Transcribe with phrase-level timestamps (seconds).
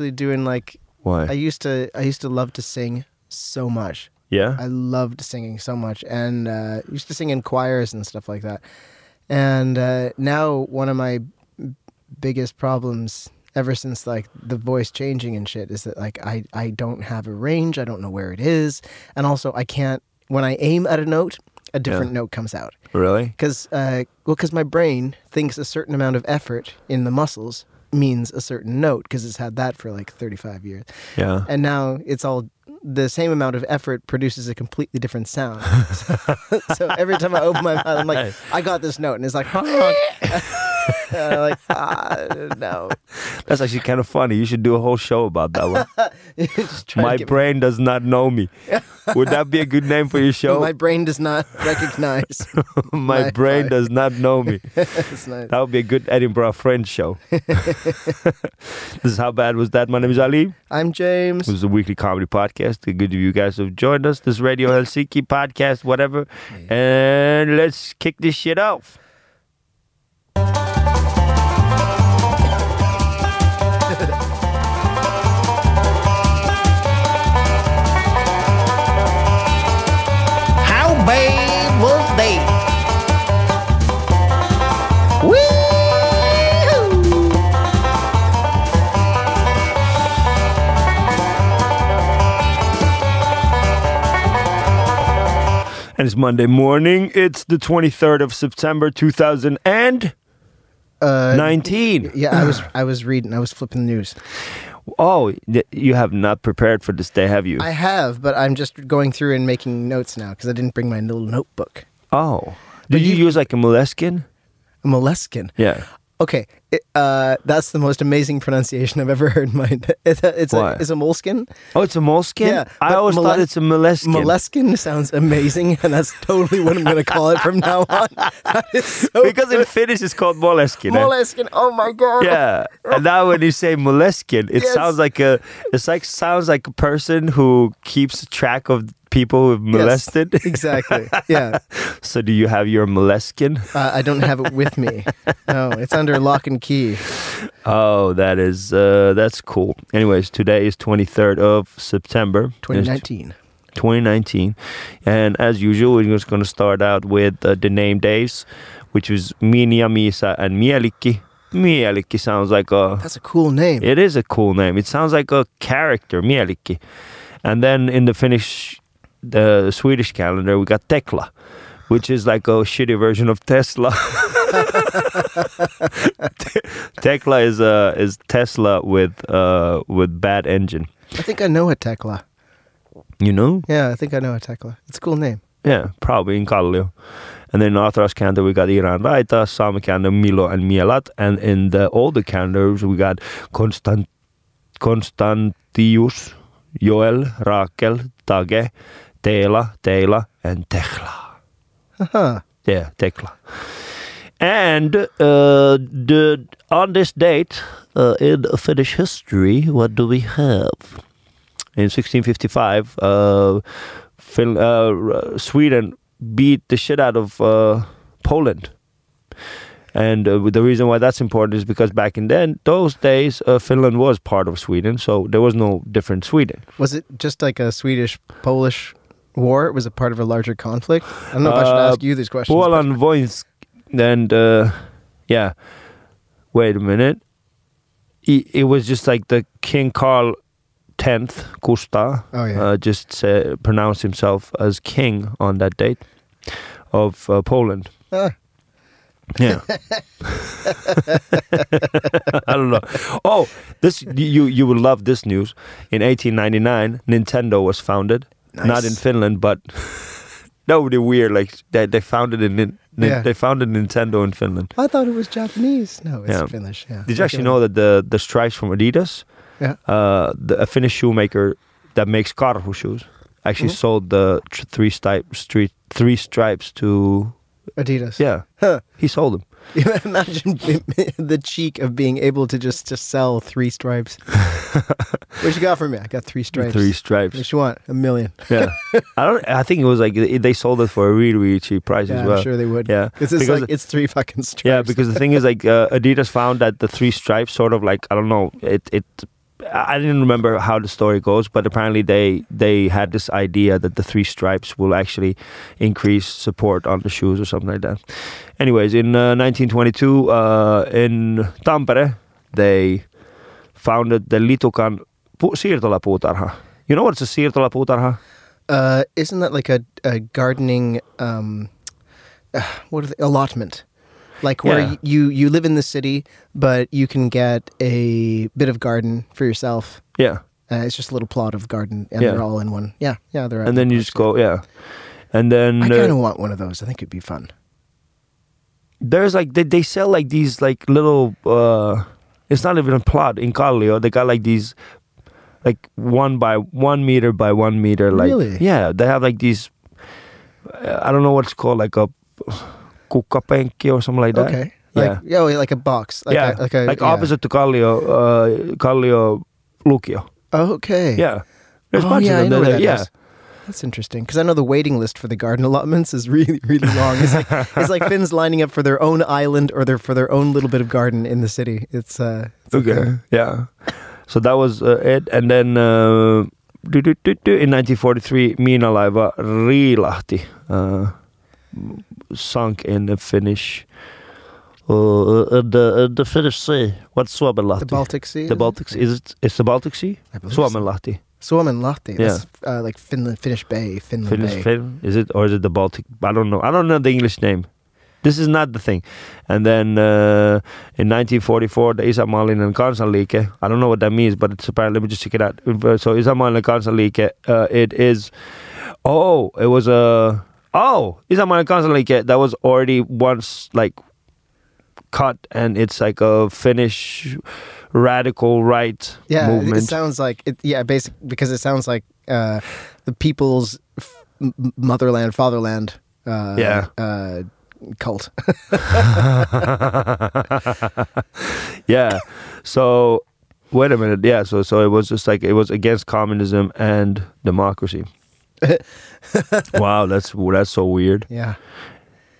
[0.00, 1.26] actually doing like Why?
[1.26, 4.10] I used to I used to love to sing so much.
[4.30, 4.56] yeah.
[4.58, 8.42] I loved singing so much and uh, used to sing in choirs and stuff like
[8.42, 8.62] that.
[9.28, 11.20] And uh, now one of my
[12.18, 16.70] biggest problems ever since like the voice changing and shit is that like I, I
[16.70, 17.78] don't have a range.
[17.78, 18.80] I don't know where it is.
[19.14, 21.38] And also I can't, when I aim at a note,
[21.74, 22.74] a different note comes out.
[22.92, 23.26] really?
[23.26, 27.64] Because, uh, well, because my brain thinks a certain amount of effort in the muscles
[27.92, 30.84] means a certain note because it's had that for like 35 years.
[31.16, 31.44] Yeah.
[31.48, 32.48] And now it's all
[32.82, 35.62] the same amount of effort produces a completely different sound.
[35.94, 39.24] so, so every time I open my mouth, I'm like, I got this note, and
[39.24, 39.68] it's like, honk.
[40.22, 40.69] I'm
[41.12, 42.26] like, ah,
[42.56, 42.90] no.
[43.46, 44.36] That's actually kind of funny.
[44.36, 45.86] You should do a whole show about that one.
[46.56, 48.48] Just try to My get me- brain does not know me.
[49.14, 50.60] Would that be a good name for your show?
[50.60, 52.46] My brain does not recognize.
[52.92, 53.68] My, my brain brain.
[53.68, 54.60] does not know me.
[54.76, 55.26] nice.
[55.26, 57.18] That would be a good Edinburgh Fringe show.
[57.30, 59.88] this is How Bad Was That?
[59.88, 60.54] My name is Ali.
[60.70, 61.46] I'm James.
[61.46, 62.84] This is a weekly comedy podcast.
[62.96, 64.20] Good of you guys have joined us.
[64.20, 66.26] This Radio Helsinki podcast, whatever.
[66.68, 68.98] And let's kick this shit off.
[96.00, 97.12] And it's Monday morning.
[97.14, 99.66] It's the 23rd of September 2019.
[101.02, 103.34] Uh, yeah, I was I was reading.
[103.34, 104.14] I was flipping the news.
[104.98, 105.34] Oh,
[105.72, 107.58] you have not prepared for this day, have you?
[107.60, 110.88] I have, but I'm just going through and making notes now because I didn't bring
[110.88, 111.84] my little notebook.
[112.12, 112.56] oh.
[112.88, 114.24] Did you, you- use like a moleskin?
[114.82, 115.52] A moleskin.
[115.58, 115.84] Yeah.
[116.20, 119.48] Okay, it, uh, that's the most amazing pronunciation I've ever heard.
[119.48, 119.64] in My
[120.04, 121.46] it's a it's a, it's a moleskin.
[121.74, 122.48] Oh, it's a moleskin?
[122.48, 124.12] Yeah, I always mole- thought it's a moleskin.
[124.12, 128.08] Moleskin sounds amazing, and that's totally what I'm going to call it from now on.
[128.82, 130.94] So because in Finnish it's called moleskin.
[130.94, 131.00] eh?
[131.00, 131.48] moleskin.
[131.54, 132.24] Oh my god!
[132.24, 134.74] Yeah, and now when you say moleskin, it Yes.
[134.74, 135.40] sounds like a.
[135.72, 140.34] It's like sounds like a person who keeps track of people who've Yes, molested.
[140.46, 141.08] exactly.
[141.28, 141.58] Yeah,
[142.02, 143.58] so do you have your moleskin?
[143.74, 145.04] uh, I don't have it with me.
[145.48, 146.96] No, it's under lock and key.
[147.66, 149.76] Oh, that is uh, that's cool.
[149.92, 153.34] Anyways, today is twenty third of September, It's 2019.
[153.74, 154.56] 2019,
[155.06, 158.44] and as usual, we're just going to start out with uh, the name days,
[158.90, 161.20] which is Minja, Misa, and Mielikki.
[161.52, 163.82] Mielikki sounds like a That's a cool name.
[163.82, 164.76] It is a cool name.
[164.76, 166.78] It sounds like a character, Mielikki.
[167.44, 168.80] And then in the Finnish,
[169.22, 171.30] the Swedish calendar, we got Tekla,
[171.88, 173.90] which is like a shitty version of Tesla.
[176.38, 176.60] Te-
[177.00, 180.86] Tekla is uh, is Tesla with uh, with bad engine.
[181.18, 182.24] I think I know a Tekla.
[183.18, 183.62] You know?
[183.68, 184.78] Yeah, I think I know a Tekla.
[184.88, 185.40] It's a cool name.
[185.64, 186.92] Yeah, probably in Kallio.
[187.52, 191.10] And then in Orthodox calendar, we got Iran Raita, Sami calendar, Milo and Mielat.
[191.18, 193.20] And in the older calendars, we got
[193.52, 194.08] Constant,
[194.80, 196.32] Constantius,
[196.80, 198.70] Joel, Rakel, Tage,
[199.22, 201.36] Teela, Teila, and Tekla.
[202.12, 202.40] Huh.
[202.66, 203.32] Yeah, Tekla.
[204.40, 205.06] And uh,
[205.76, 207.62] the, on this date
[207.94, 211.04] uh, in Finnish history, what do we have?
[211.76, 213.60] In 1655, uh,
[214.18, 215.92] fin- uh, Sweden
[216.34, 217.82] beat the shit out of uh,
[218.24, 218.70] Poland.
[219.92, 223.58] And uh, the reason why that's important is because back in then, those days, uh,
[223.58, 226.62] Finland was part of Sweden, so there was no different Sweden.
[226.78, 228.94] Was it just like a Swedish Polish
[229.36, 229.72] war?
[229.72, 231.06] Was a part of a larger conflict?
[231.28, 232.54] I don't know if I should Uh, ask you these questions.
[232.54, 233.44] Poland Voinsk,
[233.92, 234.70] and uh,
[235.28, 235.52] yeah,
[236.52, 237.20] wait a minute.
[238.22, 240.34] It, it was just like the King Carl
[240.98, 242.62] Tenth, Gustav, Oh, yeah.
[242.62, 245.98] uh, just say, pronounced himself as king on that date
[246.92, 247.88] of uh, Poland.
[248.12, 248.30] Ah.
[249.38, 249.60] Yeah.
[252.48, 252.80] I don't know.
[253.24, 253.48] Oh,
[253.80, 255.54] this you you will love this news.
[255.90, 258.26] In 1899, Nintendo was founded.
[258.54, 259.58] Not in Finland, but
[260.66, 261.32] that would be weird.
[261.32, 263.22] Like they they founded in Yeah.
[263.22, 264.74] they founded Nintendo in Finland.
[264.78, 266.00] I thought it was Japanese.
[266.04, 266.46] No, it's Yeah.
[266.48, 266.86] Finnish.
[266.90, 267.04] Yeah.
[267.06, 269.24] Did you actually know that the the stripes from Adidas,
[269.60, 269.74] Yeah.
[269.88, 271.54] uh, the, a Finnish shoemaker
[271.94, 273.04] that makes Karhu shoes,
[273.44, 273.76] actually Mhm.
[273.78, 277.32] sold the tr- three stripe street three stripes to
[277.76, 278.18] Adidas.
[278.18, 278.42] yeah.
[278.60, 278.80] Huh.
[278.96, 279.42] He sold them.
[280.04, 280.54] Imagine
[281.16, 284.16] the cheek of being able to just to sell three stripes.
[285.42, 285.98] what you got for me?
[285.98, 286.72] I got three stripes.
[286.72, 287.36] Three stripes.
[287.36, 287.78] What you want?
[287.88, 288.32] A million.
[288.48, 288.72] Yeah.
[289.16, 289.48] I don't.
[289.48, 292.20] I think it was like they- sold it for a really really cheap price Yeah,
[292.20, 292.36] as well.
[292.38, 292.88] I'm sure they would.
[292.88, 293.08] Yeah.
[293.12, 294.64] Because it's like it's three fucking stripes.
[294.64, 297.82] Yeah, because the thing is, like, uh, Adidas found that the three stripes, sort of
[297.84, 299.04] like, I don't know, it it
[299.72, 303.96] I didn't remember how the story goes, but apparently they they had this idea that
[303.96, 305.36] the three stripes will actually
[305.78, 308.00] increase support on the shoes or something like that.
[308.58, 312.16] Anyways, in uh, 1922 uh, in Tampere,
[312.54, 313.04] they
[313.74, 315.00] founded the Litukan
[315.38, 316.52] pu- siirtolapuutarha.
[316.86, 318.18] You know what's a siirtolapuutarha?
[318.68, 321.68] Uh, isn't that like a, a gardening um,
[322.54, 323.84] uh, what are they, allotment?
[324.42, 324.96] Like where Yeah.
[325.02, 329.44] you you live in the city, but you can get a bit of garden for
[329.44, 330.00] yourself.
[330.18, 330.38] Yeah.
[330.70, 332.30] Uh, it's just a little plot of garden, and Yeah.
[332.30, 332.94] they're all in one.
[333.00, 333.62] Yeah, yeah, they're.
[333.66, 334.62] And then you just go, yeah.
[335.32, 336.82] And then I uh, kind of want one of those.
[336.82, 337.48] I think it'd be fun.
[339.00, 342.04] there's like they, they sell like these like little uh
[342.50, 344.00] it's not even a plot in Kallio.
[344.00, 344.74] They got like these
[345.64, 348.58] like one by one meter by one meter like Really?
[348.60, 349.70] yeah they have like these
[350.74, 352.08] uh, I don't know what it's called like a
[353.10, 354.48] kukkapenkki or something like that.
[354.48, 354.72] Okay.
[354.94, 355.02] Yeah.
[355.02, 356.24] Like, yeah, well, like a box.
[356.26, 357.12] Like yeah, A, like a yeah.
[357.12, 359.42] opposite to Kallio, uh, Kallio
[359.84, 360.26] Lukio.
[360.52, 361.14] Okay.
[361.16, 361.42] Yeah,
[361.90, 362.64] there's Oh, bunch yeah, of them.
[362.64, 363.10] that yeah, is.
[363.66, 366.88] That's interesting because I know the waiting list for the garden allotments is really, really
[366.96, 367.16] long.
[367.22, 367.46] It's like,
[367.76, 370.68] it's like Finns lining up for their own island or their for their own little
[370.68, 371.86] bit of garden in the city.
[371.92, 373.18] It's uh, it's a Okay.
[373.30, 373.66] Yeah.
[374.26, 375.28] So that was uh, it.
[375.32, 376.46] And then uh,
[376.82, 381.12] in 1943, Miinalaiva Riilahti uh,
[382.34, 383.86] sunk in the Finnish.
[384.88, 386.94] Uh, uh, the uh, the Finnish Sea.
[387.14, 387.80] What's Suomenlahti?
[387.80, 388.46] the Baltic Sea.
[388.46, 388.92] The is Baltic it?
[388.94, 389.00] Sea.
[389.00, 389.34] Is it?
[389.42, 390.18] It's the Baltic Sea.
[390.34, 390.62] I believe so.
[390.62, 391.18] Suomenlahti.
[391.40, 392.18] Suomenlahti.
[392.18, 392.28] Yeah.
[392.28, 394.62] That's uh, like Finland, Finnish Bay, Finland Finnish Bay.
[394.62, 395.00] Fin.
[395.02, 396.04] Is it or is it the Baltic?
[396.22, 396.60] I don't know.
[396.62, 397.64] I don't know the English name.
[398.22, 399.02] This is not the thing.
[399.48, 400.60] And then uh,
[400.98, 403.50] in 1944, the Isänmaallinen kansanliike.
[403.62, 404.98] I don't know what that means, but it's apparently.
[405.00, 405.60] Let me just check it out.
[406.00, 407.30] So Isänmaallinen kansanliike.
[407.48, 408.30] Uh, it is.
[409.04, 410.44] Oh, it was a.
[410.74, 412.26] oh, is Isänmaallinen kansanliike.
[412.26, 413.94] That was already once like
[415.10, 417.36] cut, and it's like a Finnish
[417.92, 419.76] radical right Yeah, it- movement.
[419.82, 420.58] it sounds like it.
[420.62, 422.60] Yeah, basic because it sounds like uh,
[423.04, 424.24] the people's f-
[424.76, 425.94] motherland, fatherland.
[426.26, 426.86] Uh, Yeah.
[426.98, 427.42] Uh,
[427.98, 428.28] cult.
[431.86, 432.18] yeah.
[432.62, 433.24] So
[433.72, 434.20] wait a minute.
[434.22, 434.42] Yeah.
[434.44, 438.04] So so it was just like it was against communism and democracy.
[439.74, 441.26] wow, that's that's so weird.
[441.28, 441.54] yeah.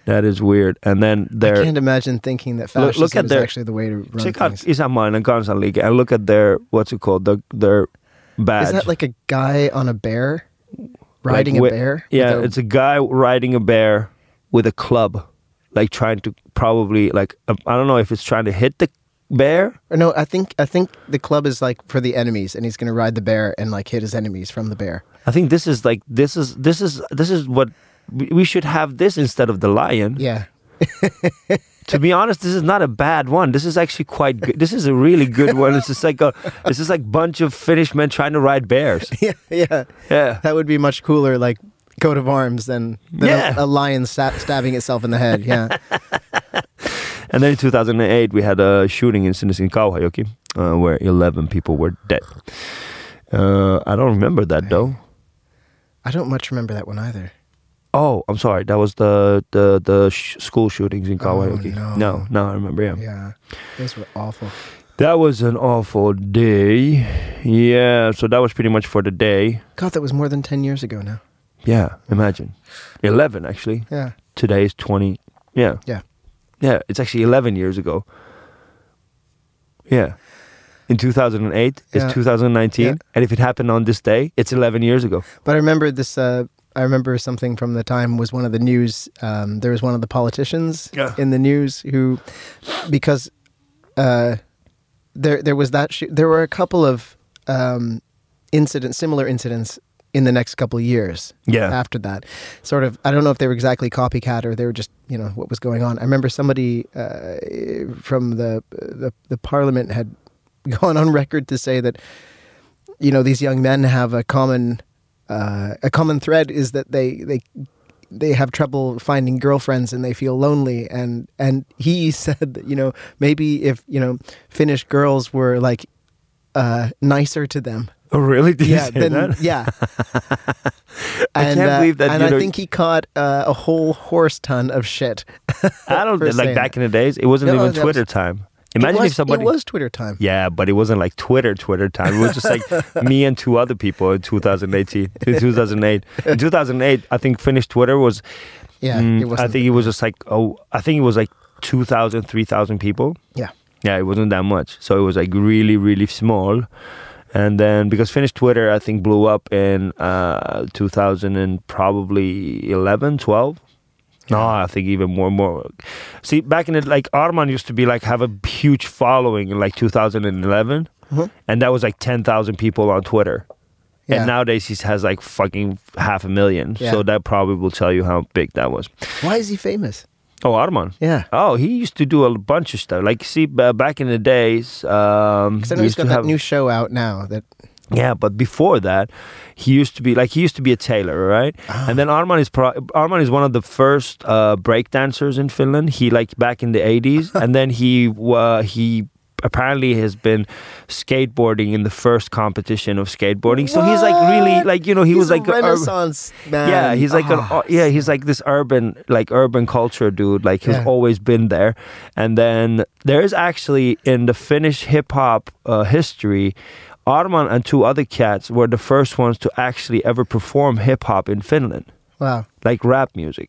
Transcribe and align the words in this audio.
That 0.07 0.25
is 0.25 0.41
weird. 0.43 0.79
And 0.83 1.03
then 1.03 1.29
there, 1.31 1.61
I 1.61 1.65
can't 1.65 1.77
imagine 1.79 2.19
thinking 2.19 2.57
that 2.57 2.75
Look- 2.75 2.95
fascism 2.97 3.03
look 3.03 3.17
at 3.17 3.25
is 3.27 3.31
their- 3.31 3.43
actually 3.43 3.63
the 3.65 3.73
way 3.73 3.91
to 3.91 3.97
run 3.99 4.19
check 4.19 4.41
out 4.41 4.59
things. 4.59 4.65
Isänmaallinen 4.79 5.23
kansanliike 5.23 5.77
and 5.85 5.97
look 5.97 6.11
at 6.11 6.27
their 6.27 6.59
what's 6.71 6.91
it 6.93 7.01
called? 7.01 7.27
The, 7.27 7.41
their 7.55 7.87
badge. 8.39 8.69
Is 8.69 8.73
that 8.73 8.87
like 8.89 9.03
a 9.05 9.15
guy 9.29 9.69
on 9.73 9.89
a 9.89 9.95
bear 9.95 10.47
riding 11.23 11.55
wi- 11.57 11.69
a 11.69 11.79
bear? 11.79 12.07
Yeah, 12.11 12.33
a- 12.33 12.41
it's 12.43 12.57
a 12.57 12.63
guy 12.65 12.99
riding 12.99 13.55
a 13.55 13.61
bear 13.61 14.11
with 14.51 14.67
a 14.67 14.73
club, 14.73 15.25
like 15.75 15.91
trying 15.91 16.19
to 16.21 16.35
probably 16.55 17.11
like 17.11 17.37
um, 17.47 17.59
I 17.67 17.77
don't 17.77 17.87
know 17.87 17.99
if 17.99 18.11
it's 18.11 18.25
trying 18.25 18.47
to 18.47 18.53
hit 18.53 18.79
the 18.79 18.89
bear. 19.31 19.79
or 19.91 19.97
no. 19.99 20.13
I 20.17 20.25
think 20.25 20.55
I 20.59 20.65
think 20.65 20.91
the 21.09 21.19
club 21.21 21.47
is 21.47 21.61
like 21.63 21.87
for 21.89 22.01
the 22.01 22.17
enemies, 22.17 22.57
and 22.57 22.65
he's 22.65 22.77
going 22.79 22.89
to 22.89 22.95
ride 22.95 23.15
the 23.15 23.23
bear 23.23 23.55
and 23.59 23.71
like 23.71 23.87
hit 23.89 24.01
his 24.03 24.15
enemies 24.15 24.51
from 24.51 24.71
the 24.71 24.77
bear. 24.77 25.05
I 25.27 25.31
think 25.33 25.51
this 25.51 25.67
is 25.67 25.85
like 25.85 26.03
this 26.09 26.37
is 26.37 26.57
this 26.57 26.81
is 26.81 27.03
this 27.11 27.31
is 27.31 27.49
what 27.49 27.69
we 28.13 28.45
should 28.45 28.65
have 28.65 28.97
this 28.99 29.17
instead 29.19 29.51
of 29.51 29.61
the 29.61 29.69
lion. 29.69 30.17
Yeah, 30.19 30.45
to 31.87 31.99
be 31.99 32.13
honest, 32.13 32.41
this 32.41 32.55
is 32.55 32.63
not 32.63 32.83
a 32.83 32.89
bad 32.89 33.29
one. 33.29 33.53
This 33.53 33.65
is 33.65 33.77
actually 33.77 34.07
quite 34.07 34.41
good. 34.41 34.59
This 34.59 34.73
is 34.73 34.87
a 34.87 34.95
really 34.95 35.27
good 35.27 35.55
one. 35.57 35.75
It's 35.75 35.87
just 35.89 36.03
like 36.05 36.21
a, 36.21 36.33
it's 36.65 36.79
just 36.79 36.91
like 36.91 37.05
bunch 37.11 37.41
of 37.41 37.53
Finnish 37.55 37.95
men 37.95 38.09
trying 38.09 38.33
to 38.33 38.41
ride 38.41 38.67
bears. 38.69 39.11
yeah, 39.21 39.33
yeah. 39.51 39.85
Yeah, 40.11 40.41
That 40.43 40.55
would 40.55 40.67
be 40.67 40.79
much 40.79 41.03
cooler, 41.03 41.39
like 41.39 41.59
coat 42.01 42.17
of 42.17 42.29
arms, 42.29 42.67
than, 42.67 42.99
than 43.13 43.29
Yeah. 43.29 43.55
a, 43.59 43.65
a 43.65 43.67
lion 43.67 44.07
sta- 44.07 44.39
stabbing 44.39 44.75
itself 44.75 45.05
in 45.05 45.11
the 45.11 45.19
head. 45.19 45.45
Yeah. 45.45 45.77
and 47.31 47.43
then 47.43 47.51
in 47.53 47.57
2008 47.57 48.33
we 48.33 48.43
had 48.43 48.59
a 48.61 48.89
shooting 48.89 49.25
incident 49.27 49.61
in 49.61 49.69
Kauhajoki 49.69 50.27
uh, 50.57 50.77
where 50.79 50.99
11 51.01 51.49
people 51.49 51.77
were 51.77 51.95
dead. 52.09 52.23
Uh, 53.33 53.81
I 53.87 53.97
don't 53.97 54.11
remember 54.15 54.45
that 54.47 54.69
though. 54.71 54.95
I 56.05 56.11
don't 56.11 56.29
much 56.29 56.51
remember 56.51 56.75
that 56.75 56.87
one 56.87 56.99
either. 56.99 57.33
Oh, 57.93 58.23
I'm 58.29 58.39
sorry. 58.39 58.65
That 58.65 58.79
was 58.79 58.95
the 58.95 59.45
the 59.51 59.81
the 59.85 60.11
sh- 60.11 60.37
school 60.39 60.69
shootings 60.69 61.09
in 61.09 61.19
Oh, 61.21 61.45
no. 61.75 61.97
no, 61.97 62.27
no, 62.31 62.47
I 62.49 62.55
remember. 62.55 62.83
Yeah. 62.83 62.95
Yeah, 62.99 63.33
those 63.79 63.97
were 63.97 64.07
awful. 64.15 64.49
that 64.99 65.19
was 65.19 65.43
an 65.43 65.57
awful 65.57 66.13
day. 66.15 67.05
Yeah, 67.45 68.13
so 68.13 68.29
that 68.29 68.39
was 68.39 68.53
pretty 68.53 68.71
much 68.71 68.87
for 68.87 69.03
the 69.03 69.11
day. 69.11 69.61
God, 69.77 69.93
that 69.93 70.01
was 70.03 70.13
more 70.13 70.29
than 70.29 70.43
ten 70.43 70.63
years 70.65 70.83
ago 70.83 71.03
now. 71.03 71.21
Yeah, 71.67 71.97
imagine. 72.11 72.55
11 73.03 73.45
actually. 73.45 73.85
Yeah, 73.91 74.13
Today 74.35 74.65
is 74.65 74.73
20. 74.75 75.19
Yeah. 75.53 75.77
Yeah. 75.87 76.01
Yeah, 76.63 76.81
it's 76.89 76.99
actually 77.01 77.23
11 77.25 77.57
years 77.57 77.77
ago. 77.77 78.05
Yeah. 79.91 80.15
In 80.91 80.97
2008, 80.97 81.83
Yeah. 81.95 82.05
it's 82.05 82.13
2019. 82.15 82.85
Yeah. 82.87 82.95
And 83.15 83.25
if 83.25 83.31
it 83.33 83.39
happened 83.39 83.71
on 83.71 83.85
this 83.85 84.01
day, 84.01 84.33
it's 84.37 84.53
11 84.53 84.83
years 84.83 85.05
ago. 85.05 85.23
but 85.45 85.53
I 85.53 85.57
remember 85.57 85.91
this. 85.93 86.19
Uh, 86.19 86.45
I 86.77 86.83
remember 86.83 87.19
something 87.19 87.57
from 87.57 87.75
the 87.75 87.83
time 87.83 88.17
was 88.19 88.33
one 88.33 88.45
of 88.47 88.53
the 88.53 88.59
news. 88.59 89.09
Um, 89.23 89.61
there 89.61 89.73
was 89.73 89.83
one 89.83 89.95
of 89.95 90.01
the 90.01 90.07
politicians 90.07 90.91
Yeah. 90.93 91.15
in 91.19 91.31
the 91.31 91.39
news 91.39 91.81
who, 91.93 92.19
because 92.91 93.31
uh, 93.97 94.37
there 95.23 95.43
there 95.43 95.57
was 95.57 95.71
that. 95.71 95.93
Sh- 95.93 96.11
there 96.17 96.29
were 96.29 96.43
a 96.43 96.49
couple 96.49 96.85
of 96.93 97.17
um, 97.47 98.01
incidents, 98.53 98.99
similar 98.99 99.27
incidents 99.29 99.79
in 100.13 100.25
the 100.25 100.33
next 100.33 100.57
couple 100.57 100.79
of 100.79 100.85
years. 100.85 101.35
Yeah. 101.47 101.81
after 101.81 101.99
that. 102.01 102.25
Sort 102.63 102.85
of, 102.85 102.99
I 103.05 103.11
don't 103.13 103.23
know 103.25 103.31
if 103.33 103.39
they 103.39 103.47
were 103.49 103.55
exactly 103.55 103.91
copycat 103.91 104.45
or 104.45 104.55
they 104.55 104.65
were 104.67 104.73
just, 104.79 104.91
you 105.09 105.19
know, 105.19 105.31
what 105.37 105.49
was 105.51 105.59
going 105.61 105.83
on. 105.85 105.99
I 105.99 106.03
remember 106.03 106.29
somebody 106.29 106.85
uh, 106.95 107.37
from 108.03 108.37
the, 108.37 108.63
the 108.71 109.13
the 109.29 109.37
parliament 109.39 109.93
had 109.93 110.07
gone 110.81 110.97
on 110.97 111.11
record 111.11 111.49
to 111.49 111.59
say 111.59 111.81
that, 111.81 111.99
you 112.99 113.11
know, 113.11 113.23
these 113.23 113.41
young 113.41 113.63
men 113.63 113.85
have 113.85 114.13
a 114.15 114.23
common 114.25 114.81
uh, 115.29 115.75
a 115.83 115.91
common 115.91 116.19
thread 116.21 116.51
is 116.51 116.73
that 116.73 116.91
they 116.91 117.17
they 117.23 117.41
they 118.11 118.33
have 118.33 118.51
trouble 118.51 118.99
finding 118.99 119.39
girlfriends 119.39 119.93
and 119.93 120.05
they 120.05 120.13
feel 120.13 120.37
lonely 120.37 120.91
and 120.91 121.29
and 121.39 121.65
he 121.79 122.11
said 122.25 122.55
that 122.55 122.67
you 122.67 122.75
know 122.75 122.93
maybe 123.21 123.63
if 123.65 123.85
you 123.87 124.01
know 124.01 124.19
Finnish 124.49 124.83
girls 124.85 125.33
were 125.33 125.61
like 125.61 125.87
uh, 126.57 126.91
nicer 127.01 127.47
to 127.47 127.61
them 127.61 127.91
Oh, 128.13 128.19
really? 128.19 128.55
Did 128.59 128.67
yeah, 128.67 128.87
you 128.87 128.93
say 128.93 129.01
then 129.09 129.13
that? 129.13 129.41
yeah. 129.41 129.67
I 131.37 131.45
and, 131.45 131.59
can't 131.59 131.61
uh, 131.61 131.79
believe 131.79 131.99
that, 131.99 132.11
And 132.11 132.23
I 132.25 132.29
know- 132.29 132.41
think 132.41 132.57
he 132.57 132.67
caught 132.67 133.07
uh, 133.15 133.45
a 133.47 133.53
whole 133.53 133.93
horse 133.93 134.41
ton 134.41 134.71
of 134.71 134.85
shit. 134.87 135.25
I 135.87 136.05
don't 136.05 136.21
like 136.35 136.55
back 136.55 136.77
in 136.77 136.83
the 136.83 136.89
days, 136.89 137.17
it 137.19 137.27
wasn't 137.27 137.53
No, 137.55 137.67
even 137.67 137.81
Twitter 137.81 138.01
was- 138.01 138.09
time. 138.09 138.47
Imagine 138.75 139.03
was, 139.03 139.11
if 139.11 139.17
somebody 139.17 139.43
It 139.43 139.45
was 139.45 139.65
Twitter 139.65 139.89
time. 139.89 140.17
Yeah, 140.21 140.49
but 140.49 140.69
it 140.69 140.75
wasn't 140.75 141.01
like 141.01 141.17
Twitter, 141.17 141.55
Twitter 141.55 141.89
time. 141.89 142.15
It 142.15 142.21
was 142.21 142.35
just 142.35 142.49
like 142.49 142.63
me 143.03 143.25
and 143.25 143.37
two 143.37 143.57
other 143.57 143.75
people 143.75 144.13
in 144.13 144.21
2018, 144.23 145.11
in 145.27 145.41
2008. 145.41 146.05
In 146.27 146.39
2008, 146.39 147.05
I 147.11 147.19
think 147.19 147.41
Finnish 147.41 147.67
Twitter 147.67 147.99
was. 147.99 148.23
Yeah, 148.81 149.01
mm, 149.01 149.21
it 149.21 149.25
wasn't. 149.27 149.49
I 149.49 149.53
think 149.53 149.67
it 149.67 149.71
was 149.71 149.85
just 149.85 150.03
like 150.03 150.15
oh, 150.29 150.57
I 150.73 150.81
think 150.81 150.99
it 150.99 151.03
was 151.03 151.17
like 151.17 151.31
2,000, 151.61 152.23
3,000 152.23 152.79
people. 152.79 153.17
Yeah. 153.35 153.51
Yeah, 153.83 153.97
it 153.97 154.03
wasn't 154.03 154.31
that 154.31 154.45
much. 154.45 154.77
So 154.81 154.99
it 154.99 155.03
was 155.03 155.17
like 155.17 155.33
really, 155.33 155.77
really 155.77 156.07
small. 156.07 156.65
And 157.33 157.61
then 157.61 157.89
because 157.89 158.11
Finnish 158.11 158.33
Twitter, 158.33 158.71
I 158.71 158.79
think, 158.79 159.03
blew 159.03 159.27
up 159.27 159.51
in 159.53 159.93
uh, 159.93 160.67
2000 160.73 161.37
and 161.37 161.67
probably 161.67 162.71
11, 162.71 163.19
12. 163.19 163.61
No, 164.31 164.41
I 164.41 164.67
think 164.67 164.87
even 164.89 165.15
more, 165.15 165.31
more. 165.31 165.69
See, 166.23 166.41
back 166.41 166.69
in 166.69 166.75
it, 166.77 166.87
like 166.87 167.09
Arman 167.13 167.51
used 167.51 167.67
to 167.67 167.73
be 167.73 167.87
like 167.87 168.03
have 168.03 168.23
a 168.23 168.31
huge 168.47 168.87
following 168.87 169.49
in 169.51 169.59
like 169.59 169.75
2011, 169.77 170.89
Mhm. 171.13 171.31
and 171.49 171.63
that 171.63 171.73
was 171.73 171.83
like 171.83 171.99
10,000 171.99 172.57
people 172.57 172.91
on 172.91 173.03
Twitter. 173.03 173.47
Yeah. 174.07 174.17
And 174.19 174.27
nowadays 174.27 174.67
he 174.67 174.75
has 174.87 175.05
like 175.05 175.21
fucking 175.21 175.79
half 175.97 176.25
a 176.25 176.29
million. 176.29 176.77
Yeah. 176.81 176.91
So 176.91 177.03
that 177.05 177.23
probably 177.25 177.55
will 177.55 177.71
tell 177.71 177.93
you 177.93 178.03
how 178.05 178.27
big 178.35 178.53
that 178.55 178.73
was. 178.73 178.89
Why 179.23 179.37
is 179.37 179.49
he 179.49 179.57
famous? 179.57 180.07
Oh, 180.43 180.53
Arman. 180.53 180.95
Yeah. 181.01 181.25
Oh, 181.33 181.55
he 181.57 181.69
used 181.69 181.97
to 181.99 182.07
do 182.07 182.25
a 182.25 182.37
bunch 182.39 182.73
of 182.75 182.81
stuff. 182.81 183.05
Like, 183.05 183.23
see, 183.25 183.45
back 183.47 184.01
in 184.01 184.09
the 184.09 184.19
days, 184.19 184.83
um, 184.85 185.61
I 185.63 185.67
he 185.69 185.75
know 185.77 185.83
he's 185.83 185.95
got 185.95 186.05
to 186.05 186.09
that 186.09 186.15
have- 186.15 186.25
new 186.25 186.39
show 186.39 186.69
out 186.71 186.91
now. 186.91 187.27
That 187.27 187.45
yeah, 187.93 188.15
but 188.15 188.37
before 188.37 188.81
that, 188.81 189.11
he 189.55 189.73
used 189.73 189.97
to 189.97 190.03
be 190.03 190.15
like 190.15 190.31
he 190.31 190.41
used 190.41 190.57
to 190.57 190.63
be 190.63 190.73
a 190.73 190.77
tailor, 190.77 191.27
right? 191.27 191.55
Ah. 191.69 191.89
And 191.89 191.99
then 191.99 192.09
Arman 192.09 192.41
is 192.41 192.49
pro- 192.49 192.73
Arman 192.95 193.21
is 193.23 193.31
one 193.31 193.43
of 193.45 193.53
the 193.53 193.63
first 193.63 194.25
uh, 194.25 194.57
break 194.57 194.91
dancers 194.91 195.39
in 195.39 195.49
Finland. 195.49 195.91
He 195.91 196.11
like 196.11 196.37
back 196.37 196.63
in 196.63 196.73
the 196.73 196.81
eighties, 196.81 197.35
and 197.43 197.55
then 197.55 197.71
he 197.71 198.13
uh, 198.19 198.63
he 198.63 199.07
apparently 199.43 199.95
has 199.95 200.15
been 200.17 200.45
skateboarding 200.95 201.73
in 201.73 201.83
the 201.83 201.91
first 201.91 202.31
competition 202.31 202.99
of 202.99 203.09
skateboarding. 203.09 203.69
So 203.69 203.81
he's 203.83 204.03
like 204.03 204.15
really 204.31 204.63
like 204.65 204.87
you 204.87 204.95
know 204.95 205.03
he 205.03 205.13
he's 205.13 205.19
was 205.19 205.31
like 205.31 205.47
a 205.49 205.53
a 205.53 205.55
ur- 205.57 205.63
Renaissance 205.63 206.33
man. 206.51 206.69
yeah, 206.69 206.95
he's 206.95 207.15
like 207.15 207.25
Ah. 207.29 207.61
an 207.61 207.63
yeah, 207.69 207.89
he's 207.89 208.09
like 208.09 208.27
this 208.27 208.43
urban 208.47 209.03
like 209.09 209.33
urban 209.33 209.67
culture 209.67 210.11
dude. 210.11 210.45
Like 210.45 210.63
he's 210.65 210.77
Yeah. 210.77 210.85
always 210.85 211.19
been 211.19 211.49
there. 211.49 211.75
And 212.17 212.37
then 212.37 212.85
there 213.05 213.23
is 213.23 213.33
actually 213.33 213.99
in 214.05 214.27
the 214.27 214.35
Finnish 214.35 214.85
hip 214.85 215.13
hop 215.13 215.51
uh, 215.67 215.85
history, 215.85 216.55
Arman 217.11 217.51
and 217.51 217.65
two 217.65 217.83
other 217.85 218.05
cats 218.05 218.51
were 218.51 218.69
the 218.69 218.79
first 218.79 219.19
ones 219.19 219.39
to 219.39 219.51
actually 219.57 220.01
ever 220.05 220.25
perform 220.25 220.77
hip 220.79 221.05
hop 221.05 221.29
in 221.29 221.41
Finland, 221.43 221.85
Wow, 222.19 222.45
like 222.65 222.85
rap 222.85 223.11
music. 223.17 223.49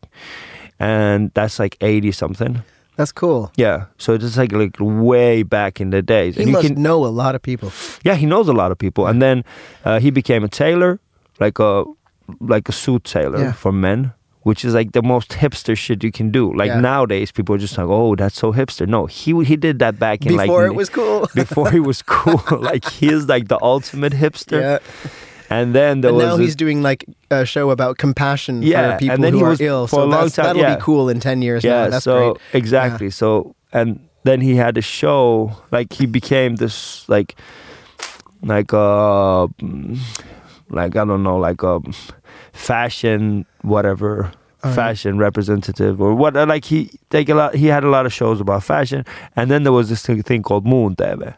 And 0.78 1.30
that's 1.34 1.58
like 1.58 1.76
eighty 1.80 2.12
something. 2.12 2.62
that's 2.96 3.12
cool. 3.12 3.50
Yeah, 3.56 3.84
so 3.98 4.14
it's 4.14 4.36
like 4.36 4.52
like 4.52 4.76
way 4.80 5.42
back 5.44 5.80
in 5.80 5.90
the 5.90 6.02
days. 6.02 6.36
He 6.36 6.42
and 6.42 6.52
must 6.52 6.66
can 6.66 6.82
know 6.82 7.04
a 7.06 7.12
lot 7.22 7.34
of 7.34 7.40
people. 7.42 7.68
yeah, 8.04 8.16
he 8.18 8.26
knows 8.26 8.48
a 8.48 8.52
lot 8.52 8.70
of 8.72 8.78
people. 8.78 9.06
And 9.06 9.20
then 9.20 9.44
uh, 9.84 10.00
he 10.00 10.10
became 10.10 10.44
a 10.44 10.48
tailor, 10.48 10.98
like 11.40 11.58
a 11.62 11.84
like 12.40 12.68
a 12.68 12.72
suit 12.72 13.04
tailor 13.04 13.38
Yeah. 13.38 13.52
for 13.52 13.72
men, 13.72 14.12
which 14.42 14.64
is 14.64 14.74
like 14.74 14.92
the 14.92 15.02
most 15.02 15.30
hipster 15.30 15.76
shit 15.76 16.02
you 16.04 16.10
can 16.12 16.30
do. 16.30 16.52
Like 16.54 16.68
Yeah. 16.68 16.80
nowadays, 16.80 17.30
people 17.32 17.54
are 17.54 17.58
just 17.58 17.76
like, 17.78 17.86
"Oh, 17.88 18.14
that's 18.16 18.36
so 18.38 18.52
hipster." 18.52 18.86
No, 18.86 19.06
he 19.06 19.32
he 19.44 19.56
did 19.56 19.78
that 19.78 19.98
back 19.98 20.26
in 20.26 20.36
like 20.36 20.46
Before 20.48 20.62
like 20.62 20.72
it 20.72 20.76
was 20.76 20.88
cool. 20.90 21.28
before 21.34 21.70
he 21.70 21.80
was 21.80 22.02
cool. 22.02 22.42
like 22.60 22.84
he 22.88 23.08
is 23.08 23.28
like 23.28 23.48
the 23.48 23.58
ultimate 23.62 24.12
hipster. 24.12 24.60
yeah. 24.60 24.78
And 25.50 25.74
then 25.74 26.00
there 26.00 26.10
But 26.12 26.16
was 26.16 26.24
now 26.26 26.36
he's 26.38 26.56
doing 26.56 26.80
like 26.82 27.04
a 27.30 27.44
show 27.44 27.70
about 27.70 27.98
compassion 27.98 28.62
Yeah, 28.62 28.92
for 28.94 28.98
people 29.00 29.14
and 29.14 29.22
then 29.24 29.32
who 29.34 29.38
he 29.40 29.44
are 29.44 29.50
was- 29.50 29.60
ill. 29.60 29.86
for 29.86 29.96
so 29.96 30.02
a 30.04 30.06
long 30.06 30.30
time- 30.30 30.44
that'll 30.46 30.62
yeah. 30.62 30.76
be 30.76 30.80
cool 30.82 31.08
in 31.10 31.20
ten 31.20 31.42
years. 31.42 31.62
yeah, 31.62 31.84
now. 31.84 31.90
that's 31.90 32.04
so 32.04 32.32
great. 32.32 32.36
exactly. 32.54 33.10
So 33.10 33.54
and 33.72 34.00
then 34.24 34.40
he 34.40 34.54
had 34.56 34.78
a 34.78 34.82
show 34.82 35.52
like 35.70 35.92
he 35.92 36.06
became 36.06 36.56
this 36.56 37.06
like 37.08 37.34
like 38.42 38.72
uh 38.72 39.46
like 40.70 40.96
I 40.96 41.04
don't 41.04 41.22
know 41.22 41.36
like 41.36 41.62
a 41.62 41.80
fashion 42.52 43.44
whatever 43.62 44.30
fashion 44.74 45.18
representative 45.18 46.00
or 46.00 46.14
what 46.14 46.36
uh, 46.36 46.46
like 46.46 46.64
he 46.64 46.88
like 47.12 47.28
a 47.28 47.34
lot 47.34 47.52
he 47.56 47.66
had 47.66 47.82
a 47.82 47.88
lot 47.88 48.06
of 48.06 48.12
shows 48.12 48.40
about 48.40 48.62
fashion 48.62 49.04
and 49.34 49.50
then 49.50 49.64
there 49.64 49.72
was 49.72 49.88
this 49.88 50.06
thing, 50.06 50.22
thing 50.22 50.40
called 50.40 50.64
Moon 50.64 50.94
TV 50.94 51.34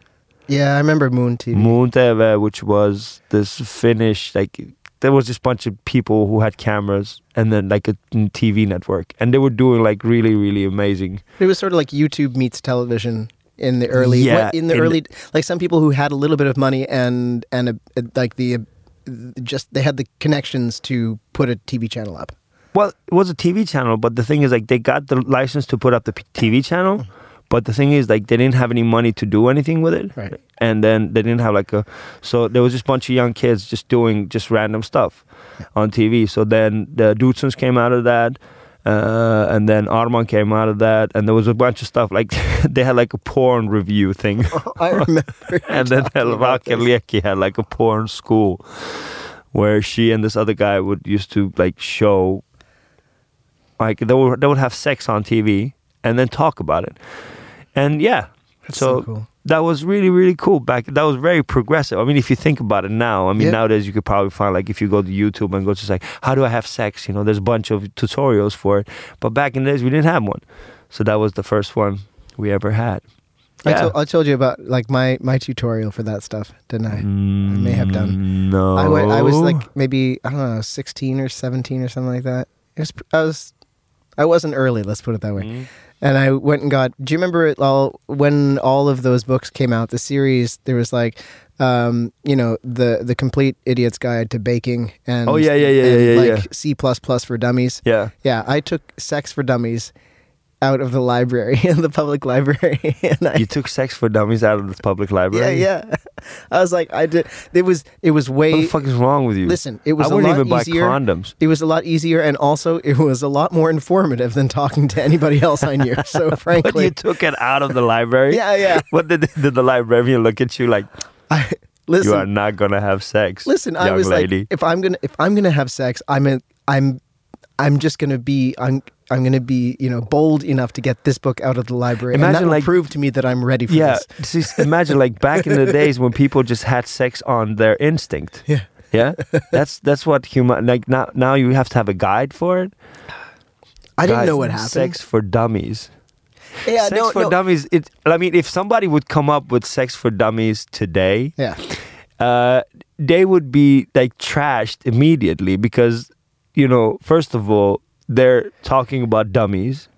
Yeah, 0.46 0.74
I 0.74 0.78
remember 0.78 1.08
Moon 1.08 1.38
TV. 1.38 1.54
Moon 1.56 1.90
TV 1.90 2.38
which 2.38 2.62
was 2.62 3.22
this 3.30 3.58
Finnish 3.62 4.34
like 4.34 4.60
there 5.00 5.10
was 5.10 5.26
this 5.26 5.38
bunch 5.38 5.64
of 5.66 5.72
people 5.86 6.26
who 6.26 6.40
had 6.40 6.58
cameras 6.58 7.22
and 7.34 7.50
then 7.50 7.70
like 7.70 7.88
a 7.88 7.94
TV 8.12 8.68
network 8.68 9.14
and 9.18 9.32
they 9.32 9.38
were 9.38 9.48
doing 9.64 9.82
like 9.82 10.04
really 10.04 10.34
really 10.34 10.64
amazing 10.66 11.22
It 11.40 11.46
was 11.46 11.58
sort 11.58 11.72
of 11.72 11.78
like 11.78 11.88
YouTube 11.88 12.36
meets 12.36 12.60
television 12.60 13.28
in 13.56 13.78
the 13.78 13.88
early. 13.88 14.18
Yeah, 14.18 14.46
what- 14.46 14.54
in 14.54 14.66
the 14.66 14.74
in- 14.74 14.80
early, 14.80 15.04
like 15.32 15.44
some 15.44 15.60
people 15.60 15.78
who 15.78 15.90
had 15.90 16.10
a 16.10 16.16
little 16.16 16.36
bit 16.36 16.48
of 16.48 16.56
money 16.56 16.88
and 16.88 17.46
and 17.52 17.68
a, 17.68 17.74
a- 17.96 18.02
like 18.16 18.34
the. 18.34 18.58
Just 19.42 19.72
they 19.74 19.82
had 19.82 19.96
the 19.96 20.06
connections 20.20 20.80
to 20.80 21.18
put 21.32 21.48
a 21.50 21.56
TV 21.56 21.90
channel 21.90 22.16
up. 22.16 22.32
Well, 22.74 22.88
it 22.88 23.14
was 23.14 23.30
a 23.30 23.34
TV 23.34 23.68
channel, 23.68 23.96
but 23.96 24.16
the 24.16 24.24
thing 24.24 24.42
is, 24.42 24.50
like, 24.50 24.66
they 24.66 24.78
got 24.80 25.06
the 25.06 25.20
license 25.20 25.64
to 25.66 25.78
put 25.78 25.94
up 25.94 26.04
the 26.04 26.12
p- 26.12 26.24
TV 26.34 26.64
channel, 26.64 26.98
mm-hmm. 26.98 27.10
but 27.48 27.66
the 27.66 27.72
thing 27.72 27.92
is, 27.92 28.08
like, 28.08 28.26
they 28.26 28.36
didn't 28.36 28.54
have 28.56 28.72
any 28.72 28.82
money 28.82 29.12
to 29.12 29.24
do 29.24 29.46
anything 29.48 29.80
with 29.80 29.94
it, 29.94 30.10
Right. 30.16 30.40
and 30.58 30.82
then 30.82 31.12
they 31.12 31.22
didn't 31.22 31.40
have 31.40 31.54
like 31.54 31.72
a. 31.72 31.84
So 32.20 32.48
there 32.48 32.62
was 32.62 32.72
just 32.72 32.84
a 32.84 32.86
bunch 32.88 33.08
of 33.08 33.14
young 33.14 33.32
kids 33.32 33.68
just 33.70 33.86
doing 33.88 34.28
just 34.28 34.50
random 34.50 34.82
stuff 34.82 35.24
on 35.76 35.92
TV. 35.92 36.28
So 36.28 36.42
then 36.44 36.88
the 36.92 37.14
Dudesons 37.14 37.54
came 37.54 37.78
out 37.78 37.92
of 37.92 38.02
that. 38.04 38.38
Uh, 38.84 39.46
and 39.48 39.66
then 39.66 39.86
Arman 39.86 40.28
came 40.28 40.52
out 40.52 40.68
of 40.68 40.78
that, 40.78 41.10
and 41.14 41.26
there 41.26 41.34
was 41.34 41.46
a 41.46 41.54
bunch 41.54 41.80
of 41.80 41.88
stuff 41.88 42.10
like 42.10 42.34
they 42.68 42.84
had 42.84 42.96
like 42.96 43.14
a 43.14 43.18
porn 43.18 43.68
review 43.68 44.12
thing, 44.12 44.44
I 44.80 44.90
remember. 44.90 45.60
and 45.68 45.88
then 45.88 46.04
Rakel 46.04 46.78
Liekki 46.78 47.22
had 47.22 47.38
like 47.38 47.56
a 47.56 47.62
porn 47.62 48.08
school 48.08 48.64
where 49.52 49.80
she 49.80 50.10
and 50.10 50.22
this 50.22 50.36
other 50.36 50.52
guy 50.52 50.80
would 50.80 51.06
used 51.06 51.32
to 51.32 51.52
like 51.56 51.80
show 51.80 52.44
like 53.80 54.00
they 54.00 54.14
would 54.14 54.40
they 54.40 54.46
would 54.46 54.58
have 54.58 54.74
sex 54.74 55.08
on 55.08 55.24
TV 55.24 55.72
and 56.02 56.18
then 56.18 56.28
talk 56.28 56.60
about 56.60 56.84
it. 56.84 56.98
And 57.74 58.02
yeah, 58.02 58.26
That's 58.62 58.78
so, 58.78 59.00
so 59.00 59.02
cool. 59.02 59.28
That 59.46 59.58
was 59.58 59.84
really 59.84 60.08
really 60.10 60.34
cool 60.34 60.58
back 60.60 60.86
that 60.86 61.02
was 61.02 61.16
very 61.16 61.42
progressive. 61.42 61.98
I 61.98 62.04
mean 62.04 62.16
if 62.16 62.30
you 62.30 62.36
think 62.36 62.60
about 62.60 62.84
it 62.84 62.90
now, 62.90 63.28
I 63.28 63.32
mean 63.32 63.42
Yeah. 63.46 63.50
nowadays 63.52 63.86
you 63.86 63.92
could 63.92 64.04
probably 64.04 64.30
find 64.30 64.54
like 64.54 64.70
if 64.70 64.80
you 64.80 64.88
go 64.88 65.02
to 65.02 65.08
YouTube 65.08 65.54
and 65.54 65.64
go 65.66 65.74
to 65.74 65.92
like 65.92 66.02
how 66.22 66.34
do 66.34 66.44
I 66.44 66.48
have 66.48 66.66
sex, 66.66 67.06
you 67.08 67.14
know, 67.14 67.24
there's 67.24 67.38
a 67.38 67.48
bunch 67.52 67.70
of 67.70 67.82
tutorials 67.94 68.54
for 68.54 68.78
it. 68.80 68.88
But 69.20 69.30
back 69.30 69.56
in 69.56 69.64
the 69.64 69.70
days 69.70 69.82
we 69.84 69.90
didn't 69.90 70.06
have 70.06 70.22
one. 70.22 70.40
So 70.90 71.04
that 71.04 71.16
was 71.16 71.32
the 71.32 71.42
first 71.42 71.76
one 71.76 71.98
we 72.36 72.50
ever 72.52 72.70
had. 72.72 73.00
I, 73.66 73.72
to- 73.72 73.92
I 73.94 74.04
told 74.04 74.26
you 74.26 74.34
about 74.34 74.60
like 74.60 74.90
my 74.90 75.16
my 75.20 75.38
tutorial 75.38 75.90
for 75.90 76.02
that 76.02 76.22
stuff, 76.22 76.52
didn't 76.68 76.86
I? 76.86 76.98
I 76.98 77.02
may 77.02 77.72
have 77.72 77.92
done. 77.92 78.10
Mm, 78.10 78.50
No. 78.52 78.76
I 78.76 78.88
went, 78.88 79.10
I 79.10 79.22
was 79.22 79.36
like 79.36 79.74
maybe 79.74 80.20
I 80.24 80.30
don't 80.30 80.38
know, 80.56 80.60
sixteen 80.60 81.18
or 81.20 81.28
seventeen 81.30 81.80
or 81.82 81.88
something 81.88 82.12
like 82.12 82.24
that. 82.24 82.48
It 82.76 82.80
was 82.80 82.92
I 83.12 83.22
was 83.22 83.52
I 84.18 84.24
wasn't 84.26 84.54
early. 84.54 84.82
Let's 84.82 85.00
put 85.02 85.14
it 85.14 85.20
that 85.22 85.34
way. 85.34 85.42
Mm. 85.44 85.64
And 86.04 86.18
I 86.18 86.32
went 86.32 86.62
and 86.62 86.70
got. 86.70 86.92
Do 87.02 87.12
you 87.12 87.18
remember 87.18 87.46
it 87.46 87.58
all 87.58 87.98
when 88.06 88.58
all 88.58 88.88
of 88.90 89.02
those 89.02 89.24
books 89.24 89.48
came 89.48 89.72
out? 89.72 89.88
The 89.88 89.98
series 89.98 90.58
there 90.64 90.76
was 90.76 90.92
like, 90.92 91.18
um, 91.58 92.12
you 92.24 92.36
know, 92.36 92.58
the 92.62 93.00
the 93.02 93.14
complete 93.14 93.56
idiot's 93.64 93.96
guide 93.96 94.30
to 94.32 94.38
baking 94.38 94.92
and 95.06 95.30
Oh, 95.30 95.36
yeah, 95.36 95.54
yeah, 95.54 95.68
yeah, 95.68 95.84
and, 95.84 96.04
yeah, 96.04 96.22
yeah, 96.22 96.34
like 96.34 96.54
C 96.54 96.74
plus 96.74 96.98
plus 96.98 97.24
for 97.24 97.38
dummies. 97.38 97.80
Yeah. 97.86 98.10
Yeah, 98.22 98.44
I 98.46 98.60
took 98.60 98.82
Sex 98.98 99.32
for 99.32 99.42
Dummies 99.42 99.92
out 100.64 100.80
of 100.80 100.90
the 100.92 101.00
library 101.00 101.58
in 101.72 101.82
the 101.82 101.90
public 101.90 102.24
library, 102.24 102.80
and 103.02 103.28
I 103.28 103.36
You 103.36 103.46
took 103.46 103.68
sex 103.68 103.94
for 103.96 104.08
dummies 104.08 104.42
out 104.42 104.58
of 104.58 104.66
the 104.74 104.82
public 104.82 105.10
library. 105.10 105.60
yeah. 105.60 105.84
yeah. 105.88 105.96
I 106.50 106.60
was 106.60 106.72
like, 106.72 106.88
I 106.92 107.04
did. 107.06 107.26
It 107.52 107.62
was 107.62 107.84
it 108.02 108.12
was 108.12 108.30
way. 108.30 108.52
What 108.52 108.60
the 108.62 108.66
fuck 108.68 108.84
is 108.84 108.94
wrong 108.94 109.26
with 109.26 109.36
you? 109.36 109.46
Listen, 109.46 109.78
it 109.84 109.92
was 109.92 110.06
I 110.08 110.10
a 110.10 110.14
wouldn't 110.14 110.32
lot 110.32 110.38
even 110.40 110.48
buy 110.48 110.60
easier. 110.62 110.82
condoms. 110.88 111.34
It 111.38 111.48
was 111.48 111.60
a 111.60 111.66
lot 111.66 111.84
easier, 111.84 112.20
and 112.22 112.36
also 112.38 112.78
it 112.78 112.96
was 112.98 113.22
a 113.22 113.28
lot 113.28 113.52
more 113.52 113.68
informative 113.70 114.32
than 114.34 114.48
talking 114.48 114.88
to 114.88 115.02
anybody 115.02 115.40
else 115.40 115.62
I 115.62 115.76
knew. 115.76 115.94
So 116.06 116.30
frankly, 116.36 116.72
But 116.72 116.84
you 116.84 116.90
took 117.12 117.22
it 117.22 117.34
out 117.40 117.62
of 117.62 117.74
the 117.74 117.82
library. 117.82 118.36
yeah, 118.36 118.56
yeah. 118.56 118.80
What 118.90 119.08
did, 119.08 119.28
did 119.40 119.54
the 119.54 119.62
librarian 119.62 120.22
look 120.22 120.40
at 120.40 120.58
you 120.58 120.66
like? 120.66 120.86
I, 121.30 121.50
listen, 121.86 122.12
you 122.12 122.16
are 122.18 122.26
not 122.26 122.56
gonna 122.56 122.80
have 122.80 123.02
sex. 123.04 123.46
listen. 123.46 123.76
I 123.76 123.92
was 123.92 124.08
lady. 124.08 124.40
like, 124.40 124.46
if 124.50 124.62
I'm 124.62 124.80
gonna 124.80 124.98
if 125.02 125.14
I'm 125.18 125.34
gonna 125.34 125.50
have 125.50 125.70
sex, 125.70 126.00
I'm 126.08 126.26
a, 126.26 126.40
I'm 126.68 127.00
I'm 127.58 127.78
just 127.78 127.98
gonna 127.98 128.18
be 128.18 128.54
I'm 128.58 128.82
I'm 129.10 129.22
gonna 129.24 129.40
be 129.40 129.76
you 129.78 129.90
know 129.90 130.00
bold 130.00 130.42
enough 130.44 130.72
to 130.74 130.80
get 130.80 131.04
this 131.04 131.18
book 131.18 131.40
out 131.42 131.58
of 131.58 131.66
the 131.66 131.74
library, 131.76 132.14
and 132.14 132.22
Imagine, 132.22 132.48
like- 132.48 132.64
prove 132.64 132.88
to 132.90 132.98
me 132.98 133.10
that 133.10 133.24
I'm 133.24 133.44
ready 133.44 133.66
for 133.66 133.74
yeah. 133.74 133.98
this. 134.18 134.32
Just 134.32 134.58
imagine 134.58 134.98
like 134.98 135.20
back 135.20 135.46
in 135.46 135.54
the 135.54 135.70
days 135.72 135.98
when 135.98 136.12
people 136.12 136.42
just 136.42 136.64
had 136.64 136.86
sex 136.86 137.22
on 137.22 137.56
their 137.56 137.76
instinct. 137.80 138.42
Yeah. 138.46 138.62
Yeah. 138.92 139.14
That's 139.50 139.80
that's 139.80 140.06
what 140.06 140.24
human 140.26 140.66
like 140.66 140.88
now 140.88 141.10
now 141.14 141.34
you 141.34 141.50
have 141.50 141.68
to 141.70 141.74
have 141.78 141.88
a 141.88 141.94
guide 141.94 142.32
for 142.32 142.62
it. 142.62 142.72
I 143.98 144.06
didn't 144.06 144.20
Guys, 144.20 144.26
know 144.28 144.36
what 144.36 144.50
happened. 144.50 144.70
Sex 144.70 145.00
for 145.00 145.20
dummies. 145.20 145.90
yeah, 146.66 146.88
sex 146.88 146.92
no, 146.92 147.02
Sex 147.04 147.12
for 147.12 147.22
no. 147.22 147.30
dummies. 147.30 147.66
It. 147.72 147.90
I 148.06 148.16
mean, 148.16 148.34
if 148.34 148.48
somebody 148.48 148.86
would 148.86 149.08
come 149.08 149.28
up 149.30 149.50
with 149.52 149.64
sex 149.64 149.94
for 149.94 150.10
dummies 150.10 150.66
today, 150.72 151.32
Yeah, 151.36 151.56
uh, 152.18 152.62
they 152.98 153.24
would 153.24 153.50
be 153.52 153.86
like 153.94 154.16
trashed 154.18 154.84
immediately 154.86 155.56
because, 155.56 156.10
you 156.54 156.66
know, 156.68 156.98
first 157.02 157.34
of 157.34 157.50
all, 157.50 157.80
they're 158.08 158.50
talking 158.62 159.02
about 159.02 159.32
dummies. 159.32 159.88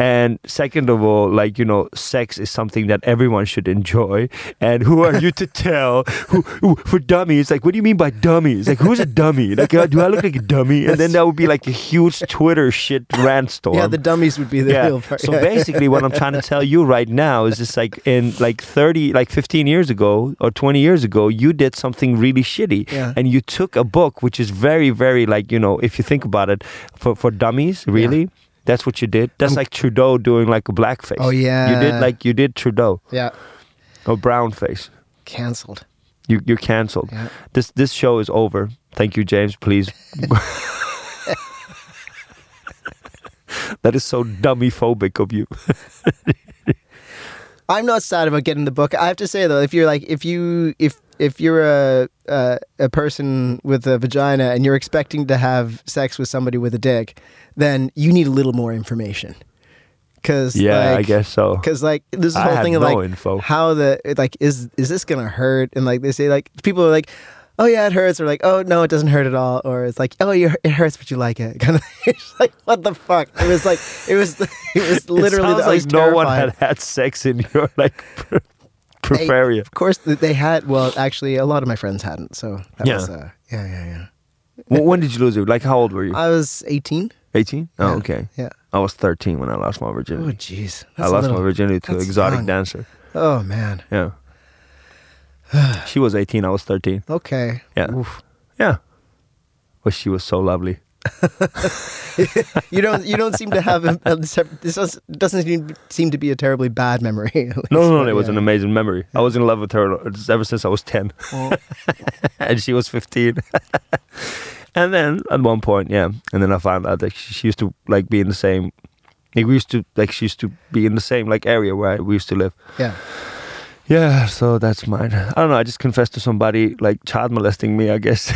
And 0.00 0.38
second 0.46 0.88
of 0.88 1.02
all, 1.02 1.28
like 1.30 1.58
you 1.58 1.64
know, 1.64 1.88
sex 1.94 2.38
is 2.38 2.50
something 2.50 2.86
that 2.88 3.00
everyone 3.04 3.44
should 3.44 3.68
enjoy. 3.68 4.28
And 4.60 4.82
who 4.82 5.04
are 5.04 5.16
you 5.18 5.30
to 5.32 5.46
tell? 5.46 6.04
Who, 6.30 6.40
who 6.42 6.76
for 6.90 6.98
dummies? 6.98 7.50
Like, 7.50 7.64
what 7.64 7.72
do 7.72 7.76
you 7.76 7.82
mean 7.82 7.96
by 7.96 8.10
dummies? 8.10 8.66
Like, 8.68 8.78
who's 8.78 9.00
a 9.00 9.06
dummy? 9.06 9.54
Like, 9.54 9.74
uh, 9.74 9.86
do 9.86 10.00
I 10.00 10.08
look 10.08 10.22
like 10.24 10.36
a 10.36 10.40
dummy? 10.40 10.86
And 10.86 10.96
then 10.98 11.12
that 11.12 11.26
would 11.26 11.36
be 11.36 11.46
like 11.46 11.66
a 11.66 11.70
huge 11.70 12.20
Twitter 12.28 12.70
shit 12.70 13.04
rant 13.18 13.50
storm. 13.50 13.76
Yeah, 13.76 13.86
the 13.88 13.98
dummies 13.98 14.38
would 14.38 14.48
be 14.50 14.62
the 14.62 14.72
real 14.72 15.00
part. 15.02 15.20
So 15.20 15.32
basically, 15.32 15.88
what 15.88 16.02
I'm 16.04 16.12
trying 16.12 16.32
to 16.32 16.42
tell 16.42 16.62
you 16.62 16.84
right 16.84 17.08
now 17.08 17.44
is 17.44 17.58
just 17.58 17.76
like 17.76 18.00
in 18.06 18.32
like 18.40 18.62
30, 18.62 19.12
like 19.12 19.28
15 19.28 19.66
years 19.66 19.90
ago 19.90 20.34
or 20.40 20.50
20 20.50 20.80
years 20.80 21.04
ago, 21.04 21.28
you 21.28 21.52
did 21.52 21.74
something 21.76 22.16
really 22.16 22.42
shitty, 22.42 22.90
Yeah. 22.90 23.12
and 23.16 23.28
you 23.28 23.40
took 23.42 23.76
a 23.76 23.84
book 23.84 24.22
which 24.22 24.40
is 24.40 24.50
very, 24.50 24.90
very 24.90 25.26
like 25.26 25.52
you 25.52 25.58
know, 25.58 25.78
if 25.80 25.98
you 25.98 26.04
think 26.04 26.24
about 26.24 26.48
it, 26.48 26.64
for 26.96 27.14
for 27.14 27.30
dummies, 27.30 27.84
really. 27.86 28.28
That's 28.70 28.86
what 28.86 29.02
you 29.02 29.08
did. 29.08 29.32
That's 29.38 29.56
like 29.56 29.70
Trudeau 29.70 30.16
doing 30.16 30.46
like 30.46 30.68
a 30.68 30.72
blackface. 30.72 31.16
Oh, 31.18 31.30
yeah. 31.30 31.74
you 31.74 31.80
did 31.80 32.00
like 32.00 32.24
you 32.24 32.32
did 32.32 32.54
Trudeau 32.54 33.00
yeah, 33.10 33.30
or 34.06 34.16
brown 34.16 34.52
face. 34.52 34.90
cancelled. 35.24 35.84
You 36.28 36.40
you're 36.46 36.56
cancelled. 36.56 37.08
Yeah. 37.10 37.30
This 37.52 37.72
this 37.72 37.90
show 37.90 38.20
is 38.20 38.30
over. 38.30 38.70
Thank 38.92 39.16
you, 39.16 39.24
James. 39.24 39.56
Please. 39.56 39.90
that 43.82 43.96
is 43.96 44.04
so 44.04 44.22
dummy 44.22 44.70
phobic 44.70 45.18
of 45.18 45.32
you. 45.32 45.48
I'm 47.68 47.86
not 47.86 48.04
sad 48.04 48.28
about 48.28 48.44
getting 48.44 48.66
the 48.66 48.70
book. 48.70 48.94
I 48.94 49.08
have 49.08 49.16
to 49.16 49.26
say 49.26 49.48
though, 49.48 49.60
if 49.60 49.74
you're 49.74 49.86
like, 49.86 50.04
if 50.04 50.24
you 50.24 50.74
if 50.78 51.00
if 51.18 51.40
you're 51.40 51.64
a 51.64 52.08
a, 52.28 52.60
a 52.78 52.88
person 52.88 53.60
with 53.64 53.84
a 53.88 53.98
vagina 53.98 54.50
and 54.50 54.64
you're 54.64 54.76
expecting 54.76 55.26
to 55.26 55.36
have 55.36 55.82
sex 55.86 56.20
with 56.20 56.28
somebody 56.28 56.56
with 56.56 56.72
a 56.72 56.78
dick, 56.78 57.20
then 57.56 57.90
you 57.94 58.12
need 58.12 58.26
a 58.26 58.30
little 58.30 58.52
more 58.52 58.72
information. 58.72 59.34
Because 60.16 60.54
Yeah, 60.54 60.90
like, 60.90 60.98
I 60.98 61.02
guess 61.02 61.28
so. 61.28 61.56
Because 61.56 61.82
like 61.82 62.02
this 62.10 62.34
whole 62.34 62.62
thing 62.62 62.74
of 62.74 62.82
no 62.82 62.94
like 62.94 63.04
info. 63.06 63.38
how 63.38 63.72
the 63.74 63.98
like 64.18 64.36
is 64.40 64.68
is 64.76 64.88
this 64.88 65.04
gonna 65.04 65.28
hurt? 65.28 65.70
And 65.74 65.84
like 65.86 66.02
they 66.02 66.12
say 66.12 66.28
like 66.28 66.50
people 66.62 66.84
are 66.84 66.90
like. 66.90 67.08
Oh 67.58 67.66
yeah, 67.66 67.86
it 67.86 67.92
hurts, 67.92 68.18
or 68.18 68.24
like, 68.24 68.40
oh 68.42 68.62
no, 68.62 68.82
it 68.84 68.88
doesn't 68.88 69.08
hurt 69.08 69.26
at 69.26 69.34
all, 69.34 69.60
or 69.66 69.84
it's 69.84 69.98
like, 69.98 70.16
oh, 70.18 70.30
you 70.30 70.48
it 70.64 70.70
hurts, 70.70 70.96
but 70.96 71.10
you 71.10 71.18
like 71.18 71.38
it. 71.40 71.60
Kind 71.60 71.76
of, 71.76 71.82
it's 72.06 72.32
like, 72.40 72.54
what 72.64 72.82
the 72.84 72.94
fuck? 72.94 73.28
It 73.38 73.46
was 73.46 73.66
like, 73.66 73.78
it 74.08 74.14
was, 74.14 74.40
it 74.74 74.88
was 74.88 75.10
literally. 75.10 75.52
it 75.52 75.56
was 75.56 75.66
like 75.66 75.92
no 75.92 76.10
one 76.14 76.26
had 76.26 76.54
had 76.56 76.80
sex 76.80 77.26
in 77.26 77.40
your 77.52 77.70
like 77.76 78.02
pr- 79.02 79.14
They- 79.14 79.58
Of 79.58 79.72
course, 79.72 79.98
they 79.98 80.32
had. 80.32 80.68
Well, 80.68 80.94
actually, 80.96 81.36
a 81.36 81.44
lot 81.44 81.62
of 81.62 81.68
my 81.68 81.76
friends 81.76 82.02
hadn't. 82.02 82.34
So 82.34 82.62
that 82.78 82.86
Yeah. 82.86 82.94
was, 82.94 83.10
uh, 83.10 83.28
yeah, 83.52 83.66
yeah, 83.66 83.84
yeah. 83.84 84.06
Wh- 84.78 84.86
when 84.86 85.00
did 85.00 85.12
you 85.12 85.20
lose 85.20 85.36
it? 85.36 85.46
Like 85.46 85.62
how 85.62 85.78
old 85.78 85.92
were 85.92 86.04
you? 86.04 86.14
I 86.14 86.30
was 86.30 86.64
18. 86.66 87.10
18? 87.34 87.68
Oh, 87.78 87.86
yeah. 87.88 87.94
okay. 87.96 88.28
Yeah. 88.36 88.48
I 88.72 88.78
was 88.78 88.92
13 88.94 89.38
when 89.38 89.48
I 89.50 89.56
lost 89.56 89.80
my 89.80 89.92
virginity. 89.92 90.28
Oh, 90.28 90.32
jeez. 90.32 90.84
I 90.98 91.06
lost 91.08 91.22
little- 91.22 91.36
my 91.38 91.42
virginity 91.42 91.80
to 91.80 91.92
that's 91.92 92.04
exotic 92.04 92.38
young. 92.38 92.46
dancer. 92.46 92.86
Oh 93.14 93.42
man. 93.42 93.82
Yeah. 93.90 94.10
she 95.86 95.98
was 95.98 96.14
18, 96.14 96.44
I 96.44 96.50
was 96.50 96.62
13. 96.62 97.04
Okay. 97.10 97.62
Yeah. 97.76 97.90
Oof. 97.92 98.22
Yeah. 98.58 98.76
But 99.82 99.94
she 99.94 100.08
was 100.08 100.22
so 100.24 100.38
lovely. 100.40 100.78
You 102.70 102.82
don't. 102.82 103.06
You 103.06 103.16
don't 103.16 103.34
seem 103.34 103.50
to 103.52 103.60
have. 103.62 103.84
A, 103.86 103.98
a, 104.04 104.16
this 104.16 104.34
does- 104.74 105.00
doesn't 105.10 105.42
seem, 105.44 105.74
seem 105.88 106.10
to 106.10 106.18
be 106.18 106.30
a 106.30 106.36
terribly 106.36 106.68
bad 106.68 107.00
memory. 107.00 107.30
least, 107.34 107.70
No, 107.70 107.80
no, 107.88 108.02
no, 108.02 108.08
it 108.08 108.14
was 108.14 108.28
an 108.28 108.36
amazing 108.36 108.74
memory. 108.74 109.06
I 109.14 109.20
was 109.22 109.36
in 109.36 109.46
love 109.46 109.60
with 109.60 109.72
her 109.72 109.98
ever 110.28 110.44
since 110.44 110.64
I 110.66 110.68
was 110.68 110.82
10. 110.82 111.12
Oh. 111.32 111.52
and 112.38 112.62
she 112.62 112.74
was 112.74 112.88
15. 112.88 113.38
and 114.74 114.92
then 114.94 115.20
at 115.30 115.40
one 115.40 115.60
point, 115.60 115.90
yeah. 115.90 116.10
And 116.32 116.42
then 116.42 116.52
I 116.52 116.58
found 116.58 116.86
out 116.86 117.00
that 117.00 117.14
she, 117.14 117.34
she 117.34 117.48
used 117.48 117.58
to 117.58 117.72
like 117.88 118.08
be 118.08 118.20
in 118.20 118.28
the 118.28 118.34
same, 118.34 118.72
like 119.34 119.46
we 119.46 119.54
used 119.54 119.70
to, 119.70 119.84
like 119.96 120.12
she 120.12 120.24
used 120.26 120.40
to 120.40 120.50
be 120.72 120.86
in 120.86 120.94
the 120.94 121.00
same 121.00 121.28
like 121.28 121.46
area 121.46 121.74
where 121.74 122.02
we 122.02 122.14
used 122.14 122.28
to 122.28 122.34
live. 122.34 122.52
Yeah. 122.78 122.94
Yeah, 123.86 124.26
so 124.26 124.58
that's 124.60 124.86
mine. 124.86 125.12
I 125.12 125.32
don't 125.32 125.50
know. 125.50 125.56
I 125.56 125.64
just 125.64 125.80
confessed 125.80 126.14
to 126.14 126.20
somebody 126.20 126.76
like 126.80 127.04
child 127.06 127.32
molesting 127.32 127.76
me, 127.76 127.90
I 127.90 127.98
guess. 127.98 128.32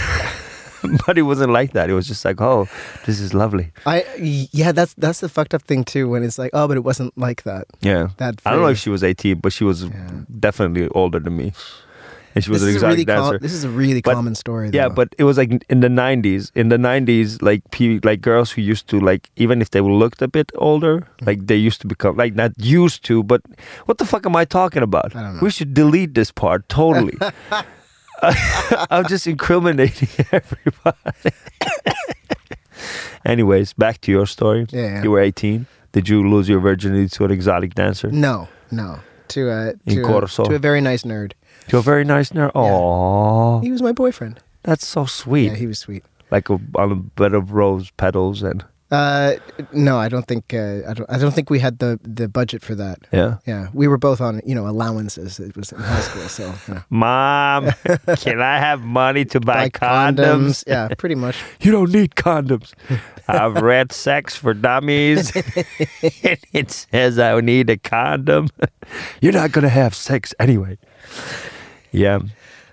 but 1.07 1.17
it 1.17 1.23
wasn't 1.23 1.53
like 1.53 1.73
that. 1.75 1.89
It 1.89 1.95
was 1.95 2.09
just 2.09 2.25
like, 2.25 2.41
oh, 2.41 2.67
this 3.07 3.21
is 3.21 3.33
lovely. 3.35 3.71
I. 3.87 4.05
Yeah. 4.19 4.73
That's 4.73 4.95
that's 4.95 5.21
the 5.21 5.29
fucked 5.29 5.55
up 5.55 5.63
thing 5.63 5.85
too. 5.85 6.09
When 6.09 6.25
it's 6.25 6.39
like, 6.41 6.51
oh, 6.55 6.67
but 6.67 6.77
it 6.77 6.83
wasn't 6.85 7.17
like 7.17 7.45
that. 7.45 7.67
Yeah. 7.83 8.09
That. 8.17 8.41
I 8.45 8.51
don't 8.51 8.63
know 8.63 8.69
if 8.69 8.79
she 8.79 8.91
was 8.91 9.05
18, 9.05 9.39
but 9.39 9.53
she 9.53 9.63
was 9.63 9.85
Yeah. 9.85 10.11
definitely 10.41 10.89
older 10.89 11.21
than 11.21 11.37
me. 11.37 11.53
And 12.35 12.43
she 12.45 12.51
was 12.51 12.63
This 12.63 12.71
an 12.71 12.77
is 12.77 12.83
a 12.83 12.87
exotic 12.87 12.95
really 12.97 13.05
dancer. 13.05 13.39
com- 13.39 13.43
This 13.43 13.53
is 13.53 13.65
a 13.65 13.69
really 13.71 14.01
But- 14.03 14.15
common 14.15 14.35
story. 14.35 14.71
Yeah, 14.73 14.89
but 14.89 15.15
it 15.19 15.25
was 15.25 15.37
like 15.39 15.65
in 15.71 15.81
the 15.81 15.89
nineties. 15.89 16.51
In 16.55 16.69
the 16.69 16.79
nineties, 16.79 17.41
like 17.43 17.63
pe- 17.71 18.01
like 18.03 18.21
girls 18.21 18.51
who 18.53 18.63
used 18.63 18.89
to 18.89 18.99
like 19.01 19.31
even 19.37 19.61
if 19.63 19.71
they 19.71 19.81
looked 19.81 20.21
a 20.23 20.29
bit 20.29 20.51
older, 20.57 20.95
Mm-hmm. 21.01 21.27
like 21.27 21.47
they 21.47 21.57
used 21.57 21.81
to 21.83 21.87
become 21.87 22.17
like 22.17 22.35
not 22.35 22.53
used 22.59 23.05
to, 23.05 23.23
but 23.23 23.41
what 23.87 23.99
the 23.99 24.05
fuck 24.05 24.27
am 24.27 24.35
I 24.37 24.45
talking 24.45 24.83
about? 24.83 25.15
I 25.17 25.23
don't 25.23 25.35
know. 25.37 25.41
We 25.43 25.51
should 25.51 25.75
delete 25.75 26.15
this 26.15 26.31
part 26.33 26.69
totally. 26.69 27.17
I'm 28.91 29.07
just 29.07 29.27
incriminating 29.27 30.09
everybody. 30.33 31.31
Anyways, 33.25 33.73
back 33.75 34.01
to 34.03 34.13
your 34.13 34.27
story. 34.27 34.67
Yeah. 34.71 35.03
You 35.03 35.11
were 35.13 35.21
18. 35.21 35.67
Did 35.93 36.09
you 36.09 36.29
lose 36.29 36.49
your 36.49 36.61
virginity 36.61 37.09
to 37.09 37.25
an 37.25 37.31
exotic 37.31 37.75
dancer? 37.75 38.11
no, 38.11 38.49
no. 38.71 38.99
To 39.29 39.49
a 39.51 39.73
to 39.89 40.03
a, 40.05 40.27
to 40.27 40.55
a 40.55 40.59
very 40.59 40.83
nice 40.83 41.03
nerd. 41.03 41.33
You're 41.69 41.83
very 41.83 42.05
nice 42.05 42.31
nerd. 42.31 42.53
Aww, 42.53 43.63
He 43.63 43.71
was 43.71 43.83
my 43.83 43.93
boyfriend. 43.93 44.41
that's 44.63 44.87
so 44.87 45.07
sweet. 45.07 45.47
Yeah, 45.53 45.55
he 45.57 45.67
was 45.67 45.79
sweet. 45.79 46.05
like 46.31 46.49
a, 46.51 46.59
on 46.77 46.93
a 46.93 46.97
bed 46.97 47.35
of 47.35 47.53
rose 47.53 47.91
petals 47.93 48.43
and 48.43 48.65
Uh, 48.91 49.35
no, 49.73 49.99
I 49.99 50.09
don't 50.09 50.27
think 50.29 50.53
uh, 50.55 50.83
I 50.87 50.93
don't. 50.95 51.09
I 51.11 51.19
don't 51.19 51.35
think 51.35 51.51
we 51.51 51.59
had 51.59 51.79
the 51.81 51.99
the 52.19 52.29
budget 52.29 52.63
for 52.63 52.77
that. 52.77 52.99
yeah. 53.13 53.39
Yeah, 53.47 53.69
we 53.73 53.89
were 53.89 53.99
both 53.99 54.21
on 54.21 54.41
you 54.47 54.55
know 54.55 54.69
allowances. 54.69 55.41
It 55.41 55.57
was 55.57 55.73
in 55.73 55.81
high 55.81 56.01
school, 56.05 56.29
so 56.29 56.45
you 56.69 56.75
know. 56.75 56.83
Mom, 56.91 57.73
can 58.23 58.39
I 58.41 58.59
have 58.61 58.85
money 58.85 59.25
to 59.35 59.41
buy, 59.41 59.69
condoms? 59.71 60.63
Yeah, 60.67 60.89
pretty 60.97 61.17
much. 61.17 61.37
You 61.65 61.73
don't 61.73 61.91
need 61.91 62.15
condoms. 62.15 62.73
I've 63.27 63.57
read 63.63 63.91
Sex 63.91 64.37
for 64.37 64.55
Dummies. 64.55 65.33
and 66.23 66.39
it 66.53 66.71
says 66.71 67.19
I 67.19 67.41
need 67.41 67.71
a 67.71 67.79
condom. 67.79 68.49
You're 69.21 69.33
not 69.43 69.51
going 69.51 69.65
to 69.65 69.75
have 69.83 69.95
sex 69.95 70.35
anyway. 70.39 70.77
Yeah. 71.95 72.19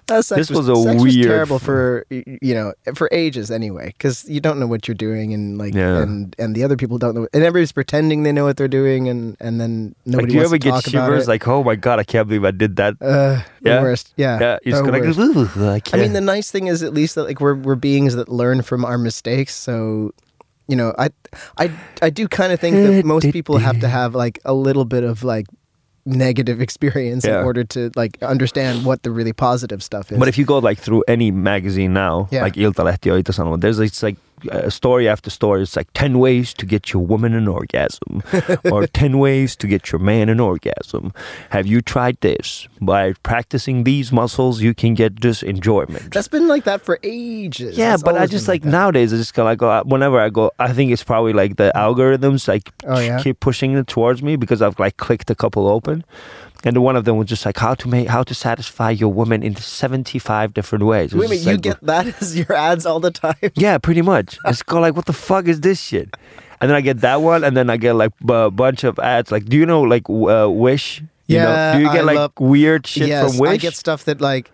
Uh, 0.09 0.21
This 0.35 0.49
was 0.51 0.67
a 0.67 0.75
sex 0.75 1.01
weird- 1.01 1.23
terrible 1.27 1.57
for 1.59 2.03
you 2.09 2.53
know 2.53 2.73
for 2.95 3.07
ages 3.13 3.47
anyway 3.49 3.93
because 3.95 4.27
you 4.27 4.41
don't 4.41 4.59
know 4.59 4.67
what 4.67 4.85
you're 4.87 4.95
doing 5.07 5.31
and 5.33 5.57
like 5.57 5.73
Yeah. 5.73 6.01
and 6.03 6.35
and 6.37 6.53
the 6.53 6.65
other 6.65 6.75
people 6.75 6.97
don't 6.97 7.15
know 7.15 7.27
and 7.31 7.43
everybody's 7.43 7.71
pretending 7.71 8.23
they 8.23 8.33
know 8.33 8.43
what 8.43 8.57
they're 8.57 8.67
doing 8.67 9.07
and 9.07 9.37
and 9.39 9.61
then 9.61 9.95
nobody 10.05 10.25
like, 10.25 10.27
do 10.27 10.33
you 10.35 10.41
wants 10.41 10.51
ever 10.51 10.57
get 10.57 10.91
shivers? 10.91 11.27
Like, 11.29 11.47
oh 11.47 11.63
my 11.63 11.75
God, 11.79 11.99
I 11.99 12.03
can't 12.03 12.27
believe 12.27 12.43
I 12.43 12.51
did 12.51 12.75
that. 12.75 12.95
uh, 12.99 13.39
Yeah? 13.63 13.79
worst. 13.81 14.11
Yeah, 14.17 14.35
yeah. 14.41 14.57
You're 14.65 14.73
just 14.73 14.83
going 14.83 14.99
worst. 15.05 15.55
like, 15.55 15.93
I 15.93 15.97
mean, 15.97 16.11
the 16.11 16.19
nice 16.19 16.51
thing 16.51 16.67
is 16.67 16.83
at 16.83 16.93
least 16.93 17.15
that 17.15 17.23
like 17.23 17.39
we're 17.39 17.55
we're 17.55 17.79
beings 17.79 18.15
that 18.15 18.27
learn 18.27 18.63
from 18.63 18.83
our 18.83 18.97
mistakes. 18.97 19.55
So, 19.55 20.11
you 20.67 20.75
know, 20.75 20.91
I 20.99 21.07
I 21.57 21.71
I 22.01 22.09
do 22.09 22.27
kind 22.27 22.51
of 22.51 22.59
think 22.59 22.75
that 22.75 23.05
most 23.05 23.31
people 23.31 23.59
have 23.59 23.79
to 23.79 23.87
have 23.99 24.13
like 24.13 24.39
a 24.43 24.53
little 24.53 24.83
bit 24.83 25.05
of 25.05 25.23
like 25.23 25.45
negative 26.05 26.61
experience 26.61 27.25
Yeah. 27.25 27.39
in 27.39 27.45
order 27.45 27.63
to 27.63 27.91
like 27.95 28.17
understand 28.23 28.85
what 28.85 29.03
the 29.03 29.11
really 29.11 29.33
positive 29.33 29.83
stuff 29.83 30.11
is. 30.11 30.17
But 30.17 30.27
if 30.27 30.37
you 30.37 30.45
go 30.45 30.57
like 30.59 30.79
through 30.79 31.03
any 31.07 31.31
magazine 31.31 31.93
now, 31.93 32.27
Yeah. 32.31 32.41
like 32.43 32.55
Iltalehti 32.55 33.11
or 33.11 33.21
Ilta-Sanomat, 33.21 33.61
there's 33.61 33.79
it's 33.79 34.01
like 34.03 34.17
uh, 34.51 34.69
story 34.69 35.07
after 35.07 35.29
story. 35.29 35.61
It's 35.61 35.75
like 35.75 35.91
ten 35.93 36.19
ways 36.19 36.53
to 36.55 36.65
get 36.65 36.93
your 36.93 37.05
woman 37.05 37.33
an 37.33 37.47
orgasm, 37.47 38.23
or 38.71 38.87
ten 38.87 39.19
ways 39.19 39.55
to 39.57 39.67
get 39.67 39.91
your 39.91 39.99
man 39.99 40.29
an 40.29 40.39
orgasm. 40.39 41.13
Have 41.49 41.67
you 41.67 41.81
tried 41.81 42.17
this? 42.21 42.67
By 42.81 43.13
practicing 43.23 43.83
these 43.83 44.11
muscles, 44.11 44.61
you 44.61 44.73
can 44.73 44.93
get 44.95 45.21
this 45.21 45.43
enjoyment. 45.43 46.13
that's 46.13 46.27
been 46.27 46.47
like 46.47 46.63
that 46.63 46.81
for 46.81 46.97
ages. 47.03 47.77
yeah, 47.77 47.93
It's 47.93 48.03
but 48.03 48.15
I 48.17 48.25
just 48.25 48.47
been 48.47 48.53
like 48.55 48.65
nowadays 48.65 49.13
I 49.13 49.17
just 49.17 49.33
go 49.33 49.43
like 49.43 49.61
uh, 49.61 49.83
whenever 49.83 50.19
I 50.19 50.29
go, 50.29 50.51
I 50.59 50.73
think 50.73 50.91
it's 50.91 51.03
probably 51.03 51.33
like 51.33 51.57
the 51.57 51.71
algorithms 51.75 52.47
like 52.47 52.71
Oh, 52.85 52.99
yeah? 52.99 53.19
keep 53.21 53.39
pushing 53.39 53.73
it 53.73 53.87
towards 53.87 54.23
me 54.23 54.35
because 54.35 54.61
I've 54.61 54.79
like 54.79 54.97
clicked 54.97 55.29
a 55.29 55.35
couple 55.35 55.67
open, 55.67 56.03
and 56.63 56.77
one 56.83 56.95
of 56.95 57.05
them 57.05 57.17
was 57.17 57.27
just 57.27 57.45
like 57.45 57.57
how 57.57 57.73
to 57.75 57.87
make 57.87 58.07
how 58.07 58.23
to 58.23 58.33
satisfy 58.33 58.89
your 58.91 59.09
woman 59.13 59.43
in 59.43 59.55
seventy 59.55 60.19
five 60.19 60.53
different 60.53 60.85
ways. 60.85 61.13
It 61.13 61.17
Wait 61.17 61.25
a 61.25 61.29
minute, 61.29 61.45
you 61.45 61.51
like, 61.53 61.61
get 61.61 61.81
that 61.85 62.07
as 62.21 62.37
your 62.37 62.53
ads 62.53 62.85
all 62.85 62.99
the 62.99 63.11
time? 63.11 63.35
yeah, 63.55 63.77
pretty 63.77 64.01
much. 64.01 64.37
It's 64.45 64.63
go 64.63 64.79
like 64.79 64.95
what 64.95 65.05
the 65.05 65.13
fuck 65.13 65.47
is 65.47 65.61
this 65.61 65.79
shit, 65.81 66.09
and 66.59 66.69
then 66.69 66.75
I 66.75 66.81
get 66.81 66.99
that 67.01 67.21
one, 67.21 67.43
and 67.43 67.55
then 67.57 67.69
I 67.69 67.77
get 67.77 67.93
like 67.93 68.11
a 68.29 68.51
bunch 68.51 68.83
of 68.83 68.99
ads. 68.99 69.31
Like, 69.31 69.45
do 69.45 69.57
you 69.57 69.65
know 69.65 69.81
like 69.81 70.09
uh, 70.09 70.49
Wish? 70.49 71.01
You 71.27 71.37
know, 71.37 71.49
Yeah, 71.49 71.73
do 71.73 71.79
you 71.79 71.91
get 71.91 72.01
I 72.01 72.01
like 72.01 72.15
love- 72.17 72.33
weird 72.39 72.85
shit 72.85 73.07
yes, 73.07 73.31
from 73.31 73.39
Wish? 73.39 73.51
I 73.51 73.57
get 73.57 73.73
stuff 73.75 74.03
that 74.05 74.19
like 74.19 74.51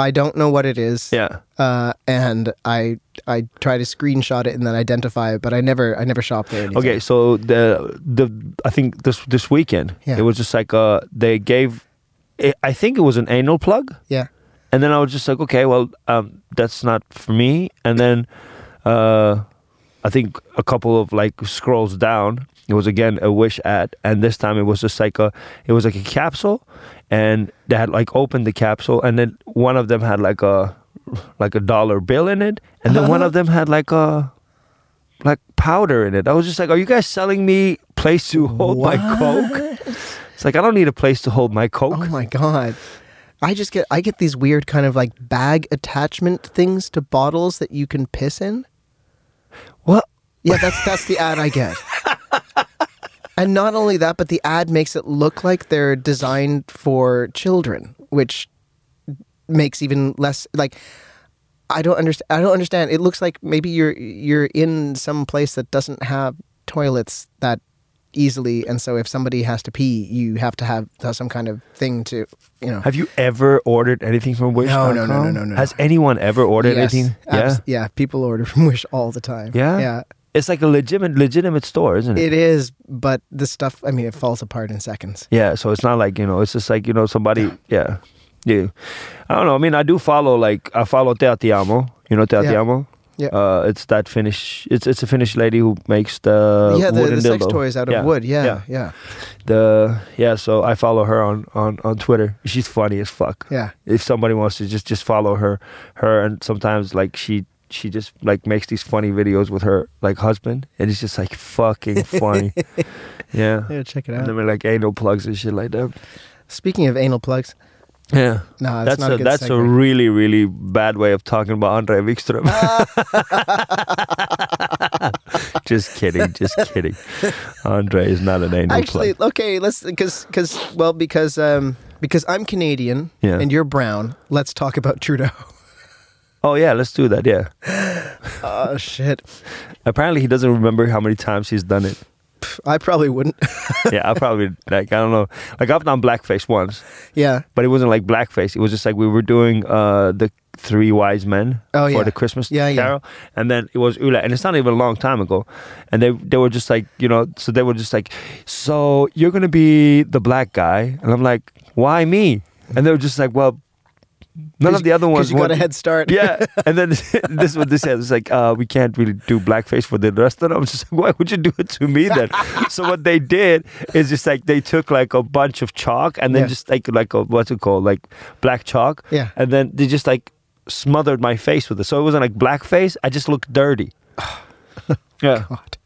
I 0.00 0.10
don't 0.10 0.34
know 0.34 0.50
what 0.50 0.64
it 0.66 0.78
is. 0.78 1.10
yeah. 1.12 1.40
Uh, 1.58 1.92
and 2.06 2.52
I 2.64 2.98
I 3.26 3.46
try 3.60 3.78
to 3.78 3.84
screenshot 3.84 4.46
it 4.46 4.54
and 4.54 4.66
then 4.66 4.74
identify 4.74 5.34
it, 5.34 5.42
but 5.42 5.52
I 5.52 5.60
never 5.60 5.94
I 6.00 6.04
never 6.04 6.22
shop 6.22 6.48
there. 6.48 6.64
Anytime. 6.64 6.78
Okay, 6.80 6.98
so 7.00 7.36
the 7.36 8.00
the 8.16 8.26
I 8.64 8.70
think 8.70 9.02
this 9.02 9.20
this 9.28 9.50
weekend 9.50 9.94
Yeah. 10.06 10.18
it 10.18 10.22
was 10.22 10.36
just 10.36 10.54
like 10.54 10.72
uh 10.74 11.00
they 11.12 11.38
gave 11.38 11.70
I 12.40 12.52
I 12.70 12.72
think 12.72 12.96
it 12.98 13.02
was 13.04 13.16
an 13.16 13.28
anal 13.28 13.58
plug 13.58 13.94
Yeah. 14.08 14.26
and 14.72 14.82
then 14.82 14.90
I 14.92 14.98
was 14.98 15.12
just 15.12 15.28
like 15.28 15.40
okay 15.40 15.64
well 15.66 15.88
um 16.08 16.40
that's 16.56 16.82
not 16.82 17.02
for 17.12 17.32
me 17.32 17.68
and 17.84 17.98
then 17.98 18.26
uh 18.84 19.44
I 20.04 20.08
think 20.10 20.38
a 20.56 20.62
couple 20.62 20.98
of 21.00 21.12
like 21.12 21.34
scrolls 21.44 21.96
down 21.98 22.46
It 22.68 22.74
was 22.74 22.86
again 22.86 23.18
a 23.22 23.28
Wish 23.30 23.60
ad, 23.64 23.88
and 24.04 24.22
this 24.22 24.36
time 24.38 24.56
it 24.60 24.64
was 24.64 24.80
just 24.80 25.00
like 25.00 25.18
a, 25.20 25.32
it 25.66 25.72
was 25.74 25.84
like 25.84 25.96
a 25.98 26.04
capsule, 26.14 26.60
and 27.10 27.50
they 27.68 27.76
had 27.76 27.90
like 27.90 28.14
opened 28.14 28.46
the 28.46 28.52
capsule, 28.52 29.02
and 29.02 29.18
then 29.18 29.36
one 29.44 29.76
of 29.76 29.88
them 29.88 30.00
had 30.00 30.20
like 30.20 30.42
a, 30.42 30.76
like 31.38 31.54
a 31.54 31.60
dollar 31.60 32.00
bill 32.00 32.28
in 32.28 32.42
it, 32.42 32.60
and 32.84 32.94
then 32.94 33.08
one 33.08 33.20
uh-huh. 33.20 33.26
of 33.26 33.32
them 33.32 33.48
had 33.48 33.68
like 33.68 33.90
a, 33.90 34.32
like 35.24 35.38
powder 35.56 36.06
in 36.06 36.14
it. 36.14 36.26
I 36.28 36.32
was 36.32 36.46
just 36.46 36.58
like, 36.58 36.70
are 36.70 36.76
you 36.76 36.86
guys 36.86 37.06
selling 37.06 37.44
me 37.44 37.78
place 37.96 38.30
to 38.30 38.46
hold 38.46 38.78
my 38.78 38.96
coke? 39.18 39.80
It's 40.34 40.44
like 40.44 40.56
I 40.56 40.62
don't 40.62 40.74
need 40.74 40.88
a 40.88 40.92
place 40.92 41.20
to 41.22 41.30
hold 41.30 41.52
my 41.52 41.68
coke. 41.68 41.94
Oh 41.98 42.06
my 42.06 42.24
god. 42.24 42.74
I 43.42 43.54
just 43.54 43.72
get 43.72 43.86
I 43.90 44.00
get 44.00 44.18
these 44.18 44.36
weird 44.36 44.66
kind 44.66 44.86
of 44.86 44.96
like 44.96 45.12
bag 45.20 45.66
attachment 45.70 46.46
things 46.46 46.88
to 46.90 47.00
bottles 47.00 47.58
that 47.58 47.70
you 47.70 47.86
can 47.86 48.06
piss 48.06 48.40
in. 48.40 48.66
What? 49.82 50.04
Yeah, 50.42 50.56
that's 50.56 50.82
that's 50.84 51.04
the 51.06 51.18
ad 51.18 51.38
I 51.38 51.48
get. 51.48 51.76
And 53.40 53.54
not 53.54 53.74
only 53.74 53.96
that, 53.96 54.16
but 54.16 54.28
the 54.28 54.40
ad 54.44 54.68
makes 54.70 54.94
it 54.94 55.06
look 55.06 55.42
like 55.42 55.68
they're 55.68 55.96
designed 55.96 56.64
for 56.68 57.28
children, 57.34 57.94
which 58.10 58.48
makes 59.48 59.82
even 59.82 60.14
less 60.18 60.46
like 60.54 60.76
I 61.70 61.82
don't 61.82 61.96
understand. 61.96 62.26
I 62.30 62.40
don't 62.42 62.52
understand. 62.52 62.90
It 62.90 63.00
looks 63.00 63.22
like 63.22 63.42
maybe 63.42 63.70
you're 63.70 63.96
you're 63.96 64.46
in 64.46 64.94
some 64.94 65.24
place 65.24 65.54
that 65.54 65.70
doesn't 65.70 66.02
have 66.02 66.36
toilets 66.66 67.28
that 67.40 67.60
easily, 68.12 68.66
and 68.66 68.80
so 68.80 68.96
if 68.96 69.06
somebody 69.06 69.42
has 69.44 69.62
to 69.62 69.72
pee, 69.72 70.04
you 70.04 70.34
have 70.34 70.56
to 70.56 70.64
have, 70.64 70.88
have 71.00 71.14
some 71.16 71.28
kind 71.28 71.48
of 71.48 71.62
thing 71.74 72.02
to, 72.04 72.26
you 72.60 72.70
know. 72.70 72.80
Have 72.80 72.96
you 72.96 73.08
ever 73.16 73.60
ordered 73.64 74.02
anything 74.02 74.34
from 74.34 74.52
Wish? 74.52 74.68
No, 74.68 74.92
no, 74.92 75.06
no, 75.06 75.22
no, 75.22 75.30
no, 75.30 75.44
no. 75.44 75.56
Has 75.56 75.74
anyone 75.78 76.18
ever 76.18 76.42
ordered 76.42 76.76
Yes, 76.76 76.92
anything? 76.92 77.16
Yeah. 77.26 77.56
yeah. 77.66 77.88
People 77.94 78.24
order 78.24 78.44
from 78.44 78.66
Wish 78.66 78.84
all 78.92 79.12
the 79.12 79.20
time. 79.20 79.52
Yeah? 79.54 79.78
yeah. 79.78 80.02
It's 80.32 80.48
like 80.48 80.62
a 80.62 80.66
legitimate 80.68 81.16
legitimate 81.18 81.64
store, 81.64 81.96
isn't 81.98 82.16
it? 82.18 82.22
It 82.24 82.32
is, 82.32 82.70
but 82.88 83.20
the 83.32 83.46
stuff. 83.46 83.82
I 83.84 83.90
mean, 83.90 84.06
it 84.06 84.14
falls 84.14 84.42
apart 84.42 84.70
in 84.70 84.78
seconds. 84.80 85.26
Yeah, 85.30 85.56
so 85.56 85.70
it's 85.70 85.82
not 85.82 85.98
like, 85.98 86.18
you 86.18 86.26
know, 86.26 86.40
it's 86.40 86.52
just 86.52 86.70
like, 86.70 86.86
you 86.86 86.92
know, 86.92 87.06
somebody 87.06 87.50
yeah. 87.68 87.96
Yeah. 88.46 88.68
I 89.28 89.34
don't 89.34 89.46
know. 89.46 89.54
I 89.54 89.58
mean, 89.58 89.74
I 89.74 89.82
do 89.82 89.98
follow 89.98 90.36
like 90.36 90.70
I 90.74 90.84
follow 90.84 91.14
Tea 91.14 91.34
Ti 91.36 91.52
Amo. 91.52 91.86
You 92.08 92.16
know 92.16 92.26
Tea 92.26 92.40
Ti 92.42 92.52
Yeah. 92.52 92.60
Amo? 92.60 92.86
Yeah. 93.18 93.28
Uh, 93.28 93.64
it's 93.68 93.84
that 93.86 94.08
Finnish. 94.08 94.66
It's 94.70 94.86
it's 94.86 95.02
a 95.02 95.06
Finnish 95.06 95.36
lady 95.36 95.58
who 95.58 95.76
makes 95.88 96.20
the 96.20 96.76
yeah, 96.80 96.90
the, 96.90 97.00
wooden 97.02 97.16
the 97.16 97.22
sex 97.22 97.46
toys 97.46 97.76
out 97.76 97.88
of 97.88 97.92
Yeah, 97.92 98.02
wood. 98.02 98.24
Yeah, 98.24 98.44
yeah. 98.44 98.62
yeah, 98.66 98.92
The 99.44 100.00
yeah. 100.16 100.36
So 100.36 100.62
I 100.62 100.74
follow 100.74 101.04
her 101.04 101.20
on 101.22 101.44
on 101.52 101.78
on 101.84 101.96
Twitter. 101.96 102.38
She's 102.46 102.66
funny 102.68 102.98
as 103.00 103.10
fuck. 103.10 103.46
yeah. 103.50 103.70
if 103.84 104.00
somebody 104.00 104.32
wants 104.32 104.56
to 104.58 104.66
just 104.66 104.86
just 104.86 105.04
follow 105.04 105.34
her 105.34 105.60
her 105.94 106.24
and 106.24 106.42
sometimes 106.42 106.94
like 106.94 107.14
she 107.16 107.44
she 107.70 107.88
just 107.90 108.12
like 108.22 108.46
makes 108.46 108.66
these 108.66 108.82
funny 108.82 109.10
videos 109.10 109.50
with 109.50 109.62
her 109.62 109.88
like 110.02 110.18
husband 110.18 110.66
and 110.78 110.90
it's 110.90 111.00
just 111.00 111.16
like 111.18 111.34
fucking 111.34 112.02
funny 112.04 112.52
yeah 113.32 113.62
Yeah, 113.70 113.82
check 113.84 114.08
it 114.08 114.14
out. 114.14 114.28
and 114.28 114.38
then 114.38 114.46
like 114.46 114.64
anal 114.64 114.92
plugs 114.92 115.26
and 115.26 115.36
shit 115.38 115.54
like 115.54 115.70
that 115.72 115.92
Speaking 116.48 116.88
of 116.88 116.96
anal 116.96 117.20
plugs, 117.20 117.54
yeah 118.12 118.40
no, 118.60 118.84
that's, 118.84 118.98
that's 118.98 119.00
not 119.00 119.10
a, 119.12 119.14
a, 119.14 119.18
good 119.18 119.26
that's 119.26 119.48
a 119.50 119.60
really 119.60 120.08
really 120.08 120.46
bad 120.46 120.96
way 120.96 121.12
of 121.12 121.22
talking 121.22 121.52
about 121.52 121.70
Andre 121.72 122.00
Wickström 122.00 122.44
just 125.64 125.94
kidding 125.94 126.32
just 126.32 126.56
kidding 126.72 126.96
Andre 127.64 128.10
is 128.10 128.20
not 128.20 128.42
an 128.42 128.54
anal 128.54 128.68
plug. 128.68 128.82
Actually, 128.82 129.14
plug 129.14 129.28
okay, 129.28 129.58
let's 129.58 129.82
because 129.82 130.24
because 130.26 130.74
well 130.74 130.92
because 130.92 131.38
um 131.38 131.76
because 132.00 132.24
I'm 132.28 132.44
Canadian 132.44 133.10
Yeah. 133.20 133.38
and 133.38 133.52
you're 133.52 133.64
brown. 133.64 134.16
Let's 134.28 134.54
talk 134.54 134.76
about 134.76 135.00
Trudeau. 135.00 135.30
Oh 136.42 136.54
yeah 136.54 136.72
let's 136.72 136.92
do 136.92 137.08
that 137.08 137.26
yeah 137.26 137.48
oh 138.42 138.76
shit! 138.76 139.22
apparently 139.84 140.20
he 140.20 140.26
doesn't 140.26 140.50
remember 140.50 140.86
how 140.86 141.00
many 141.00 141.14
times 141.14 141.48
he's 141.50 141.62
done 141.62 141.84
it 141.84 142.02
I 142.64 142.78
probably 142.78 143.08
wouldn't. 143.08 143.36
yeah, 143.92 144.10
I 144.10 144.14
probably 144.14 144.48
like 144.70 144.92
I 144.92 144.96
don't 144.96 145.10
know. 145.10 145.26
Like 145.58 145.70
I've 145.70 145.84
done 145.84 146.00
blackface 146.00 146.48
once, 146.48 146.82
yeah. 147.14 147.42
but 147.54 147.64
it 147.64 147.68
wasn't 147.68 147.90
like 147.90 148.04
blackface. 148.04 148.56
It 148.56 148.60
was 148.60 148.70
just 148.70 148.86
like 148.86 148.96
we 148.96 149.06
were 149.06 149.22
doing 149.22 149.64
uh 149.66 150.12
the 150.12 150.30
Three 150.56 150.92
Wise 150.92 151.26
Men 151.26 151.60
Oh, 151.74 151.86
for 151.86 151.98
yeah. 151.98 152.02
the 152.02 152.12
Christmas 152.12 152.50
Yeah, 152.50 152.68
yeah. 152.68 152.82
Carol, 152.82 153.04
and 153.36 153.50
then 153.50 153.68
it 153.72 153.78
was 153.78 153.96
Ula, 153.96 154.20
and 154.20 154.32
it's 154.32 154.44
not 154.44 154.56
even 154.56 154.74
a 154.74 154.76
long 154.76 154.96
time 154.96 155.20
ago. 155.20 155.46
And 155.92 156.02
they 156.02 156.10
they 156.10 156.36
were 156.36 156.50
just 156.50 156.70
like 156.70 156.86
you 156.98 157.08
know, 157.08 157.26
so 157.36 157.52
they 157.52 157.62
were 157.62 157.74
just 157.74 157.92
like, 157.92 158.12
so 158.46 159.08
you're 159.14 159.30
gonna 159.30 159.48
be 159.48 160.02
the 160.02 160.20
black 160.20 160.52
guy, 160.52 160.98
and 161.02 161.12
I'm 161.12 161.22
like, 161.22 161.52
why 161.74 162.04
me? 162.04 162.42
And 162.76 162.86
they 162.86 162.90
were 162.90 162.98
just 162.98 163.18
like, 163.18 163.34
well, 163.34 163.60
none 164.60 164.74
of 164.74 164.82
the 164.82 164.92
other 164.92 165.08
ones 165.08 165.28
Because 165.28 165.30
you 165.42 165.48
got 165.48 165.50
a 165.50 165.56
head 165.56 165.74
start. 165.74 166.10
yeah, 166.10 166.44
and 166.66 166.76
then 166.78 166.88
this 166.90 167.50
is 167.52 167.56
what 167.58 167.70
they 167.70 167.78
said. 167.78 167.98
It's 167.98 168.10
like 168.10 168.30
uh, 168.30 168.54
we 168.56 168.66
can't 168.66 168.96
really 168.98 169.14
do 169.14 169.38
blackface 169.40 169.84
for 169.84 169.98
the 169.98 170.12
rest 170.12 170.42
of 170.42 170.48
them. 170.48 170.56
I 170.56 170.60
was 170.60 170.72
just 170.72 170.90
like, 170.92 171.00
why 171.00 171.12
would 171.18 171.30
you 171.30 171.36
do 171.36 171.52
it 171.58 171.68
to 171.70 171.88
me 171.88 172.08
then? 172.08 172.28
so 172.68 172.88
what 172.88 173.04
they 173.04 173.18
did 173.18 173.64
is 173.94 174.08
just 174.08 174.26
like 174.26 174.46
they 174.46 174.60
took 174.60 174.90
like 174.90 175.14
a 175.14 175.22
bunch 175.22 175.62
of 175.62 175.74
chalk 175.74 176.18
and 176.20 176.34
then 176.34 176.42
Yeah. 176.42 176.48
just 176.48 176.68
like 176.68 176.88
like 176.88 177.14
a, 177.14 177.22
what's 177.22 177.50
it 177.50 177.60
called 177.60 177.84
like 177.84 178.00
black 178.40 178.64
chalk. 178.64 179.04
Yeah. 179.10 179.30
and 179.36 179.52
then 179.52 179.70
they 179.74 179.86
just 179.86 180.06
like 180.06 180.32
smothered 180.68 181.20
my 181.20 181.36
face 181.36 181.68
with 181.68 181.80
it. 181.80 181.84
So 181.84 181.98
it 182.00 182.02
wasn't 182.04 182.22
like 182.22 182.34
blackface. 182.34 182.96
I 183.02 183.08
just 183.10 183.28
looked 183.28 183.52
dirty. 183.52 183.92
yeah. 185.22 185.44
God. 185.48 185.76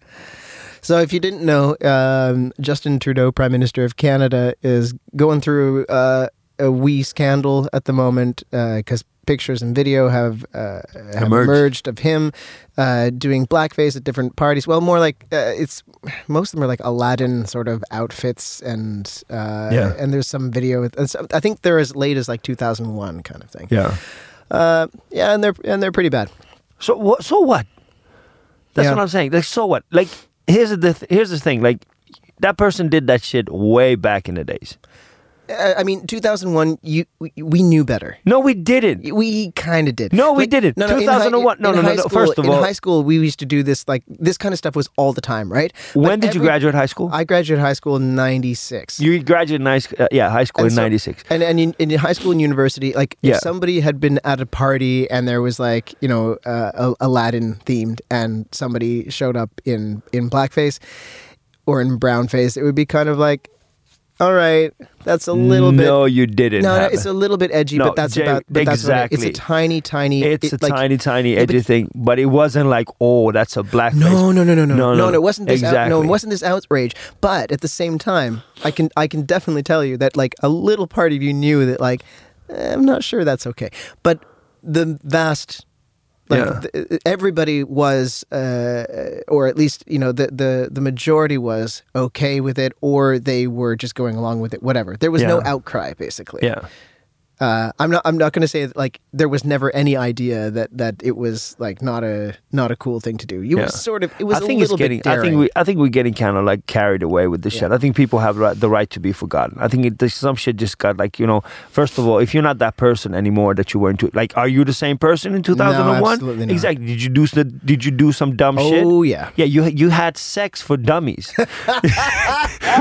So, 0.80 0.98
if 0.98 1.14
you 1.14 1.18
didn't 1.20 1.40
know, 1.40 1.76
um, 1.80 2.52
Justin 2.60 2.98
Trudeau, 2.98 3.32
Prime 3.32 3.50
Minister 3.52 3.84
of 3.86 3.96
Canada, 3.96 4.52
is 4.62 4.92
going 5.16 5.40
through 5.40 5.86
uh, 5.86 6.28
a 6.58 6.70
wee 6.70 7.02
scandal 7.02 7.68
at 7.72 7.84
the 7.84 7.92
moment 7.92 8.42
because 8.50 9.04
pictures 9.26 9.62
and 9.62 9.74
video 9.74 10.08
have, 10.10 10.44
uh, 10.52 10.80
have 11.14 11.22
Emerged. 11.22 11.48
emerged 11.48 11.88
of 11.88 11.98
him 12.00 12.30
uh, 12.76 13.08
doing 13.10 13.46
blackface 13.46 13.96
at 13.96 14.04
different 14.04 14.36
parties. 14.36 14.66
Well, 14.66 14.80
more 14.82 14.98
like 14.98 15.24
uh, 15.32 15.52
it's 15.56 15.82
most 16.28 16.52
of 16.52 16.56
them 16.58 16.64
are 16.64 16.66
like 16.68 16.80
Aladdin 16.84 17.46
sort 17.46 17.66
of 17.68 17.82
outfits, 17.90 18.60
and 18.60 19.06
uh, 19.30 19.70
Yeah. 19.72 19.94
and 19.98 20.12
there's 20.12 20.26
some 20.26 20.50
video. 20.50 20.80
With, 20.82 20.96
and 20.98 21.08
so- 21.08 21.26
I 21.32 21.40
think 21.40 21.62
they're 21.62 21.78
as 21.78 21.96
late 21.96 22.16
as 22.18 22.28
like 22.28 22.42
2001 22.42 23.22
kind 23.22 23.42
of 23.42 23.50
thing. 23.50 23.68
Yeah. 23.70 23.96
Uh, 24.50 24.88
yeah, 25.10 25.32
and 25.32 25.42
they're 25.42 25.54
and 25.64 25.82
they're 25.82 25.92
pretty 25.92 26.10
bad. 26.10 26.30
So 26.78 26.94
what? 26.96 27.24
So 27.24 27.40
what? 27.40 27.66
That's 28.74 28.86
Yeah. 28.86 28.90
what 28.94 29.00
I'm 29.00 29.08
saying. 29.08 29.32
Like, 29.32 29.44
so 29.44 29.64
what? 29.66 29.84
Like, 29.90 30.08
here's 30.46 30.70
the 30.70 30.92
th- 30.92 31.08
here's 31.10 31.30
the 31.30 31.38
thing. 31.38 31.62
Like, 31.62 31.86
that 32.40 32.58
person 32.58 32.88
did 32.90 33.06
that 33.06 33.22
shit 33.22 33.48
way 33.50 33.94
back 33.94 34.28
in 34.28 34.34
the 34.34 34.44
days. 34.44 34.76
I 35.50 35.83
mean, 35.85 36.07
2001, 36.07 36.78
you 36.83 37.04
we, 37.18 37.30
we 37.37 37.62
knew 37.62 37.85
better. 37.85 38.16
No, 38.24 38.40
we 38.40 38.54
didn't. 38.54 39.14
We 39.14 39.50
kind 39.52 39.88
of 39.88 39.94
did. 39.96 40.12
No, 40.12 40.33
we 40.33 40.46
didn't. 40.46 40.78
in 40.80 40.88
2001 40.88 41.57
no, 41.61 41.68
in 41.70 41.76
no, 41.76 41.83
no, 41.83 41.87
high 41.88 41.94
no. 41.96 42.00
School, 42.02 42.09
First 42.11 42.38
of 42.38 42.44
in 42.46 42.50
all- 42.50 42.59
in 42.59 42.62
high 42.64 42.72
school, 42.72 43.02
we 43.04 43.18
used 43.18 43.38
to 43.40 43.46
do 43.46 43.62
this. 43.62 43.87
Like 43.87 44.04
this 44.09 44.38
kind 44.38 44.52
of 44.54 44.59
stuff 44.59 44.74
was 44.74 44.88
all 44.96 45.12
the 45.12 45.20
time, 45.20 45.52
right? 45.52 45.72
When 45.94 46.20
But 46.20 46.26
did 46.26 46.35
you 46.35 46.40
graduate 46.40 46.74
high 46.74 46.87
school? 46.87 47.11
I 47.12 47.24
graduated 47.24 47.61
high 47.62 47.74
school 47.74 47.96
in 47.96 48.14
'96. 48.14 49.00
you 49.00 49.22
graduated 49.22 49.61
in 49.61 49.66
high 49.66 49.78
school, 49.80 49.98
uh, 50.00 50.09
yeah, 50.11 50.30
high 50.30 50.44
school 50.44 50.64
And 50.64 50.72
in 50.72 50.76
so- 50.76 50.83
'96. 50.83 51.24
And 51.28 51.42
and 51.42 51.61
in, 51.61 51.74
in 51.78 51.90
high 51.98 52.14
school 52.14 52.33
and 52.33 52.40
university, 52.40 52.94
like 52.94 53.18
Yeah. 53.20 53.35
if 53.35 53.40
somebody 53.40 53.80
had 53.80 54.00
been 54.00 54.20
at 54.24 54.40
a 54.40 54.46
party 54.46 55.11
and 55.11 55.28
there 55.28 55.42
was 55.42 55.61
like 55.61 55.94
you 56.00 56.09
know 56.09 56.38
uh, 56.46 56.94
Aladdin 57.00 57.57
themed, 57.66 58.00
and 58.11 58.46
somebody 58.52 59.11
showed 59.11 59.37
up 59.37 59.50
in 59.66 60.02
in 60.12 60.30
blackface 60.30 60.78
or 61.66 61.80
in 61.80 61.96
brown 61.96 62.28
face, 62.28 62.57
it 62.57 62.62
would 62.62 62.74
be 62.74 62.85
kind 62.85 63.09
of 63.09 63.16
like, 63.18 63.48
all 64.20 64.33
right, 64.33 64.72
that's 65.05 65.27
a 65.27 65.33
little 65.33 65.72
bit. 65.72 65.87
No, 65.87 66.05
you 66.05 66.27
didn't. 66.27 66.62
No, 66.62 66.77
no, 66.79 66.87
it's 66.87 67.05
a 67.05 67.12
little 67.12 67.37
bit 67.37 67.50
edgy, 67.53 67.79
No, 67.79 67.87
but 67.87 67.96
that's 67.96 68.14
Jay, 68.14 68.22
about. 68.22 68.44
But 68.48 68.64
that's 68.66 68.85
what 68.85 68.90
it- 68.96 69.05
exactly. 69.12 69.29
it's 69.29 69.38
a 69.38 69.42
tiny, 69.42 69.81
tiny. 69.81 70.22
It's 70.22 70.53
it- 70.53 70.62
a 70.62 70.64
like, 70.64 70.72
tiny, 70.72 70.96
tiny 70.96 71.37
edgy 71.37 71.57
but- 71.59 71.66
thing, 71.66 71.90
but 71.94 72.18
it 72.20 72.27
wasn't 72.27 72.68
like, 72.70 72.87
oh, 73.00 73.33
that's 73.33 73.57
a 73.57 73.62
black. 73.64 73.92
No, 73.94 74.31
no, 74.31 74.44
no, 74.44 74.55
no, 74.55 74.64
no, 74.64 74.74
No, 74.74 74.74
no, 74.77 74.94
no, 74.94 75.11
no, 75.11 75.14
It 75.14 75.22
wasn't 75.22 75.48
this. 75.48 75.62
Out, 75.64 75.72
no, 75.72 75.79
exactly. 75.81 76.07
it 76.07 76.09
wasn't 76.11 76.31
this 76.31 76.42
outrage. 76.44 76.94
But 77.20 77.50
at 77.50 77.61
the 77.61 77.68
same 77.68 77.98
time, 77.98 78.42
I 78.62 78.70
can, 78.70 78.88
I 78.96 79.07
can 79.09 79.22
definitely 79.22 79.62
tell 79.64 79.85
you 79.85 79.96
that 79.96 80.16
like 80.16 80.35
a 80.42 80.48
little 80.48 80.87
part 80.87 81.12
of 81.12 81.20
you 81.22 81.33
knew 81.33 81.66
that 81.66 81.81
like, 81.81 82.03
eh, 82.50 82.72
I'm 82.72 82.85
not 82.85 83.03
sure 83.03 83.24
that's 83.24 83.46
okay. 83.48 83.70
But 84.05 84.20
the 84.62 84.98
vast, 85.03 85.66
like 86.28 86.44
Yeah. 86.44 86.60
th- 86.72 87.00
everybody 87.04 87.64
was, 87.64 88.24
uh, 88.32 89.20
or 89.28 89.46
at 89.46 89.56
least 89.56 89.84
you 89.87 89.98
know 89.98 90.12
the 90.12 90.28
the 90.28 90.68
the 90.70 90.80
majority 90.80 91.38
was 91.38 91.82
okay 91.94 92.40
with 92.40 92.58
it, 92.58 92.72
or 92.80 93.18
they 93.18 93.46
were 93.46 93.76
just 93.76 93.94
going 93.94 94.16
along 94.16 94.40
with 94.40 94.54
it. 94.54 94.62
Whatever. 94.62 94.96
There 94.96 95.10
was 95.10 95.22
no 95.22 95.42
outcry, 95.44 95.92
basically. 95.94 96.40
Yeah. 96.42 96.66
Uh, 97.40 97.73
I'm 97.81 97.90
not. 97.90 98.03
I'm 98.05 98.16
not 98.16 98.33
going 98.33 98.42
to 98.42 98.49
say 98.49 98.64
that, 98.66 98.77
like 98.77 99.01
there 99.12 99.29
was 99.29 99.44
never 99.44 99.75
any 99.75 99.97
idea 99.97 100.51
that 100.53 100.77
that 100.79 100.94
it 101.03 101.16
was 101.16 101.57
like 101.59 101.83
not 101.83 102.05
a 102.05 102.37
not 102.53 102.70
a 102.70 102.77
cool 102.77 103.01
thing 103.01 103.16
to 103.18 103.27
do. 103.27 103.42
You 103.42 103.59
Yeah. 103.59 103.66
sort 103.66 104.05
of. 104.05 104.12
It 104.20 104.25
was 104.25 104.37
I 104.37 104.47
think 104.47 104.61
a 104.61 104.62
it's 104.62 104.70
little 104.70 104.77
getting. 104.79 105.03
I 105.07 105.20
think 105.20 105.37
we. 105.37 105.49
I 105.57 105.64
think 105.64 105.79
we're 105.81 105.88
getting 105.88 106.14
kind 106.14 106.37
of 106.37 106.44
like 106.44 106.66
carried 106.66 107.03
away 107.03 107.27
with 107.27 107.42
this 107.42 107.55
Yeah. 107.55 107.61
shit. 107.62 107.73
I 107.73 107.79
think 107.79 107.97
people 107.97 108.20
have 108.20 108.37
right, 108.38 108.59
the 108.59 108.68
right 108.70 108.88
to 108.90 109.01
be 109.01 109.12
forgotten. 109.12 109.59
I 109.61 109.66
think 109.68 109.85
it, 110.03 110.11
some 110.11 110.37
shit 110.37 110.57
just 110.57 110.79
got 110.79 110.97
like 110.97 111.18
you 111.18 111.27
know. 111.27 111.42
First 111.70 111.99
of 111.99 112.07
all, 112.07 112.18
if 112.18 112.35
you're 112.35 112.42
not 112.42 112.59
that 112.59 112.77
person 112.77 113.14
anymore 113.14 113.55
that 113.55 113.75
you 113.75 113.81
were 113.81 113.90
into, 113.90 114.11
like, 114.14 114.37
are 114.37 114.49
you 114.49 114.64
the 114.64 114.73
same 114.73 114.97
person 114.97 115.35
in 115.35 115.42
2001? 115.42 116.12
absolutely 116.12 116.47
not. 116.47 116.53
Exactly. 116.53 116.87
Did 116.87 117.03
you 117.03 117.11
do 117.11 117.27
Did 117.27 117.85
you 117.85 117.90
do 117.90 118.12
some 118.12 118.37
dumb 118.37 118.59
shit? 118.59 118.85
Oh 118.85 119.03
yeah. 119.03 119.31
Yeah, 119.35 119.47
you 119.47 119.64
you 119.64 119.88
had 119.90 120.16
sex 120.16 120.62
for 120.62 120.77
dummies. 120.77 121.33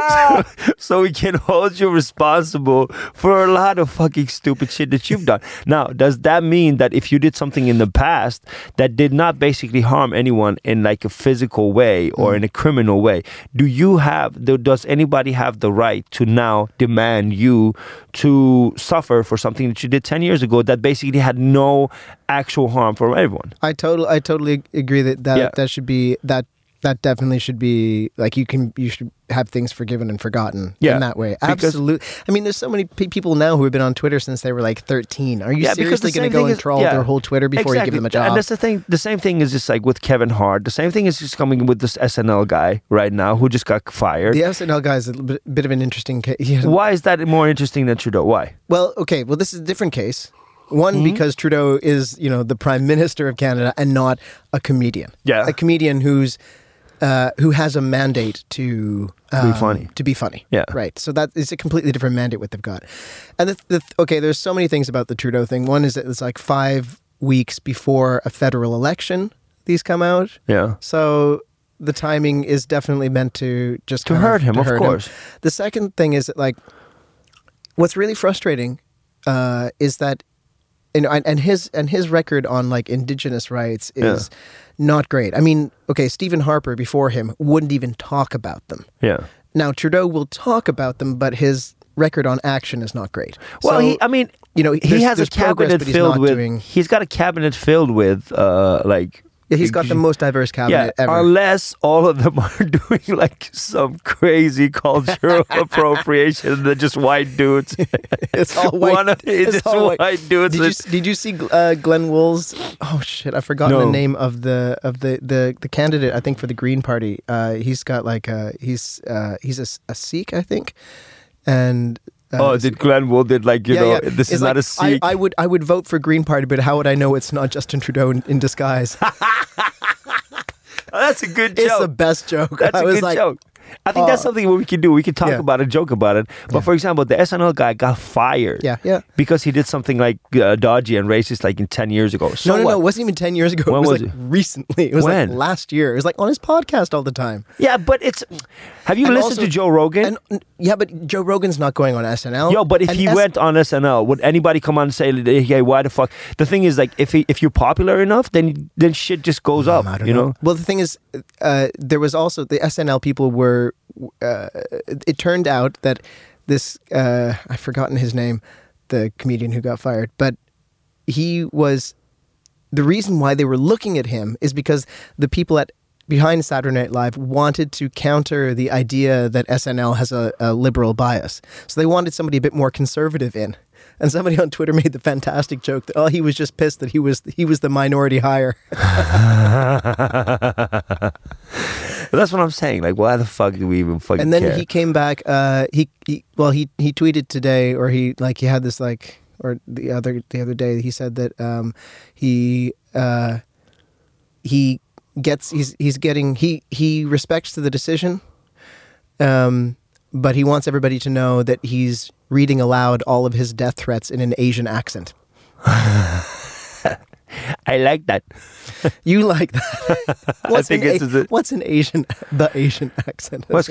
so 0.78 1.02
we 1.02 1.12
can 1.12 1.36
hold 1.36 1.80
you 1.80 1.90
responsible 1.90 2.88
for 3.14 3.44
a 3.44 3.48
lot 3.48 3.80
of 3.80 3.90
fucking 3.90 4.28
stupid 4.28 4.70
shit 4.70 4.92
that 4.92 5.10
you've 5.10 5.26
done. 5.26 5.42
Now, 5.66 5.88
does 5.88 6.20
that 6.20 6.44
mean 6.44 6.78
that 6.78 6.94
if 6.94 7.12
you 7.12 7.20
did 7.20 7.36
something 7.36 7.68
in 7.68 7.78
the 7.78 7.88
past 7.88 8.46
that 8.78 8.96
did 8.96 9.14
not 9.14 9.40
basically 9.40 9.82
harm 9.82 10.14
anyone 10.14 10.58
in 10.64 10.84
like 10.84 11.06
a 11.06 11.10
physical 11.10 11.74
way 11.74 12.12
or 12.12 12.34
mm. 12.34 12.38
in 12.38 12.44
a 12.44 12.50
criminal 12.50 13.02
way, 13.02 13.24
do 13.56 13.66
you 13.66 13.98
have 13.98 14.44
does 14.64 14.86
anybody 14.86 15.32
have 15.32 15.60
the 15.60 15.72
right 15.72 16.10
to 16.12 16.26
now 16.26 16.68
demand 16.78 17.34
you 17.34 17.74
to 18.14 18.74
suffer 18.78 19.24
for 19.24 19.38
something 19.38 19.70
that 19.70 19.84
you 19.84 19.90
did 19.90 20.04
10 20.04 20.22
years 20.22 20.44
ago 20.44 20.62
that 20.62 20.82
basically 20.82 21.20
had 21.20 21.38
no 21.38 21.90
actual 22.30 22.70
harm 22.70 22.96
for 22.96 23.18
everyone? 23.18 23.54
I 23.62 23.74
totally, 23.74 24.10
I 24.10 24.20
totally 24.20 24.64
agree 24.74 25.02
that 25.02 25.24
that, 25.24 25.38
Yeah. 25.38 25.50
that 25.56 25.70
should 25.70 25.86
be 25.86 26.18
that 26.24 26.46
that 26.84 27.02
definitely 27.02 27.40
should 27.40 27.58
be 27.58 28.12
like 28.18 28.38
you 28.38 28.46
can 28.46 28.74
you 28.78 28.90
should 28.90 29.10
have 29.34 29.50
things 29.50 29.72
forgiven 29.74 30.10
and 30.10 30.22
forgotten 30.22 30.76
Yeah, 30.80 30.94
in 30.96 31.02
that 31.02 31.18
way. 31.18 31.36
Absolutely. 31.42 32.06
I 32.28 32.32
mean, 32.32 32.44
there's 32.46 32.56
so 32.58 32.70
many 32.70 32.86
pe- 32.86 33.08
people 33.08 33.36
now 33.36 33.58
who 33.58 33.64
have 33.64 33.72
been 33.74 33.82
on 33.82 33.94
Twitter 33.94 34.20
since 34.20 34.42
they 34.42 34.54
were 34.54 34.62
like 34.62 34.80
13. 34.86 35.42
Are 35.42 35.52
you 35.52 35.64
Yeah, 35.64 35.74
seriously 35.74 36.12
going 36.12 36.30
to 36.32 36.34
go 36.38 36.46
and 36.46 36.58
troll 36.58 36.82
yeah. 36.82 36.94
their 36.94 37.04
whole 37.04 37.20
Twitter 37.20 37.50
before 37.50 37.76
you 37.76 37.84
give 37.84 37.94
them 37.94 38.06
a 38.06 38.10
job? 38.10 38.28
And 38.28 38.38
that's 38.38 38.50
the 38.50 38.58
thing. 38.58 38.86
The 38.88 38.98
same 38.98 39.20
thing 39.20 39.42
is 39.42 39.52
just 39.52 39.68
like 39.68 39.86
with 39.86 40.02
Kevin 40.02 40.30
Hart. 40.30 40.64
The 40.66 40.72
same 40.72 40.92
thing 40.92 41.06
is 41.06 41.20
just 41.20 41.36
coming 41.38 41.66
with 41.66 41.80
this 41.80 41.98
SNL 41.98 42.48
guy 42.48 42.82
right 42.90 43.12
now 43.12 43.36
who 43.36 43.50
just 43.50 43.66
got 43.66 43.92
fired. 43.92 44.34
the 44.36 44.42
SNL 44.42 44.82
guy 44.82 44.96
is 44.96 45.08
a 45.10 45.14
bit, 45.14 45.42
bit 45.54 45.66
of 45.66 45.72
an 45.72 45.82
interesting 45.82 46.22
case. 46.22 46.64
Why 46.64 46.92
is 46.92 47.02
that 47.04 47.20
more 47.28 47.50
interesting 47.50 47.86
than 47.88 47.98
Trudeau? 47.98 48.24
Why? 48.24 48.54
Well, 48.70 48.94
okay. 48.98 49.24
Well, 49.24 49.38
this 49.38 49.54
is 49.54 49.60
a 49.60 49.64
different 49.64 49.94
case. 49.94 50.32
One 50.70 50.96
Mm-hmm. 50.96 51.04
because 51.04 51.36
Trudeau 51.36 51.78
is, 51.84 52.18
you 52.20 52.30
know, 52.30 52.42
the 52.42 52.56
prime 52.56 52.88
minister 52.88 53.28
of 53.28 53.38
Canada 53.38 53.74
and 53.78 53.94
not 53.94 54.18
a 54.54 54.60
comedian. 54.60 55.12
Yeah. 55.24 55.46
a 55.48 55.54
comedian 55.54 56.02
who's 56.02 56.38
uh, 57.02 57.32
who 57.40 57.52
has 57.52 57.76
a 57.76 57.82
mandate 57.82 58.44
to 58.52 59.10
um, 59.38 59.54
funny. 59.54 59.90
To 59.96 60.04
be 60.04 60.14
funny. 60.14 60.46
Yeah. 60.52 60.66
right. 60.74 60.98
So 61.00 61.12
that 61.14 61.32
is 61.36 61.52
a 61.52 61.58
completely 61.58 61.92
different 61.92 62.16
mandate 62.16 62.40
what 62.40 62.52
they've 62.52 62.62
got. 62.62 62.84
And 63.40 63.50
the, 63.50 63.58
the 63.68 63.82
okay, 64.00 64.20
there's 64.20 64.40
so 64.40 64.54
many 64.54 64.68
things 64.68 64.90
about 64.90 65.08
the 65.08 65.16
Trudeau 65.16 65.46
thing. 65.46 65.66
One 65.66 65.86
is 65.86 65.94
that 65.96 66.06
it's 66.06 66.22
like 66.22 66.38
five 66.38 67.02
weeks 67.20 67.60
before 67.60 68.22
a 68.26 68.30
federal 68.30 68.76
election. 68.76 69.32
These 69.66 69.82
come 69.84 70.02
out. 70.02 70.40
Yeah. 70.48 70.76
So 70.80 71.42
the 71.80 71.94
timing 71.94 72.44
is 72.44 72.66
definitely 72.66 73.10
meant 73.10 73.34
to 73.36 73.78
just 73.88 74.08
To 74.08 74.16
hurt 74.16 74.42
him, 74.42 74.58
of 74.58 74.68
course. 74.68 75.10
The 75.42 75.52
second 75.52 75.96
thing 75.96 76.14
is 76.14 76.28
that, 76.28 76.38
like, 76.38 76.56
what's 77.76 77.98
really 77.98 78.14
frustrating 78.14 78.80
uh, 79.26 79.70
is 79.80 79.98
that, 79.98 80.24
and, 80.96 81.06
and 81.26 81.40
his 81.40 81.70
and 81.74 81.90
his 81.90 82.10
record 82.10 82.46
on 82.46 82.70
like 82.70 82.90
indigenous 82.90 83.50
rights 83.52 83.92
is 83.96 84.30
not 84.78 85.10
great. 85.10 85.36
I 85.36 85.40
mean, 85.40 85.72
okay, 85.90 86.08
Stephen 86.08 86.40
Harper 86.42 86.76
before 86.76 87.10
him 87.10 87.34
wouldn't 87.40 87.72
even 87.72 87.94
talk 87.96 88.34
about 88.34 88.68
them. 88.68 88.86
Yeah. 89.02 89.26
Now 89.54 89.72
Trudeau 89.72 90.08
will 90.08 90.26
talk 90.28 90.68
about 90.68 90.98
them, 91.00 91.16
but 91.16 91.36
his 91.36 91.76
record 91.96 92.26
on 92.26 92.40
action 92.44 92.82
is 92.82 92.96
not 92.96 93.12
great. 93.12 93.38
Well, 93.64 93.74
So, 93.74 93.80
he, 93.80 93.98
I 94.02 94.08
mean, 94.08 94.30
you 94.56 94.64
know, 94.64 94.72
he 94.74 95.02
has 95.04 95.20
a 95.20 95.28
cabinet 95.28 95.82
filled 95.84 96.18
with. 96.20 96.32
doing- 96.32 96.60
He's 96.60 96.88
got 96.88 97.02
a 97.02 97.06
cabinet 97.06 97.54
filled 97.56 97.92
with, 97.92 98.32
uh, 98.32 98.82
like. 98.86 99.24
Yeah, 99.50 99.58
he's 99.58 99.72
got 99.72 99.88
the 99.88 99.96
most 99.96 100.20
diverse 100.20 100.52
Yeah, 100.56 100.68
cabinet 100.70 100.94
ever. 100.98 101.20
unless 101.20 101.76
all 101.82 102.08
of 102.08 102.24
them 102.24 102.40
are 102.46 102.64
doing 102.64 103.02
like 103.20 103.50
some 103.54 103.98
crazy 104.04 104.70
cultural 104.70 105.46
appropriation, 105.50 106.64
they're 106.64 106.76
just 106.76 106.98
white 106.98 107.36
dudes. 107.38 107.76
it's 108.34 108.56
all 108.58 108.72
white. 108.72 108.94
One 108.94 109.10
of 109.10 109.20
it's 109.24 109.48
it's 109.48 109.52
just 109.64 109.68
all 109.68 109.88
white, 109.88 110.00
white. 110.00 110.30
dudes. 110.30 110.58
Did 110.58 110.64
you, 110.86 110.92
did 110.92 111.06
you 111.08 111.16
see 111.16 111.38
uh, 111.52 111.76
Glenn 111.76 112.10
Wool's? 112.10 112.54
Oh 112.82 113.02
shit, 113.04 113.34
I've 113.34 113.46
forgotten 113.46 113.78
No. 113.78 113.86
the 113.86 113.92
name 113.92 114.16
of 114.16 114.42
the 114.42 114.78
of 114.84 115.00
the, 115.02 115.20
the, 115.22 115.56
the 115.62 115.70
candidate. 115.70 116.14
I 116.14 116.20
think 116.20 116.40
for 116.40 116.48
the 116.48 116.54
Green 116.54 116.82
Party. 116.82 117.20
Uh, 117.28 117.54
he's 117.54 117.84
got 117.84 118.06
like 118.06 118.28
a 118.28 118.54
he's 118.60 119.02
uh, 119.08 119.36
he's 119.42 119.60
a, 119.60 119.92
a 119.92 119.96
Sikh, 119.96 120.34
I 120.34 120.42
think, 120.42 120.74
and. 121.46 122.00
Oh, 122.42 122.58
did 122.58 122.80
Glenn 122.80 123.10
Wool 123.10 123.24
did 123.24 123.46
like 123.46 123.68
you 123.68 123.76
yeah, 123.76 123.82
know 123.82 123.92
yeah. 123.94 124.00
this 124.04 124.30
It's 124.30 124.34
is 124.34 124.42
not 124.42 124.56
like, 124.56 124.58
a 124.58 124.64
Sikh. 124.64 125.00
I, 125.02 125.12
I 125.12 125.16
would 125.16 125.36
I 125.38 125.48
would 125.48 125.64
vote 125.64 125.88
for 125.88 126.00
Green 126.00 126.24
Party, 126.24 126.46
but 126.46 126.60
how 126.60 126.78
would 126.78 126.88
I 126.88 126.96
know 126.96 127.16
it's 127.16 127.32
not 127.34 127.52
Justin 127.52 127.80
Trudeau 127.80 128.10
in, 128.10 128.24
in 128.28 128.40
disguise? 128.40 128.98
Oh, 130.96 131.00
that's 131.00 131.24
a 131.24 131.28
good 131.28 131.58
joke. 131.58 131.66
it's 131.66 131.80
the 131.80 131.88
best 131.88 132.28
joke. 132.28 132.60
That's 132.60 132.76
I 132.76 132.82
a 132.82 132.84
good 132.84 133.02
like, 133.02 133.18
joke. 133.18 133.40
I 133.86 133.92
think 133.92 134.08
that's 134.08 134.22
oh. 134.22 134.30
something 134.30 134.50
we 134.56 134.66
can 134.66 134.82
do. 134.82 134.92
We 134.92 135.04
can 135.04 135.14
talk 135.14 135.30
Yeah. 135.30 135.40
about 135.40 135.60
it, 135.62 135.68
joke 135.68 135.92
about 135.92 136.16
it. 136.16 136.28
But 136.48 136.56
Yeah. 136.56 136.62
for 136.62 136.74
example, 136.74 137.04
the 137.06 137.16
SNL 137.20 137.54
guy 137.54 137.74
got 137.74 137.98
fired. 137.98 138.62
Yeah, 138.64 138.78
yeah. 138.84 139.02
Because 139.18 139.44
he 139.44 139.52
did 139.52 139.68
something 139.68 139.98
like 139.98 140.18
uh, 140.36 140.56
dodgy 140.56 140.96
and 140.98 141.08
racist 141.10 141.44
like 141.44 141.60
in 141.60 141.68
10 141.68 141.90
years 141.90 142.14
ago. 142.14 142.34
So 142.36 142.52
no, 142.52 142.58
no, 142.58 142.64
what? 142.66 142.72
no. 142.72 142.80
It 142.80 142.84
wasn't 142.84 143.02
even 143.06 143.16
10 143.16 143.36
years 143.36 143.52
ago. 143.54 143.72
When 143.72 143.84
it 143.84 143.88
was, 143.88 143.90
was 143.90 144.02
like 144.04 144.10
it? 144.12 144.16
recently. 144.18 144.92
It 144.92 144.96
was 144.96 145.04
When? 145.06 145.30
like 145.30 145.38
last 145.38 145.72
year. 145.72 145.92
It 145.92 145.96
was 145.96 146.06
like 146.06 146.16
on 146.20 146.28
his 146.30 146.40
podcast 146.40 146.94
all 146.94 147.04
the 147.04 147.12
time. 147.12 147.46
Yeah, 147.58 147.78
but 147.78 148.02
it's. 148.02 148.24
Have 148.86 148.98
you 148.98 149.06
And 149.08 149.16
listened 149.16 149.40
also- 149.40 149.46
to 149.46 149.48
Joe 149.48 149.68
Rogan? 149.68 150.18
And 150.30 150.44
yeah, 150.60 150.76
but 150.76 151.08
Joe 151.08 151.22
Rogan's 151.22 151.58
not 151.60 151.74
going 151.74 151.96
on 151.96 152.04
SNL. 152.06 152.52
Yo, 152.52 152.64
but 152.66 152.82
if 152.82 152.90
And 152.90 152.98
he 152.98 153.08
S- 153.08 153.16
went 153.16 153.38
on 153.38 153.56
SNL, 153.56 154.06
would 154.08 154.22
anybody 154.22 154.60
come 154.60 154.78
on 154.78 154.84
and 154.92 154.94
say, 154.94 155.12
"Hey, 155.52 155.62
why 155.62 155.82
the 155.84 155.90
fuck?" 155.90 156.12
The 156.38 156.46
thing 156.46 156.64
is, 156.64 156.78
like, 156.78 156.92
if 156.98 157.12
he, 157.12 157.26
if 157.28 157.42
you're 157.42 157.52
popular 157.68 158.02
enough, 158.02 158.32
then 158.32 158.70
then 158.78 158.94
shit 158.94 159.22
just 159.22 159.44
goes 159.44 159.68
up. 159.68 159.86
I 159.86 159.98
don't 159.98 160.08
You 160.08 160.14
know? 160.14 160.34
Well, 160.44 160.56
the 160.56 160.64
thing 160.70 160.80
is, 160.80 160.98
uh, 161.42 161.68
there 161.80 162.00
was 162.00 162.14
also 162.16 162.44
the 162.46 162.60
SNL 162.60 163.02
people 163.02 163.32
were. 163.32 163.53
Uh, 164.22 164.50
it 165.08 165.18
turned 165.18 165.48
out 165.48 165.78
that 165.82 166.02
this 166.48 166.78
uh, 166.92 167.34
I've 167.50 167.60
forgotten 167.60 167.98
his 167.98 168.14
name, 168.14 168.42
the 168.90 169.12
comedian 169.18 169.52
who 169.52 169.62
got 169.62 169.80
fired, 169.80 170.12
but 170.18 170.36
he 171.08 171.46
was 171.46 171.96
the 172.72 172.84
reason 172.84 173.20
why 173.20 173.36
they 173.36 173.46
were 173.46 173.58
looking 173.58 173.98
at 173.98 174.08
him 174.08 174.36
is 174.42 174.52
because 174.54 174.88
the 175.18 175.30
people 175.30 175.60
at 175.60 175.72
behind 176.08 176.44
Saturday 176.44 176.74
Night 176.76 176.92
Live 176.92 177.18
wanted 177.18 177.72
to 177.74 177.90
counter 177.90 178.54
the 178.54 178.72
idea 178.72 179.30
that 179.30 179.48
SNL 179.48 179.98
has 179.98 180.12
a, 180.12 180.34
a 180.40 180.54
liberal 180.54 180.94
bias. 180.94 181.42
So 181.68 181.80
they 181.80 181.86
wanted 181.86 182.14
somebody 182.14 182.38
a 182.38 182.42
bit 182.42 182.54
more 182.54 182.72
conservative 182.72 183.36
in. 183.36 183.56
And 184.00 184.12
somebody 184.12 184.40
on 184.40 184.50
Twitter 184.50 184.74
made 184.74 184.92
the 184.92 185.00
fantastic 185.00 185.62
joke 185.62 185.86
that 185.88 185.96
oh 185.96 186.08
he 186.08 186.22
was 186.22 186.36
just 186.36 186.58
pissed 186.58 186.80
that 186.80 186.92
he 186.92 187.00
was 187.00 187.22
he 187.36 187.46
was 187.46 187.62
the 187.62 187.70
minority 187.70 188.20
hire. 188.20 188.56
But 192.14 192.18
that's 192.18 192.32
what 192.32 192.44
I'm 192.44 192.52
saying. 192.52 192.84
Like, 192.84 192.96
why 192.96 193.18
the 193.18 193.26
fuck 193.26 193.56
do 193.56 193.68
we 193.68 193.80
even 193.80 193.98
fucking 193.98 194.22
and 194.22 194.32
then 194.32 194.44
care? 194.44 194.56
he 194.56 194.68
came 194.68 194.94
back. 194.94 195.24
Uh, 195.26 195.66
he, 195.74 195.90
he 196.06 196.24
well, 196.38 196.52
he 196.52 196.70
he 196.78 196.94
tweeted 196.94 197.28
today, 197.28 197.74
or 197.74 197.90
he 197.90 198.14
like 198.20 198.38
he 198.38 198.46
had 198.46 198.62
this 198.62 198.80
like, 198.80 199.18
or 199.40 199.58
the 199.68 199.90
other 199.90 200.22
the 200.30 200.40
other 200.40 200.54
day, 200.54 200.80
he 200.80 200.92
said 200.92 201.16
that 201.16 201.32
um, 201.42 201.74
he 202.14 202.72
uh, 202.94 203.40
he 204.44 204.80
gets 205.20 205.50
he's 205.50 205.76
he's 205.80 205.98
getting 205.98 206.36
he 206.36 206.62
he 206.70 207.04
respects 207.04 207.56
the 207.56 207.72
decision, 207.72 208.22
um, 209.20 209.76
but 210.14 210.36
he 210.36 210.44
wants 210.44 210.68
everybody 210.68 211.00
to 211.00 211.10
know 211.10 211.44
that 211.44 211.60
he's 211.64 212.12
reading 212.30 212.62
aloud 212.62 213.02
all 213.04 213.26
of 213.26 213.34
his 213.34 213.54
death 213.54 213.76
threats 213.76 214.10
in 214.12 214.20
an 214.22 214.34
Asian 214.38 214.68
accent. 214.68 215.14
I 217.66 217.78
like 217.78 218.06
that. 218.08 218.24
You 219.06 219.22
like 219.26 219.52
that? 219.54 220.38
What's 220.50 220.68
think 220.68 220.84
an 220.84 220.90
it's- 220.90 221.14
A- 221.14 221.26
what's 221.30 221.52
an 221.54 221.64
Asian 221.66 222.06
the 222.34 222.50
Asian 222.54 222.92
accent? 223.08 223.46
What's, 223.48 223.70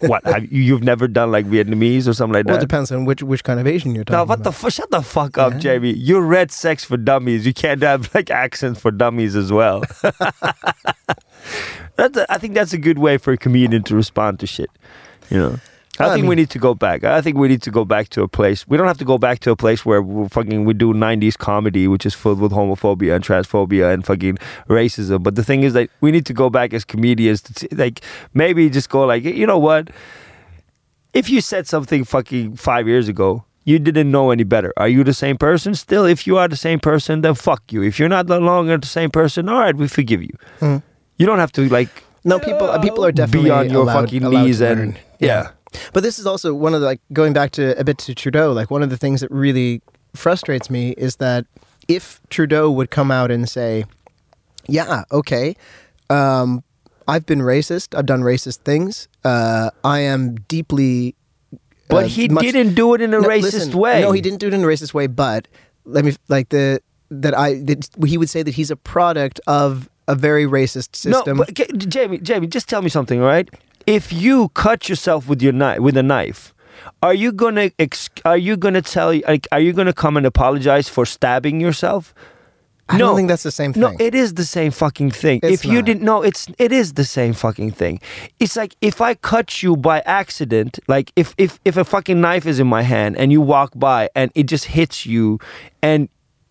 what? 0.00 0.24
have 0.24 0.50
you, 0.52 0.62
you've 0.62 0.82
never 0.82 1.06
done 1.08 1.30
like 1.30 1.46
Vietnamese 1.46 2.08
or 2.08 2.12
something 2.12 2.34
like 2.34 2.46
that? 2.46 2.52
well, 2.52 2.58
it 2.58 2.60
depends 2.60 2.90
on 2.92 3.04
which 3.04 3.22
which 3.22 3.44
kind 3.44 3.60
of 3.60 3.66
Asian 3.68 3.94
you're 3.94 4.04
talking 4.04 4.16
No, 4.18 4.24
what 4.24 4.40
about. 4.40 4.44
the 4.44 4.52
fuck? 4.52 4.72
Shut 4.72 4.90
the 4.90 5.02
fuck 5.02 5.38
up, 5.38 5.52
Yeah. 5.54 5.58
Jamie. 5.60 5.92
You 5.92 6.20
read 6.20 6.50
Sex 6.50 6.84
for 6.84 6.96
Dummies. 6.96 7.46
You 7.46 7.54
can't 7.54 7.82
have 7.82 8.12
like 8.14 8.30
accents 8.30 8.80
for 8.80 8.90
dummies 8.90 9.36
as 9.36 9.52
well. 9.52 9.82
that's 11.96 12.16
a, 12.16 12.26
I 12.32 12.38
think 12.38 12.54
that's 12.54 12.72
a 12.72 12.78
good 12.78 12.98
way 12.98 13.16
for 13.18 13.32
a 13.32 13.36
comedian 13.38 13.82
to 13.84 13.94
respond 13.96 14.40
to 14.40 14.46
shit. 14.46 14.70
You 15.30 15.38
know. 15.38 15.60
I 15.98 16.10
I 16.10 16.14
think 16.14 16.28
we 16.28 16.34
need 16.34 16.50
to 16.50 16.58
go 16.58 16.74
back. 16.74 17.04
I 17.04 17.20
think 17.22 17.38
we 17.38 17.48
need 17.48 17.62
to 17.62 17.70
go 17.70 17.84
back 17.84 18.10
to 18.10 18.22
a 18.22 18.28
place. 18.28 18.68
We 18.68 18.76
don't 18.76 18.86
have 18.86 18.98
to 18.98 19.04
go 19.04 19.18
back 19.18 19.38
to 19.40 19.50
a 19.50 19.56
place 19.56 19.86
where 19.86 20.02
we 20.02 20.28
fucking 20.28 20.64
we 20.64 20.74
do 20.74 20.92
'90s 20.92 21.38
comedy, 21.38 21.88
which 21.88 22.04
is 22.04 22.14
filled 22.14 22.40
with 22.40 22.52
homophobia 22.52 23.14
and 23.14 23.24
transphobia 23.24 23.92
and 23.92 24.04
fucking 24.04 24.38
racism. 24.68 25.22
But 25.22 25.36
the 25.36 25.44
thing 25.44 25.62
is 25.62 25.72
that 25.72 25.88
we 26.00 26.10
need 26.10 26.26
to 26.26 26.34
go 26.34 26.50
back 26.50 26.74
as 26.74 26.84
comedians 26.84 27.40
to 27.42 27.54
t- 27.54 27.74
like 27.74 28.02
maybe 28.34 28.68
just 28.68 28.90
go 28.90 29.06
like, 29.06 29.24
you 29.24 29.46
know 29.46 29.58
what? 29.58 29.88
If 31.14 31.30
you 31.30 31.40
said 31.40 31.66
something 31.66 32.04
fucking 32.04 32.56
five 32.56 32.86
years 32.86 33.08
ago, 33.08 33.44
you 33.64 33.78
didn't 33.78 34.10
know 34.10 34.30
any 34.30 34.44
better. 34.44 34.72
Are 34.76 34.88
you 34.88 35.02
the 35.02 35.14
same 35.14 35.38
person 35.38 35.74
still? 35.74 36.04
If 36.04 36.26
you 36.26 36.36
are 36.36 36.46
the 36.46 36.56
same 36.56 36.78
person, 36.78 37.22
then 37.22 37.34
fuck 37.34 37.72
you. 37.72 37.82
If 37.82 37.98
you're 37.98 38.08
not 38.08 38.26
no 38.26 38.38
longer 38.38 38.76
the 38.76 38.86
same 38.86 39.10
person, 39.10 39.48
all 39.48 39.58
right, 39.58 39.74
we 39.74 39.88
forgive 39.88 40.22
you. 40.22 40.36
Mm. 40.60 40.82
You 41.16 41.24
don't 41.24 41.38
have 41.38 41.52
to 41.52 41.68
like 41.70 42.04
No, 42.26 42.38
people 42.40 42.68
uh, 42.68 42.78
people 42.80 43.04
are 43.04 43.12
definitely 43.12 43.48
be 43.48 43.50
on 43.52 43.70
your 43.70 43.82
allowed- 43.82 44.02
fucking 44.04 44.24
allowed 44.24 44.44
knees 44.44 44.60
and 44.60 44.80
learn. 44.80 44.98
yeah. 45.18 45.50
But 45.92 46.02
this 46.02 46.18
is 46.18 46.26
also 46.26 46.54
one 46.54 46.74
of 46.74 46.80
the 46.80 46.86
like 46.86 47.00
going 47.12 47.32
back 47.32 47.50
to 47.52 47.78
a 47.78 47.84
bit 47.84 47.98
to 47.98 48.14
Trudeau. 48.14 48.52
Like 48.52 48.70
one 48.70 48.82
of 48.82 48.90
the 48.90 48.96
things 48.96 49.20
that 49.20 49.30
really 49.30 49.82
frustrates 50.14 50.68
me 50.70 50.90
is 50.96 51.16
that 51.16 51.44
if 51.88 52.20
Trudeau 52.30 52.70
would 52.70 52.90
come 52.90 53.10
out 53.10 53.30
and 53.30 53.48
say, 53.48 53.84
"Yeah, 54.68 55.04
okay, 55.12 55.54
um, 56.10 56.62
I've 57.06 57.26
been 57.26 57.40
racist. 57.40 57.96
I've 57.96 58.06
done 58.06 58.22
racist 58.22 58.58
things. 58.64 59.08
Uh, 59.24 59.70
I 59.84 60.00
am 60.00 60.36
deeply." 60.48 61.14
But 61.88 62.04
uh, 62.04 62.08
he 62.08 62.28
much- 62.28 62.42
didn't 62.44 62.74
do 62.74 62.94
it 62.94 63.00
in 63.00 63.12
a 63.14 63.20
No, 63.20 63.28
racist 63.28 63.42
listen, 63.52 63.78
way. 63.78 64.00
No, 64.00 64.12
he 64.12 64.20
didn't 64.20 64.38
do 64.40 64.48
it 64.48 64.54
in 64.54 64.64
a 64.64 64.66
racist 64.66 64.94
way. 64.94 65.06
But 65.06 65.46
let 65.84 66.04
me 66.04 66.14
like 66.28 66.48
the 66.48 66.80
that 67.10 67.36
I 67.38 67.54
that 67.64 67.88
he 68.06 68.16
would 68.18 68.30
say 68.30 68.42
that 68.42 68.54
he's 68.54 68.70
a 68.70 68.76
product 68.76 69.40
of 69.46 69.88
a 70.08 70.14
very 70.14 70.44
racist 70.44 70.96
system. 70.96 71.36
No, 71.38 71.44
but 71.44 71.54
Jamie, 71.88 72.18
Jamie, 72.18 72.46
just 72.46 72.68
tell 72.68 72.82
me 72.82 72.88
something, 72.88 73.20
all 73.20 73.26
right? 73.26 73.48
if 73.86 74.12
you 74.12 74.48
cut 74.50 74.88
yourself 74.88 75.28
with 75.28 75.40
your 75.40 75.52
knife 75.52 75.78
with 75.78 75.96
a 75.96 76.02
knife, 76.02 76.52
are 77.02 77.14
you 77.14 77.32
gonna 77.32 77.70
ex- 77.78 78.10
are 78.24 78.36
you 78.36 78.56
gonna 78.56 78.82
tell 78.82 79.16
like 79.26 79.46
are 79.52 79.60
you 79.60 79.72
gonna 79.72 79.92
come 79.92 80.16
and 80.16 80.26
apologize 80.26 80.88
for 80.88 81.06
stabbing 81.06 81.60
yourself? 81.60 82.14
I 82.88 82.98
no, 82.98 83.06
don't 83.06 83.16
think 83.16 83.28
that's 83.28 83.42
the 83.42 83.50
same 83.50 83.72
thing. 83.72 83.80
No, 83.80 83.96
it 83.98 84.14
is 84.14 84.34
the 84.34 84.44
same 84.44 84.70
fucking 84.70 85.10
thing. 85.10 85.40
It's 85.42 85.54
if 85.54 85.64
you 85.64 85.76
not. 85.76 85.86
didn't 85.86 86.02
know, 86.02 86.22
it's 86.22 86.46
it 86.58 86.70
is 86.70 86.92
the 86.92 87.04
same 87.04 87.32
fucking 87.32 87.72
thing. 87.72 88.00
It's 88.38 88.54
like 88.56 88.76
if 88.80 89.00
I 89.00 89.14
cut 89.14 89.60
you 89.62 89.76
by 89.76 90.00
accident, 90.00 90.78
like 90.86 91.12
if 91.16 91.34
if 91.36 91.58
if 91.64 91.76
a 91.76 91.84
fucking 91.84 92.20
knife 92.20 92.46
is 92.46 92.60
in 92.60 92.66
my 92.68 92.82
hand 92.82 93.16
and 93.16 93.32
you 93.32 93.40
walk 93.40 93.72
by 93.74 94.08
and 94.14 94.30
it 94.36 94.44
just 94.44 94.66
hits 94.66 95.04
you, 95.04 95.40
and 95.82 96.08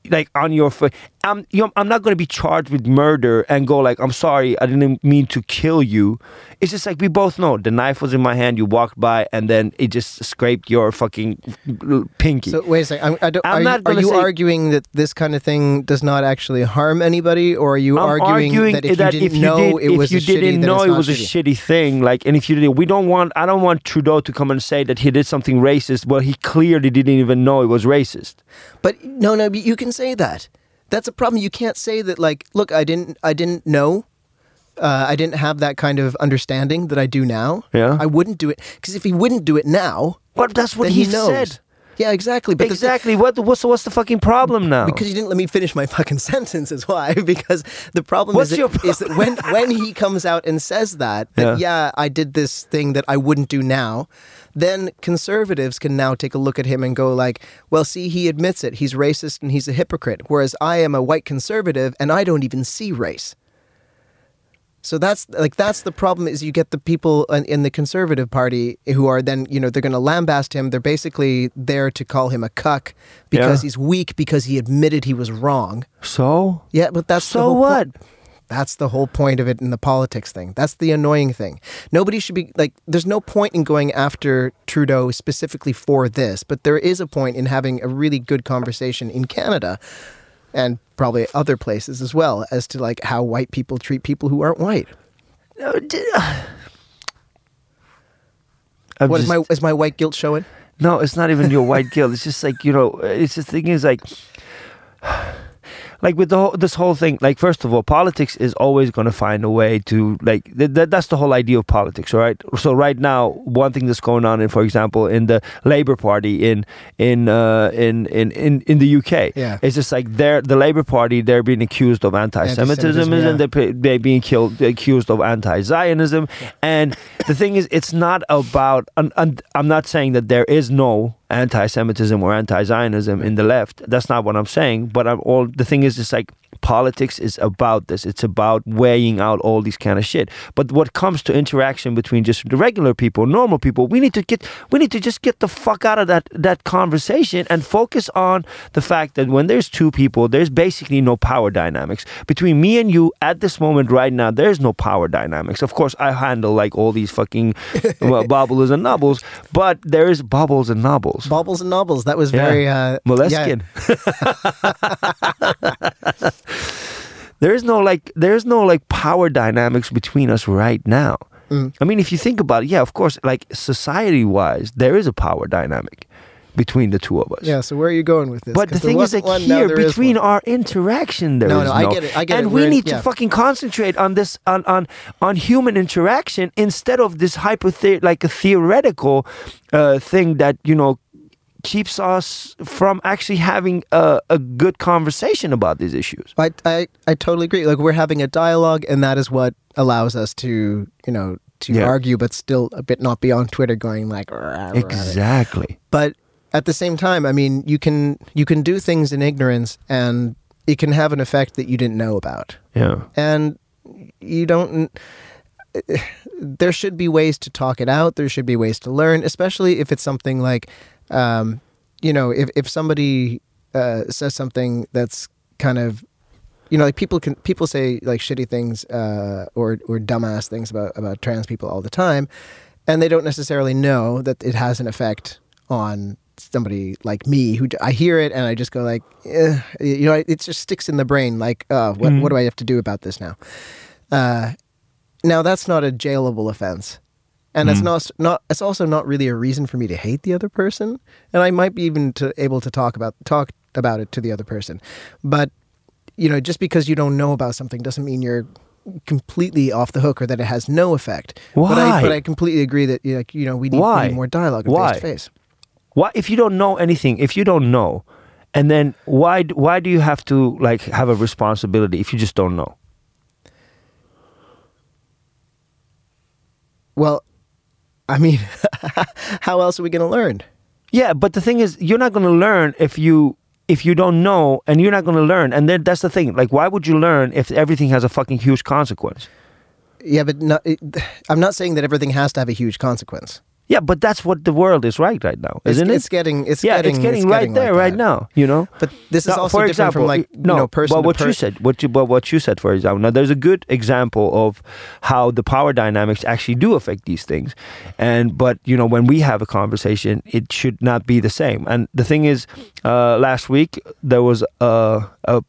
like 0.10 0.30
on 0.36 0.52
your 0.52 0.72
foot, 0.72 0.94
I'm 1.24 1.46
you 1.52 1.64
know, 1.64 1.72
I'm 1.76 1.88
not 1.88 2.02
gonna 2.02 2.16
be 2.16 2.26
charged 2.26 2.70
with 2.70 2.86
murder 2.86 3.42
and 3.50 3.68
go 3.68 3.80
like 3.80 4.00
I'm 4.00 4.12
sorry, 4.12 4.60
I 4.60 4.66
didn't 4.66 5.04
mean 5.04 5.26
to 5.28 5.42
kill 5.44 5.82
you. 5.82 6.20
It's 6.62 6.72
just 6.72 6.86
like 6.86 7.02
we 7.02 7.08
both 7.08 7.38
know 7.38 7.58
the 7.58 7.72
knife 7.72 8.02
was 8.02 8.14
in 8.14 8.22
my 8.22 8.36
hand, 8.36 8.58
you 8.58 8.66
walked 8.66 9.00
by, 9.00 9.28
and 9.32 9.50
then 9.50 9.74
it 9.78 9.88
just 9.88 10.24
scraped 10.24 10.70
your 10.70 10.92
fucking 10.92 11.42
pinky. 12.18 12.52
So 12.52 12.64
wait 12.64 12.82
a 12.82 12.86
second. 12.86 13.06
I'm, 13.06 13.18
I 13.22 13.30
don't, 13.30 13.46
I'm 13.46 13.62
are, 13.62 13.64
not 13.64 13.82
you, 13.82 13.94
are 13.94 14.02
you 14.02 14.10
say- 14.10 14.16
arguing 14.16 14.70
that 14.72 14.88
this 14.94 15.14
kind 15.14 15.36
of 15.36 15.44
thing 15.44 15.84
does 15.84 16.04
not 16.04 16.24
actually 16.24 16.64
harm 16.64 17.02
anybody, 17.02 17.56
or 17.56 17.74
are 17.74 17.78
you 17.78 17.98
I'm 18.00 18.22
arguing, 18.22 18.74
that 18.74 18.86
if 18.86 18.98
you 19.00 19.12
didn't 19.12 19.42
know 19.42 19.80
did, 19.80 19.92
it 19.92 19.98
was 19.98 20.12
if 20.12 20.28
you 20.28 20.36
a 20.36 20.38
shitty, 20.38 20.42
didn't 20.42 20.62
know 20.62 20.84
it 20.84 20.90
was 20.90 21.10
a 21.10 21.14
shitty 21.14 21.58
thing, 21.58 22.02
like, 22.02 22.26
and 22.26 22.38
if 22.38 22.50
you 22.50 22.56
didn't, 22.56 22.76
we 22.76 22.86
don't 22.86 23.08
want. 23.08 23.32
I 23.36 23.46
don't 23.46 23.62
want 23.62 23.84
Trudeau 23.84 24.22
to 24.22 24.32
come 24.32 24.52
and 24.52 24.62
say 24.62 24.84
that 24.84 25.00
he 25.00 25.12
did 25.12 25.26
something 25.26 25.60
racist. 25.60 26.06
Well, 26.06 26.22
he 26.22 26.36
clearly 26.36 26.90
didn't 26.90 27.14
even 27.14 27.44
know 27.44 27.62
it 27.62 27.68
was 27.68 27.86
racist. 27.86 28.36
But 28.82 29.04
no, 29.04 29.36
no, 29.36 29.50
you 29.52 29.76
can 29.76 29.92
say 29.92 30.14
that. 30.16 30.50
That's 30.90 31.08
a 31.08 31.12
problem. 31.12 31.42
You 31.42 31.50
can't 31.50 31.78
say 31.78 32.02
that. 32.02 32.20
Like, 32.20 32.46
look, 32.54 32.72
I 32.72 32.84
didn't, 32.84 33.18
I 33.24 33.34
didn't 33.34 33.66
know. 33.66 34.06
Uh, 34.78 35.06
I 35.08 35.16
didn't 35.16 35.36
have 35.36 35.60
that 35.60 35.78
kind 35.78 36.00
of 36.00 36.16
understanding 36.18 36.88
that 36.88 36.98
I 37.00 37.06
do 37.06 37.26
now. 37.26 37.64
Yeah. 37.74 37.98
I 38.00 38.06
wouldn't 38.06 38.38
do 38.38 38.50
it 38.50 38.60
because 38.76 38.94
if 38.94 39.04
he 39.04 39.14
wouldn't 39.14 39.46
do 39.46 39.56
it 39.56 39.66
now, 39.66 40.18
But 40.36 40.54
that's 40.54 40.76
what 40.76 40.90
he, 40.90 41.06
he, 41.06 41.06
said. 41.06 41.60
Yeah, 41.98 42.12
exactly. 42.12 42.56
But 42.56 42.68
the- 42.68 42.74
exactly. 42.74 43.16
What 43.16 43.40
what's 43.40 43.64
what's 43.64 43.84
the 43.84 43.90
fucking 43.92 44.20
problem 44.20 44.70
now? 44.70 44.86
because 44.86 45.08
you 45.08 45.16
didn't 45.16 45.30
let 45.30 45.38
me 45.38 45.48
finish 45.48 45.76
my 45.76 45.86
fucking 45.96 46.20
sentence 46.20 46.72
is 46.72 46.88
why 46.88 47.14
because 47.26 47.64
the 47.94 48.04
problem 48.04 48.36
What's 48.36 48.52
is, 48.52 48.58
your 48.58 48.70
that, 48.70 48.86
is 48.86 49.00
that 49.00 49.16
when 49.16 49.38
when 49.52 49.72
he 49.72 49.94
comes 49.94 50.26
out 50.26 50.46
and 50.46 50.62
says 50.62 50.98
that 50.98 51.34
that 51.36 51.60
yeah. 51.60 51.92
I 51.96 52.10
did 52.10 52.34
this 52.34 52.64
thing 52.64 52.94
that 52.94 53.06
I 53.08 53.18
wouldn't 53.18 53.50
do 53.50 53.64
now 53.64 54.08
then 54.56 54.90
conservatives 55.02 55.78
can 55.80 55.98
now 55.98 56.16
take 56.16 56.34
a 56.34 56.38
look 56.38 56.58
at 56.58 56.66
him 56.66 56.84
and 56.84 56.96
go 56.96 57.14
like 57.14 57.42
well 57.70 57.84
see 57.84 58.08
he 58.08 58.28
admits 58.30 58.64
it 58.64 58.76
he's 58.76 58.94
racist 58.94 59.42
and 59.42 59.52
he's 59.52 59.68
a 59.68 59.74
hypocrite 59.74 60.22
whereas 60.28 60.56
I 60.62 60.78
am 60.78 60.96
a 60.96 61.02
white 61.04 61.26
conservative 61.26 61.94
and 62.00 62.12
I 62.12 62.24
don't 62.24 62.44
even 62.44 62.64
see 62.64 62.92
race 62.92 63.36
so 64.82 65.00
that's 65.00 65.28
like 65.30 65.56
that's 65.56 65.82
the 65.82 65.92
problem 65.92 66.28
is 66.28 66.44
you 66.44 66.52
get 66.52 66.70
the 66.70 66.78
people 66.78 67.26
in, 67.26 67.44
in 67.46 67.64
the 67.64 67.72
conservative 67.72 68.30
party 68.30 68.78
who 68.94 69.08
are 69.08 69.20
then 69.20 69.48
you 69.50 69.60
know 69.60 69.72
they're 69.72 69.82
going 69.82 69.94
to 69.94 69.98
lambast 69.98 70.54
him. 70.54 70.70
They're 70.70 70.80
basically 70.80 71.50
there 71.56 71.90
to 71.90 72.06
call 72.06 72.30
him 72.30 72.44
a 72.44 72.50
cuck 72.50 72.94
because 73.32 73.64
Yeah. 73.64 73.66
he's 73.66 73.78
weak 73.80 74.16
because 74.16 74.46
he 74.46 74.60
admitted 74.60 75.06
he 75.06 75.16
was 75.16 75.32
wrong. 75.32 75.86
so 76.02 76.62
Yeah, 76.72 76.92
but 76.92 77.08
that's 77.08 77.26
the 77.28 77.40
so 77.40 77.54
what? 77.54 77.88
That's 78.48 78.76
the 78.76 78.90
whole 78.90 79.08
point 79.08 79.40
of 79.40 79.48
it 79.48 79.60
in 79.62 79.70
the 79.72 79.78
politics 79.78 80.32
thing. 80.32 80.54
That's 80.56 80.76
the 80.76 80.92
annoying 80.92 81.34
thing. 81.34 81.60
Nobody 81.92 82.20
should 82.20 82.36
be 82.36 82.52
like. 82.58 82.74
There's 82.88 83.06
no 83.06 83.20
point 83.20 83.54
in 83.56 83.64
going 83.64 83.92
after 83.94 84.52
Trudeau 84.68 85.12
specifically 85.12 85.74
for 85.74 86.08
this, 86.10 86.44
but 86.44 86.64
there 86.64 86.78
is 86.78 87.00
a 87.02 87.08
point 87.08 87.36
in 87.36 87.46
having 87.48 87.82
a 87.84 87.88
really 87.88 88.20
good 88.20 88.46
conversation 88.46 89.10
in 89.10 89.26
Canada 89.26 89.80
and 90.54 90.80
probably 90.96 91.28
other 91.34 91.58
places 91.58 92.02
as 92.02 92.14
well 92.14 92.46
as 92.52 92.68
to 92.68 92.80
like 92.80 93.04
how 93.04 93.22
white 93.24 93.52
people 93.52 93.78
treat 93.78 94.04
people 94.04 94.30
who 94.30 94.42
aren't 94.42 94.60
white. 94.60 94.88
No, 95.60 95.74
d- 95.74 96.04
I'm 99.00 99.10
What 99.10 99.20
is 99.22 99.28
just- 99.28 99.38
my 99.40 99.44
is 99.50 99.62
my 99.62 99.74
white 99.74 99.98
guilt 99.98 100.16
showing? 100.16 100.46
No, 100.80 101.00
it's 101.00 101.16
not 101.16 101.32
even 101.32 101.50
your 101.52 101.64
white 101.66 101.90
guilt. 101.92 102.12
It's 102.14 102.24
just 102.24 102.44
like 102.44 102.64
you 102.64 102.74
know. 102.74 102.92
It's 103.02 103.36
the 103.36 103.44
thing 103.44 103.68
is 103.68 103.84
like, 103.86 104.02
like 106.06 106.16
with 106.18 106.30
the 106.30 106.38
whole, 106.38 106.52
this 106.52 106.76
whole 106.76 106.94
thing. 106.94 107.18
Like 107.20 107.40
first 107.40 107.66
of 107.66 107.74
all, 107.74 107.82
politics 107.82 108.36
is 108.38 108.54
always 108.54 108.92
going 108.92 109.06
to 109.06 109.12
find 109.12 109.44
a 109.44 109.50
way 109.50 109.80
to 109.80 110.18
like. 110.22 110.44
Th- 110.56 110.72
th- 110.74 110.90
that's 110.90 111.08
the 111.08 111.18
whole 111.18 111.34
idea 111.34 111.58
of 111.58 111.66
politics, 111.66 112.14
right? 112.14 112.40
So 112.58 112.74
right 112.74 112.98
now, 113.00 113.30
one 113.44 113.74
thing 113.74 113.88
that's 113.88 114.00
going 114.00 114.24
on 114.24 114.40
in, 114.40 114.48
for 114.50 114.62
example, 114.62 115.08
in 115.08 115.26
the 115.26 115.42
Labour 115.64 115.96
Party 115.96 116.48
in 116.50 116.64
in 117.00 117.28
uh, 117.28 117.72
in, 117.74 118.06
in 118.08 118.32
in 118.32 118.62
in 118.62 118.78
the 118.78 118.96
UK, 118.98 119.36
Yeah. 119.36 119.58
it's 119.64 119.74
just 119.74 119.92
like 119.92 120.06
they're 120.14 120.44
the 120.44 120.56
Labour 120.56 120.84
Party. 120.84 121.22
They're 121.22 121.42
being 121.44 121.64
accused 121.64 122.06
of 122.06 122.14
anti-Semitism, 122.14 122.70
Anti-Semitism, 122.70 123.14
and 123.14 123.40
yeah. 123.40 123.48
they're, 123.48 123.74
they're 123.74 124.00
being 124.00 124.22
killed, 124.22 124.62
accused 124.62 125.10
of 125.10 125.22
anti-Zionism. 125.22 126.28
And 126.62 126.96
the 127.28 127.34
thing 127.34 127.56
is, 127.56 127.68
it's 127.72 127.94
not 127.94 128.22
about. 128.30 128.90
And, 128.96 129.12
and 129.18 129.42
I'm 129.56 129.68
not 129.68 129.88
saying 129.88 130.14
that 130.14 130.28
there 130.28 130.46
is 130.46 130.70
no 130.70 131.16
anti-Semitism 131.30 132.22
or 132.22 132.34
anti-Zionism 132.34 133.22
in 133.22 133.36
the 133.36 133.44
left. 133.44 133.82
That's 133.88 134.10
not 134.10 134.24
what 134.24 134.36
I'm 134.36 134.46
saying. 134.46 134.88
But 134.88 135.08
I'm 135.08 135.20
all. 135.22 135.48
The 135.48 135.66
thing 135.66 135.84
is, 135.84 135.98
it's 136.00 136.14
like 136.14 136.32
politics 136.62 137.20
is 137.20 137.38
about 137.42 137.88
this. 137.88 138.06
It's 138.06 138.24
about 138.24 138.64
weighing 138.66 139.20
out 139.20 139.40
all 139.42 139.62
these 139.62 139.78
kind 139.78 140.00
of 140.00 140.06
shit. 140.06 140.30
But 140.56 140.72
what 140.72 140.94
comes 140.94 141.22
to 141.24 141.34
interaction 141.34 141.96
between 141.96 142.24
just 142.24 142.48
the 142.50 142.58
regular 142.58 142.94
people, 142.94 143.26
normal 143.26 143.60
people, 143.60 143.88
we 143.88 144.00
need 144.00 144.14
to 144.14 144.22
get. 144.22 144.48
We 144.72 144.80
need 144.80 144.92
to 144.92 145.00
just 145.00 145.22
get 145.22 145.40
the 145.40 145.48
fuck 145.48 145.86
out 145.86 146.00
of 146.00 146.08
that 146.08 146.28
that 146.32 146.64
conversation 146.64 147.46
and 147.50 147.66
focus 147.66 148.10
on 148.16 148.46
the 148.74 148.82
fact 148.82 149.16
that 149.16 149.28
when 149.28 149.48
there's 149.48 149.70
two 149.70 149.92
people, 149.92 150.28
there's 150.28 150.50
basically 150.50 151.02
no 151.02 151.18
power 151.18 151.50
dynamics 151.52 152.06
between 152.28 152.62
me 152.62 152.80
and 152.80 152.92
you 152.92 153.12
at 153.22 153.40
this 153.42 153.60
moment 153.60 153.92
right 153.92 154.14
now. 154.14 154.32
There's 154.32 154.60
no 154.60 154.74
power 154.74 155.08
dynamics. 155.08 155.62
Of 155.62 155.74
course, 155.74 155.96
I 156.00 156.12
handle 156.12 156.54
like 156.54 156.76
all 156.76 156.92
these 156.92 157.12
fucking 157.12 157.56
well, 158.02 158.28
bobbles 158.36 158.70
and 158.70 158.84
nobbles, 158.84 159.24
but 159.54 159.80
there 159.84 160.10
is 160.10 160.22
bubbles 160.22 160.70
and 160.70 160.82
nobbles. 160.82 161.15
Baubles 161.28 161.62
and 161.62 161.70
Nobbles. 161.70 162.04
That 162.06 162.18
was 162.18 162.32
Yeah. 162.32 162.46
very 162.46 162.68
uh, 162.68 163.00
Moleskine. 163.08 163.62
there 167.40 167.54
is 167.54 167.64
no 167.64 167.80
like 167.80 168.12
there 168.16 168.36
is 168.36 168.46
no 168.46 168.64
like 168.64 168.88
power 168.90 169.30
dynamics 169.30 169.90
between 169.90 170.30
us 170.30 170.48
right 170.48 170.86
now. 170.88 171.18
Mm. 171.50 171.76
I 171.80 171.86
mean, 171.86 172.00
if 172.00 172.12
you 172.12 172.18
think 172.18 172.40
about 172.40 172.64
it, 172.64 172.70
yeah, 172.70 172.82
of 172.82 172.94
course, 172.94 173.20
like 173.24 173.46
society 173.54 174.26
wise, 174.26 174.72
there 174.76 174.96
is 174.98 175.06
a 175.08 175.14
power 175.14 175.48
dynamic 175.48 176.08
between 176.56 176.90
the 176.90 176.98
two 176.98 177.20
of 177.22 177.32
us. 177.34 177.44
Yeah. 177.44 177.62
So 177.62 177.76
where 177.76 177.90
are 177.90 177.92
you 177.92 178.02
going 178.02 178.30
with 178.32 178.46
this? 178.46 178.54
But 178.56 178.70
the 178.70 178.80
thing 178.80 179.00
is, 179.02 179.14
like 179.14 179.26
one, 179.26 179.42
here 179.42 179.76
between 179.76 180.18
our 180.18 180.42
interaction, 180.46 181.40
there 181.40 181.50
is 181.50 181.54
No, 181.54 181.64
no, 181.66 181.72
I 181.72 181.94
get 181.94 182.04
it, 182.06 182.18
I 182.18 182.26
get 182.26 182.38
and 182.38 182.48
it. 182.48 182.50
we 182.50 182.62
We're- 182.62 182.70
need 182.70 182.86
to 182.88 182.96
yeah. 182.96 183.02
fucking 183.02 183.30
concentrate 183.30 183.96
on 183.98 184.16
this, 184.16 184.40
on 184.48 184.64
on 184.66 184.88
on 185.22 185.36
human 185.36 185.78
interaction 185.78 186.52
instead 186.58 187.00
of 187.00 187.20
this 187.20 187.36
hypothe- 187.36 188.02
like 188.02 188.24
a 188.24 188.30
theoretical 188.30 189.28
uh, 189.74 190.00
thing 190.00 190.38
that 190.38 190.58
you 190.64 190.74
know 190.76 190.98
keeps 191.66 192.00
us 192.00 192.56
from 192.64 193.02
actually 193.04 193.36
having 193.38 193.84
a, 193.92 194.22
a 194.30 194.38
good 194.40 194.78
conversation 194.78 195.52
about 195.54 195.78
these 195.80 195.94
issues. 195.94 196.34
I, 196.38 196.52
I 196.66 196.88
I 197.08 197.16
totally 197.16 197.46
agree. 197.46 197.66
Like 197.66 197.78
we're 197.80 197.92
having 198.04 198.22
a 198.22 198.28
dialogue, 198.28 198.86
and 198.88 199.04
that 199.04 199.18
is 199.18 199.30
what 199.32 199.54
allows 199.76 200.16
us 200.16 200.34
to 200.36 200.48
you 201.06 201.14
know 201.14 201.38
to 201.62 201.74
Yeah. 201.74 201.86
argue, 201.86 202.18
but 202.18 202.34
still 202.34 202.70
a 202.74 202.84
bit 202.84 203.02
not 203.02 203.20
be 203.22 203.32
on 203.32 203.48
Twitter 203.48 203.76
going 203.76 204.10
like. 204.10 204.32
"Rah, 204.32 204.38
rah, 204.40 204.68
rah." 204.70 204.72
Exactly. 204.80 205.80
But 205.92 206.14
at 206.54 206.66
the 206.66 206.74
same 206.74 206.96
time, 206.98 207.26
I 207.26 207.32
mean, 207.34 207.64
you 207.68 207.78
can 207.80 208.18
you 208.34 208.46
can 208.46 208.62
do 208.64 208.80
things 208.80 209.12
in 209.12 209.22
ignorance, 209.22 209.78
and 209.90 210.36
it 210.68 210.78
can 210.78 210.92
have 210.94 211.14
an 211.14 211.20
effect 211.20 211.56
that 211.56 211.68
you 211.70 211.78
didn't 211.78 211.98
know 211.98 212.16
about, 212.18 212.58
Yeah. 212.74 213.02
and 213.16 213.58
you 214.22 214.46
don't. 214.46 214.92
There 216.42 216.72
should 216.74 216.98
be 216.98 217.08
ways 217.08 217.38
to 217.40 217.50
talk 217.50 217.80
it 217.80 217.88
out. 217.90 218.16
There 218.16 218.28
should 218.30 218.46
be 218.46 218.56
ways 218.58 218.78
to 218.80 218.92
learn, 218.92 219.24
especially 219.24 219.80
if 219.80 219.90
it's 219.92 220.04
something 220.04 220.42
like, 220.42 220.70
um, 221.10 221.62
you 222.02 222.14
know, 222.14 222.32
if 222.32 222.50
if 222.56 222.68
somebody 222.70 223.42
uh, 223.74 224.04
says 224.10 224.34
something 224.36 224.88
that's 224.92 225.28
kind 225.60 225.78
of 225.78 226.04
you 226.70 226.78
know, 226.78 226.86
like 226.86 226.96
people 226.96 227.20
can 227.20 227.36
people 227.36 227.68
say 227.68 228.00
like 228.04 228.20
shitty 228.22 228.48
things 228.50 228.86
uh, 228.86 229.46
or 229.56 229.78
or 229.88 230.00
dumbass 230.00 230.48
things 230.48 230.72
about 230.72 230.92
about 230.98 231.22
trans 231.22 231.46
people 231.46 231.70
all 231.70 231.82
the 231.82 231.90
time, 231.90 232.28
and 232.88 233.02
they 233.02 233.08
don't 233.08 233.24
necessarily 233.24 233.74
know 233.74 234.22
that 234.22 234.44
it 234.44 234.56
has 234.56 234.80
an 234.80 234.88
effect 234.88 235.40
on 235.70 236.18
somebody 236.38 236.96
like 237.04 237.26
me 237.28 237.56
who 237.56 237.68
I 237.82 237.92
hear 237.92 238.20
it 238.20 238.34
and 238.34 238.46
I 238.46 238.56
just 238.56 238.72
go 238.72 238.84
like, 238.84 239.04
eh, 239.26 239.60
you 239.80 240.06
know, 240.06 240.24
it 240.28 240.40
just 240.42 240.60
sticks 240.60 240.90
in 240.90 240.98
the 240.98 241.06
brain 241.06 241.40
like, 241.40 241.66
uh, 241.70 241.94
what 241.94 242.12
Mhm. 242.12 242.22
what 242.22 242.30
do 242.30 242.36
I 242.38 242.44
have 242.44 242.56
to 242.58 242.66
do 242.66 242.78
about 242.78 243.02
this 243.02 243.22
now? 243.22 243.38
Uh, 244.12 244.54
now 245.24 245.42
that's 245.42 245.68
not 245.68 245.84
a 245.84 245.92
jailable 245.92 246.50
offense. 246.50 247.00
And 247.56 247.70
it's 247.70 247.80
Mhm. 247.80 247.86
not 247.86 248.12
not 248.20 248.42
it's 248.50 248.62
also 248.62 248.86
not 248.86 249.08
really 249.08 249.28
a 249.28 249.34
reason 249.36 249.66
for 249.66 249.78
me 249.78 249.88
to 249.88 249.96
hate 249.96 250.24
the 250.24 250.34
other 250.34 250.50
person, 250.50 251.00
and 251.34 251.42
I 251.42 251.52
might 251.52 251.74
be 251.74 251.84
even 251.84 252.12
to, 252.14 252.34
able 252.38 252.60
to 252.62 252.70
talk 252.70 252.96
about 252.98 253.16
talk 253.24 253.50
about 253.76 254.00
it 254.02 254.12
to 254.12 254.22
the 254.22 254.32
other 254.34 254.44
person. 254.44 254.82
But 255.24 255.50
you 256.18 256.28
know, 256.30 256.40
just 256.42 256.60
because 256.60 256.90
you 256.90 256.96
don't 256.96 257.16
know 257.18 257.32
about 257.32 257.56
something 257.56 257.82
doesn't 257.82 258.04
mean 258.04 258.22
you're 258.22 258.46
completely 259.08 259.72
off 259.72 259.94
the 259.94 260.00
hook 260.02 260.22
or 260.22 260.28
that 260.28 260.40
it 260.40 260.46
has 260.46 260.68
no 260.70 260.94
effect. 260.94 261.40
But 261.56 261.80
I 261.80 261.86
Why? 261.92 262.02
but 262.02 262.12
I 262.12 262.22
completely 262.22 262.62
agree 262.62 262.86
that 262.86 263.06
like 263.06 263.34
you 263.34 263.46
know 263.46 263.56
we 263.56 263.70
need, 263.70 263.80
we 263.80 264.02
need 264.08 264.14
more 264.16 264.28
dialogue 264.28 264.68
Why? 264.68 264.92
face 264.94 265.02
to 265.02 265.08
face. 265.08 265.30
Why, 265.94 266.12
if 266.14 266.30
you 266.30 266.36
don't 266.36 266.58
know 266.58 266.76
anything, 266.76 267.20
if 267.20 267.38
you 267.38 267.46
don't 267.46 267.72
know, 267.72 268.04
and 268.54 268.70
then 268.70 268.94
why 269.06 269.44
why 269.44 269.80
do 269.80 269.90
you 269.90 270.02
have 270.02 270.26
to 270.26 270.58
like 270.60 270.82
have 270.92 271.08
a 271.08 271.16
responsibility 271.16 272.02
if 272.02 272.12
you 272.12 272.20
just 272.20 272.36
don't 272.36 272.56
know? 272.58 272.76
Well, 276.96 277.24
I 278.10 278.18
mean, 278.18 278.40
how 279.42 279.62
else 279.62 279.80
are 279.80 279.84
we 279.84 279.90
going 279.90 280.08
to 280.08 280.08
learn? 280.08 280.42
Yeah, 280.92 281.14
but 281.14 281.34
the 281.34 281.42
thing 281.42 281.60
is, 281.60 281.78
you're 281.82 281.98
not 281.98 282.14
going 282.14 282.26
to 282.26 282.32
learn 282.32 282.76
if 282.80 282.98
you 282.98 283.38
if 283.68 283.84
you 283.84 283.96
don't 283.96 284.22
know, 284.22 284.62
and 284.68 284.80
you're 284.80 284.92
not 284.92 285.06
going 285.06 285.18
to 285.18 285.24
learn. 285.24 285.52
And 285.52 285.68
then 285.68 285.84
that's 285.84 286.02
the 286.02 286.10
thing. 286.10 286.36
Like, 286.36 286.52
why 286.52 286.68
would 286.68 286.86
you 286.86 287.00
learn 287.00 287.34
if 287.34 287.52
everything 287.52 287.90
has 287.90 288.04
a 288.04 288.10
fucking 288.10 288.38
huge 288.38 288.64
consequence? 288.64 289.28
Yeah, 290.04 290.24
but 290.24 290.40
no, 290.40 290.60
it, 290.64 290.80
I'm 291.30 291.40
not 291.40 291.56
saying 291.56 291.74
that 291.76 291.84
everything 291.84 292.12
has 292.12 292.32
to 292.34 292.42
have 292.42 292.50
a 292.50 292.54
huge 292.54 292.78
consequence. 292.78 293.42
Yeah, 293.68 293.80
but 293.80 294.00
that's 294.00 294.24
what 294.24 294.46
the 294.46 294.54
world 294.54 294.86
is 294.86 295.00
right 295.00 295.24
right 295.24 295.40
now, 295.40 295.60
isn't 295.66 295.88
it's, 295.88 295.92
it? 295.92 295.96
It's 295.96 296.10
getting, 296.10 296.46
it's 296.46 296.64
yeah, 296.64 296.78
getting, 296.78 296.96
it's 296.96 297.02
getting 297.02 297.28
right 297.28 297.52
there 297.52 297.72
like 297.74 297.80
right 297.80 297.90
that. 297.92 297.98
now. 297.98 298.30
You 298.36 298.46
know. 298.46 298.68
But 298.80 298.92
this 299.10 299.26
is 299.26 299.36
Now, 299.36 299.44
also 299.44 299.58
for 299.58 299.66
different 299.66 299.70
example, 299.72 300.02
from 300.02 300.08
like 300.08 300.30
no, 300.36 300.54
you 300.54 300.60
know 300.60 300.68
person 300.68 300.96
but 300.96 301.04
what 301.04 301.20
you 301.20 301.34
said, 301.34 301.60
what 301.62 301.82
you, 301.82 301.90
but 301.90 302.06
what 302.06 302.32
you 302.32 302.40
said, 302.40 302.60
for 302.62 302.74
example, 302.74 303.00
now 303.00 303.10
there's 303.10 303.32
a 303.32 303.36
good 303.36 303.66
example 303.68 304.30
of 304.48 304.62
how 305.02 305.32
the 305.32 305.42
power 305.42 305.74
dynamics 305.74 306.24
actually 306.26 306.56
do 306.56 306.76
affect 306.76 307.06
these 307.06 307.24
things, 307.26 307.56
and 307.98 308.38
but 308.38 308.60
you 308.66 308.78
know 308.78 308.86
when 308.86 309.08
we 309.08 309.20
have 309.22 309.42
a 309.42 309.48
conversation, 309.48 310.22
it 310.26 310.52
should 310.52 310.80
not 310.82 311.08
be 311.08 311.20
the 311.20 311.30
same. 311.32 311.66
And 311.68 311.88
the 311.94 312.04
thing 312.04 312.26
is, 312.26 312.46
uh, 312.84 313.18
last 313.18 313.50
week 313.50 313.80
there 314.04 314.22
was 314.22 314.44
a 314.62 315.04
a 315.26 315.44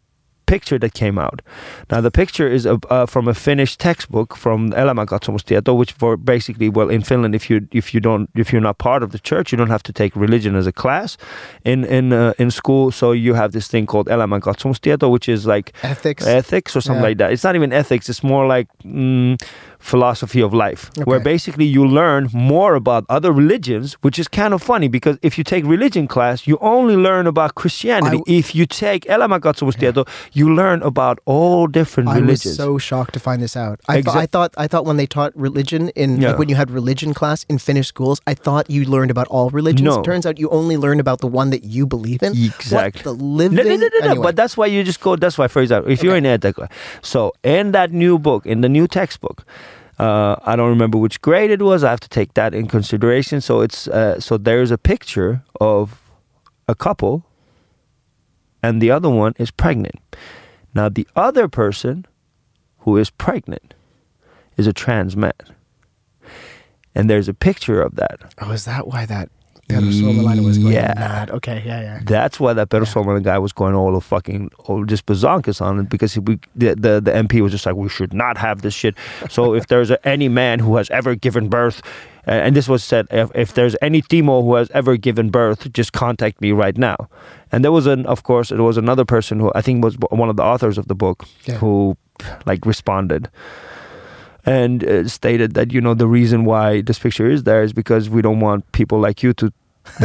picture 0.47 0.78
that 0.78 0.94
came 0.94 1.18
out. 1.18 1.42
Now 1.90 2.01
the 2.01 2.11
picture 2.11 2.49
is 2.49 2.66
a, 2.66 2.78
uh, 2.90 3.07
from 3.07 3.28
a 3.28 3.34
Finnish 3.34 3.76
textbook 3.76 4.36
from 4.36 4.70
Elämänkatsomustieto, 4.72 5.76
which 5.76 5.92
for 5.92 6.16
basically, 6.16 6.68
well, 6.68 6.88
in 6.90 7.03
Finland, 7.03 7.34
if 7.34 7.51
you 7.51 7.66
if 7.72 7.92
you 7.94 8.01
don't 8.01 8.28
if 8.34 8.53
you're 8.53 8.62
not 8.62 8.78
part 8.78 9.03
of 9.03 9.11
the 9.11 9.18
church, 9.18 9.53
you 9.53 9.59
don't 9.59 9.70
have 9.70 9.82
to 9.82 9.92
take 9.92 10.12
religion 10.16 10.57
as 10.57 10.66
a 10.66 10.72
class 10.72 11.16
in 11.64 11.84
in 11.84 12.12
uh, 12.12 12.32
in 12.38 12.51
school. 12.51 12.90
So 12.92 13.12
you 13.12 13.34
have 13.34 13.51
this 13.53 13.68
thing 13.68 13.86
called 13.86 14.07
Elämänkatsomustieto, 14.09 15.11
which 15.11 15.28
is 15.28 15.47
like 15.47 15.72
ethics. 15.82 16.26
ethics 16.26 16.76
or 16.76 16.80
something 16.80 17.03
Yeah. 17.03 17.09
like 17.09 17.18
that. 17.18 17.32
It's 17.32 17.44
not 17.44 17.55
even 17.57 17.72
ethics. 17.72 18.09
It's 18.09 18.22
more 18.22 18.47
like 18.57 18.68
mm, 18.84 19.36
philosophy 19.78 20.40
of 20.40 20.52
life, 20.52 20.90
where 21.04 21.20
basically 21.20 21.64
you 21.64 21.86
learn 21.86 22.28
more 22.32 22.74
about 22.74 23.04
other 23.08 23.32
religions, 23.32 23.94
which 24.02 24.18
is 24.18 24.28
kind 24.28 24.52
of 24.54 24.62
funny 24.62 24.88
because 24.88 25.18
if 25.22 25.38
you 25.38 25.44
take 25.44 25.64
religion 25.64 26.06
class, 26.08 26.46
you 26.46 26.58
only 26.60 26.96
learn 26.96 27.26
about 27.26 27.54
Christianity. 27.54 28.18
I- 28.26 28.32
if 28.32 28.54
you 28.54 28.66
take 28.66 29.06
elämänkatsomustieto, 29.06 30.06
you 30.32 30.52
learn 30.54 30.82
about 30.82 31.18
all 31.24 31.66
different 31.66 32.08
I 32.08 32.14
was 32.14 32.20
religions. 32.22 32.56
so 32.56 32.78
shocked 32.78 33.12
to 33.14 33.20
find 33.20 33.40
this 33.42 33.56
out. 33.56 33.80
I, 33.88 34.00
th- 34.02 34.16
I 34.16 34.26
thought 34.26 34.52
I 34.56 34.66
thought 34.66 34.84
when 34.86 34.96
they 34.96 35.06
taught 35.06 35.32
religion 35.36 35.90
in 35.94 36.20
Yeah. 36.20 36.28
like 36.30 36.38
when 36.38 36.48
you 36.48 36.56
had 36.56 36.70
religion 36.70 37.14
class 37.14 37.44
in 37.48 37.58
Finnish 37.58 37.86
schools, 37.88 38.20
I 38.26 38.34
thought 38.34 38.68
you 38.70 38.84
learned 38.84 39.10
about 39.10 39.26
all 39.28 39.50
religions. 39.50 39.82
No. 39.84 40.00
It 40.00 40.04
turns 40.04 40.26
out 40.26 40.38
you 40.38 40.48
only 40.50 40.76
learn 40.76 41.00
about 41.00 41.20
the 41.20 41.26
one 41.28 41.50
that 41.50 41.64
you 41.64 41.86
believe 41.86 42.22
in. 42.22 42.32
Exactly. 42.36 43.02
What 43.10 43.18
the 43.18 43.24
living? 43.24 43.56
No, 43.56 43.62
no, 43.62 43.76
no, 43.76 43.76
no, 43.76 43.98
no. 44.00 44.06
Anyway. 44.10 44.22
But 44.22 44.36
that's 44.36 44.56
why 44.56 44.66
you 44.66 44.82
just 44.82 45.00
go. 45.00 45.16
That's 45.16 45.38
why, 45.38 45.48
for 45.48 45.60
example, 45.62 45.90
if 45.92 46.02
you're 46.02 46.16
in 46.16 46.24
Etika, 46.24 46.68
so 47.02 47.32
in 47.42 47.72
that 47.72 47.92
new 47.92 48.18
book, 48.18 48.46
in 48.46 48.60
the 48.60 48.68
new 48.68 48.86
textbook, 48.86 49.44
uh, 49.99 50.36
I 50.42 50.57
don't 50.57 50.68
remember 50.68 50.99
which 50.99 51.20
grade 51.22 51.51
it 51.51 51.62
was. 51.62 51.82
I 51.82 51.90
have 51.90 52.01
to 52.01 52.09
take 52.09 52.34
that 52.34 52.55
in 52.55 52.66
consideration. 52.66 53.40
So 53.40 53.61
it's 53.61 53.88
uh, 53.88 54.20
so 54.20 54.36
there's 54.36 54.70
a 54.70 54.78
picture 54.78 55.42
of 55.61 56.01
a 56.68 56.74
couple, 56.74 57.24
and 58.62 58.82
the 58.82 58.90
other 58.90 59.09
one 59.09 59.34
is 59.38 59.51
pregnant. 59.51 60.01
Now 60.74 60.88
the 60.88 61.09
other 61.16 61.49
person, 61.49 62.05
who 62.80 62.97
is 62.99 63.09
pregnant, 63.09 63.74
is 64.57 64.66
a 64.66 64.72
trans 64.72 65.16
man, 65.16 65.32
and 66.94 67.09
there's 67.09 67.28
a 67.28 67.34
picture 67.34 67.80
of 67.80 67.97
that. 67.97 68.34
oh, 68.40 68.51
is 68.51 68.66
that 68.66 68.86
why 68.86 69.07
that 69.07 69.30
Pedro 69.68 69.86
was 70.42 70.58
going 70.58 70.72
Yeah. 70.72 70.94
mad? 70.96 71.30
Okay, 71.30 71.62
yeah, 71.66 71.80
yeah. 71.82 72.00
That's 72.04 72.38
why 72.38 72.52
that 72.52 72.68
Perussuomalainen 72.70 73.22
guy 73.24 73.38
was 73.38 73.52
going 73.52 73.74
all 73.74 73.92
the 73.92 74.00
fucking 74.00 74.50
all 74.64 74.84
just 74.84 75.06
bazonkas 75.06 75.60
on 75.60 75.80
it 75.80 75.88
because 75.88 76.16
we, 76.18 76.38
the, 76.54 76.74
the 76.74 77.00
the 77.00 77.10
MP 77.12 77.40
was 77.40 77.52
just 77.52 77.66
like 77.66 77.74
we 77.76 77.88
should 77.88 78.12
not 78.12 78.38
have 78.38 78.62
this 78.62 78.74
shit. 78.74 78.94
So 79.28 79.54
if 79.54 79.66
there's 79.66 79.90
a, 79.90 79.98
any 80.06 80.28
man 80.28 80.58
who 80.60 80.76
has 80.76 80.88
ever 80.90 81.14
given 81.14 81.48
birth, 81.48 81.82
and 82.26 82.54
this 82.56 82.68
was 82.68 82.82
said, 82.84 83.06
if, 83.10 83.30
if 83.34 83.54
there's 83.54 83.76
any 83.82 84.02
Timo 84.02 84.42
who 84.42 84.54
has 84.54 84.70
ever 84.70 84.96
given 84.96 85.30
birth, 85.30 85.72
just 85.72 85.92
contact 85.92 86.40
me 86.40 86.52
right 86.52 86.76
now. 86.78 86.96
And 87.52 87.62
there 87.64 87.72
was 87.72 87.86
an, 87.86 88.06
of 88.06 88.22
course, 88.24 88.48
there 88.50 88.62
was 88.62 88.76
another 88.76 89.04
person 89.04 89.38
who 89.40 89.52
I 89.54 89.62
think 89.62 89.84
was 89.84 89.96
one 90.10 90.28
of 90.28 90.36
the 90.36 90.42
authors 90.42 90.78
of 90.78 90.86
the 90.88 90.94
book 90.94 91.24
Yeah. 91.46 91.56
who 91.58 91.96
like 92.46 92.64
responded 92.66 93.28
and 94.47 94.84
uh, 94.84 95.09
stated 95.09 95.55
that 95.55 95.72
you 95.72 95.80
know 95.80 95.94
the 95.94 96.07
reason 96.07 96.44
why 96.44 96.80
this 96.82 96.99
picture 96.99 97.26
is 97.28 97.42
there 97.44 97.62
is 97.62 97.72
because 97.72 98.09
we 98.09 98.22
don't 98.22 98.40
want 98.40 98.70
people 98.72 98.99
like 99.01 99.22
you 99.22 99.32
to 99.34 99.53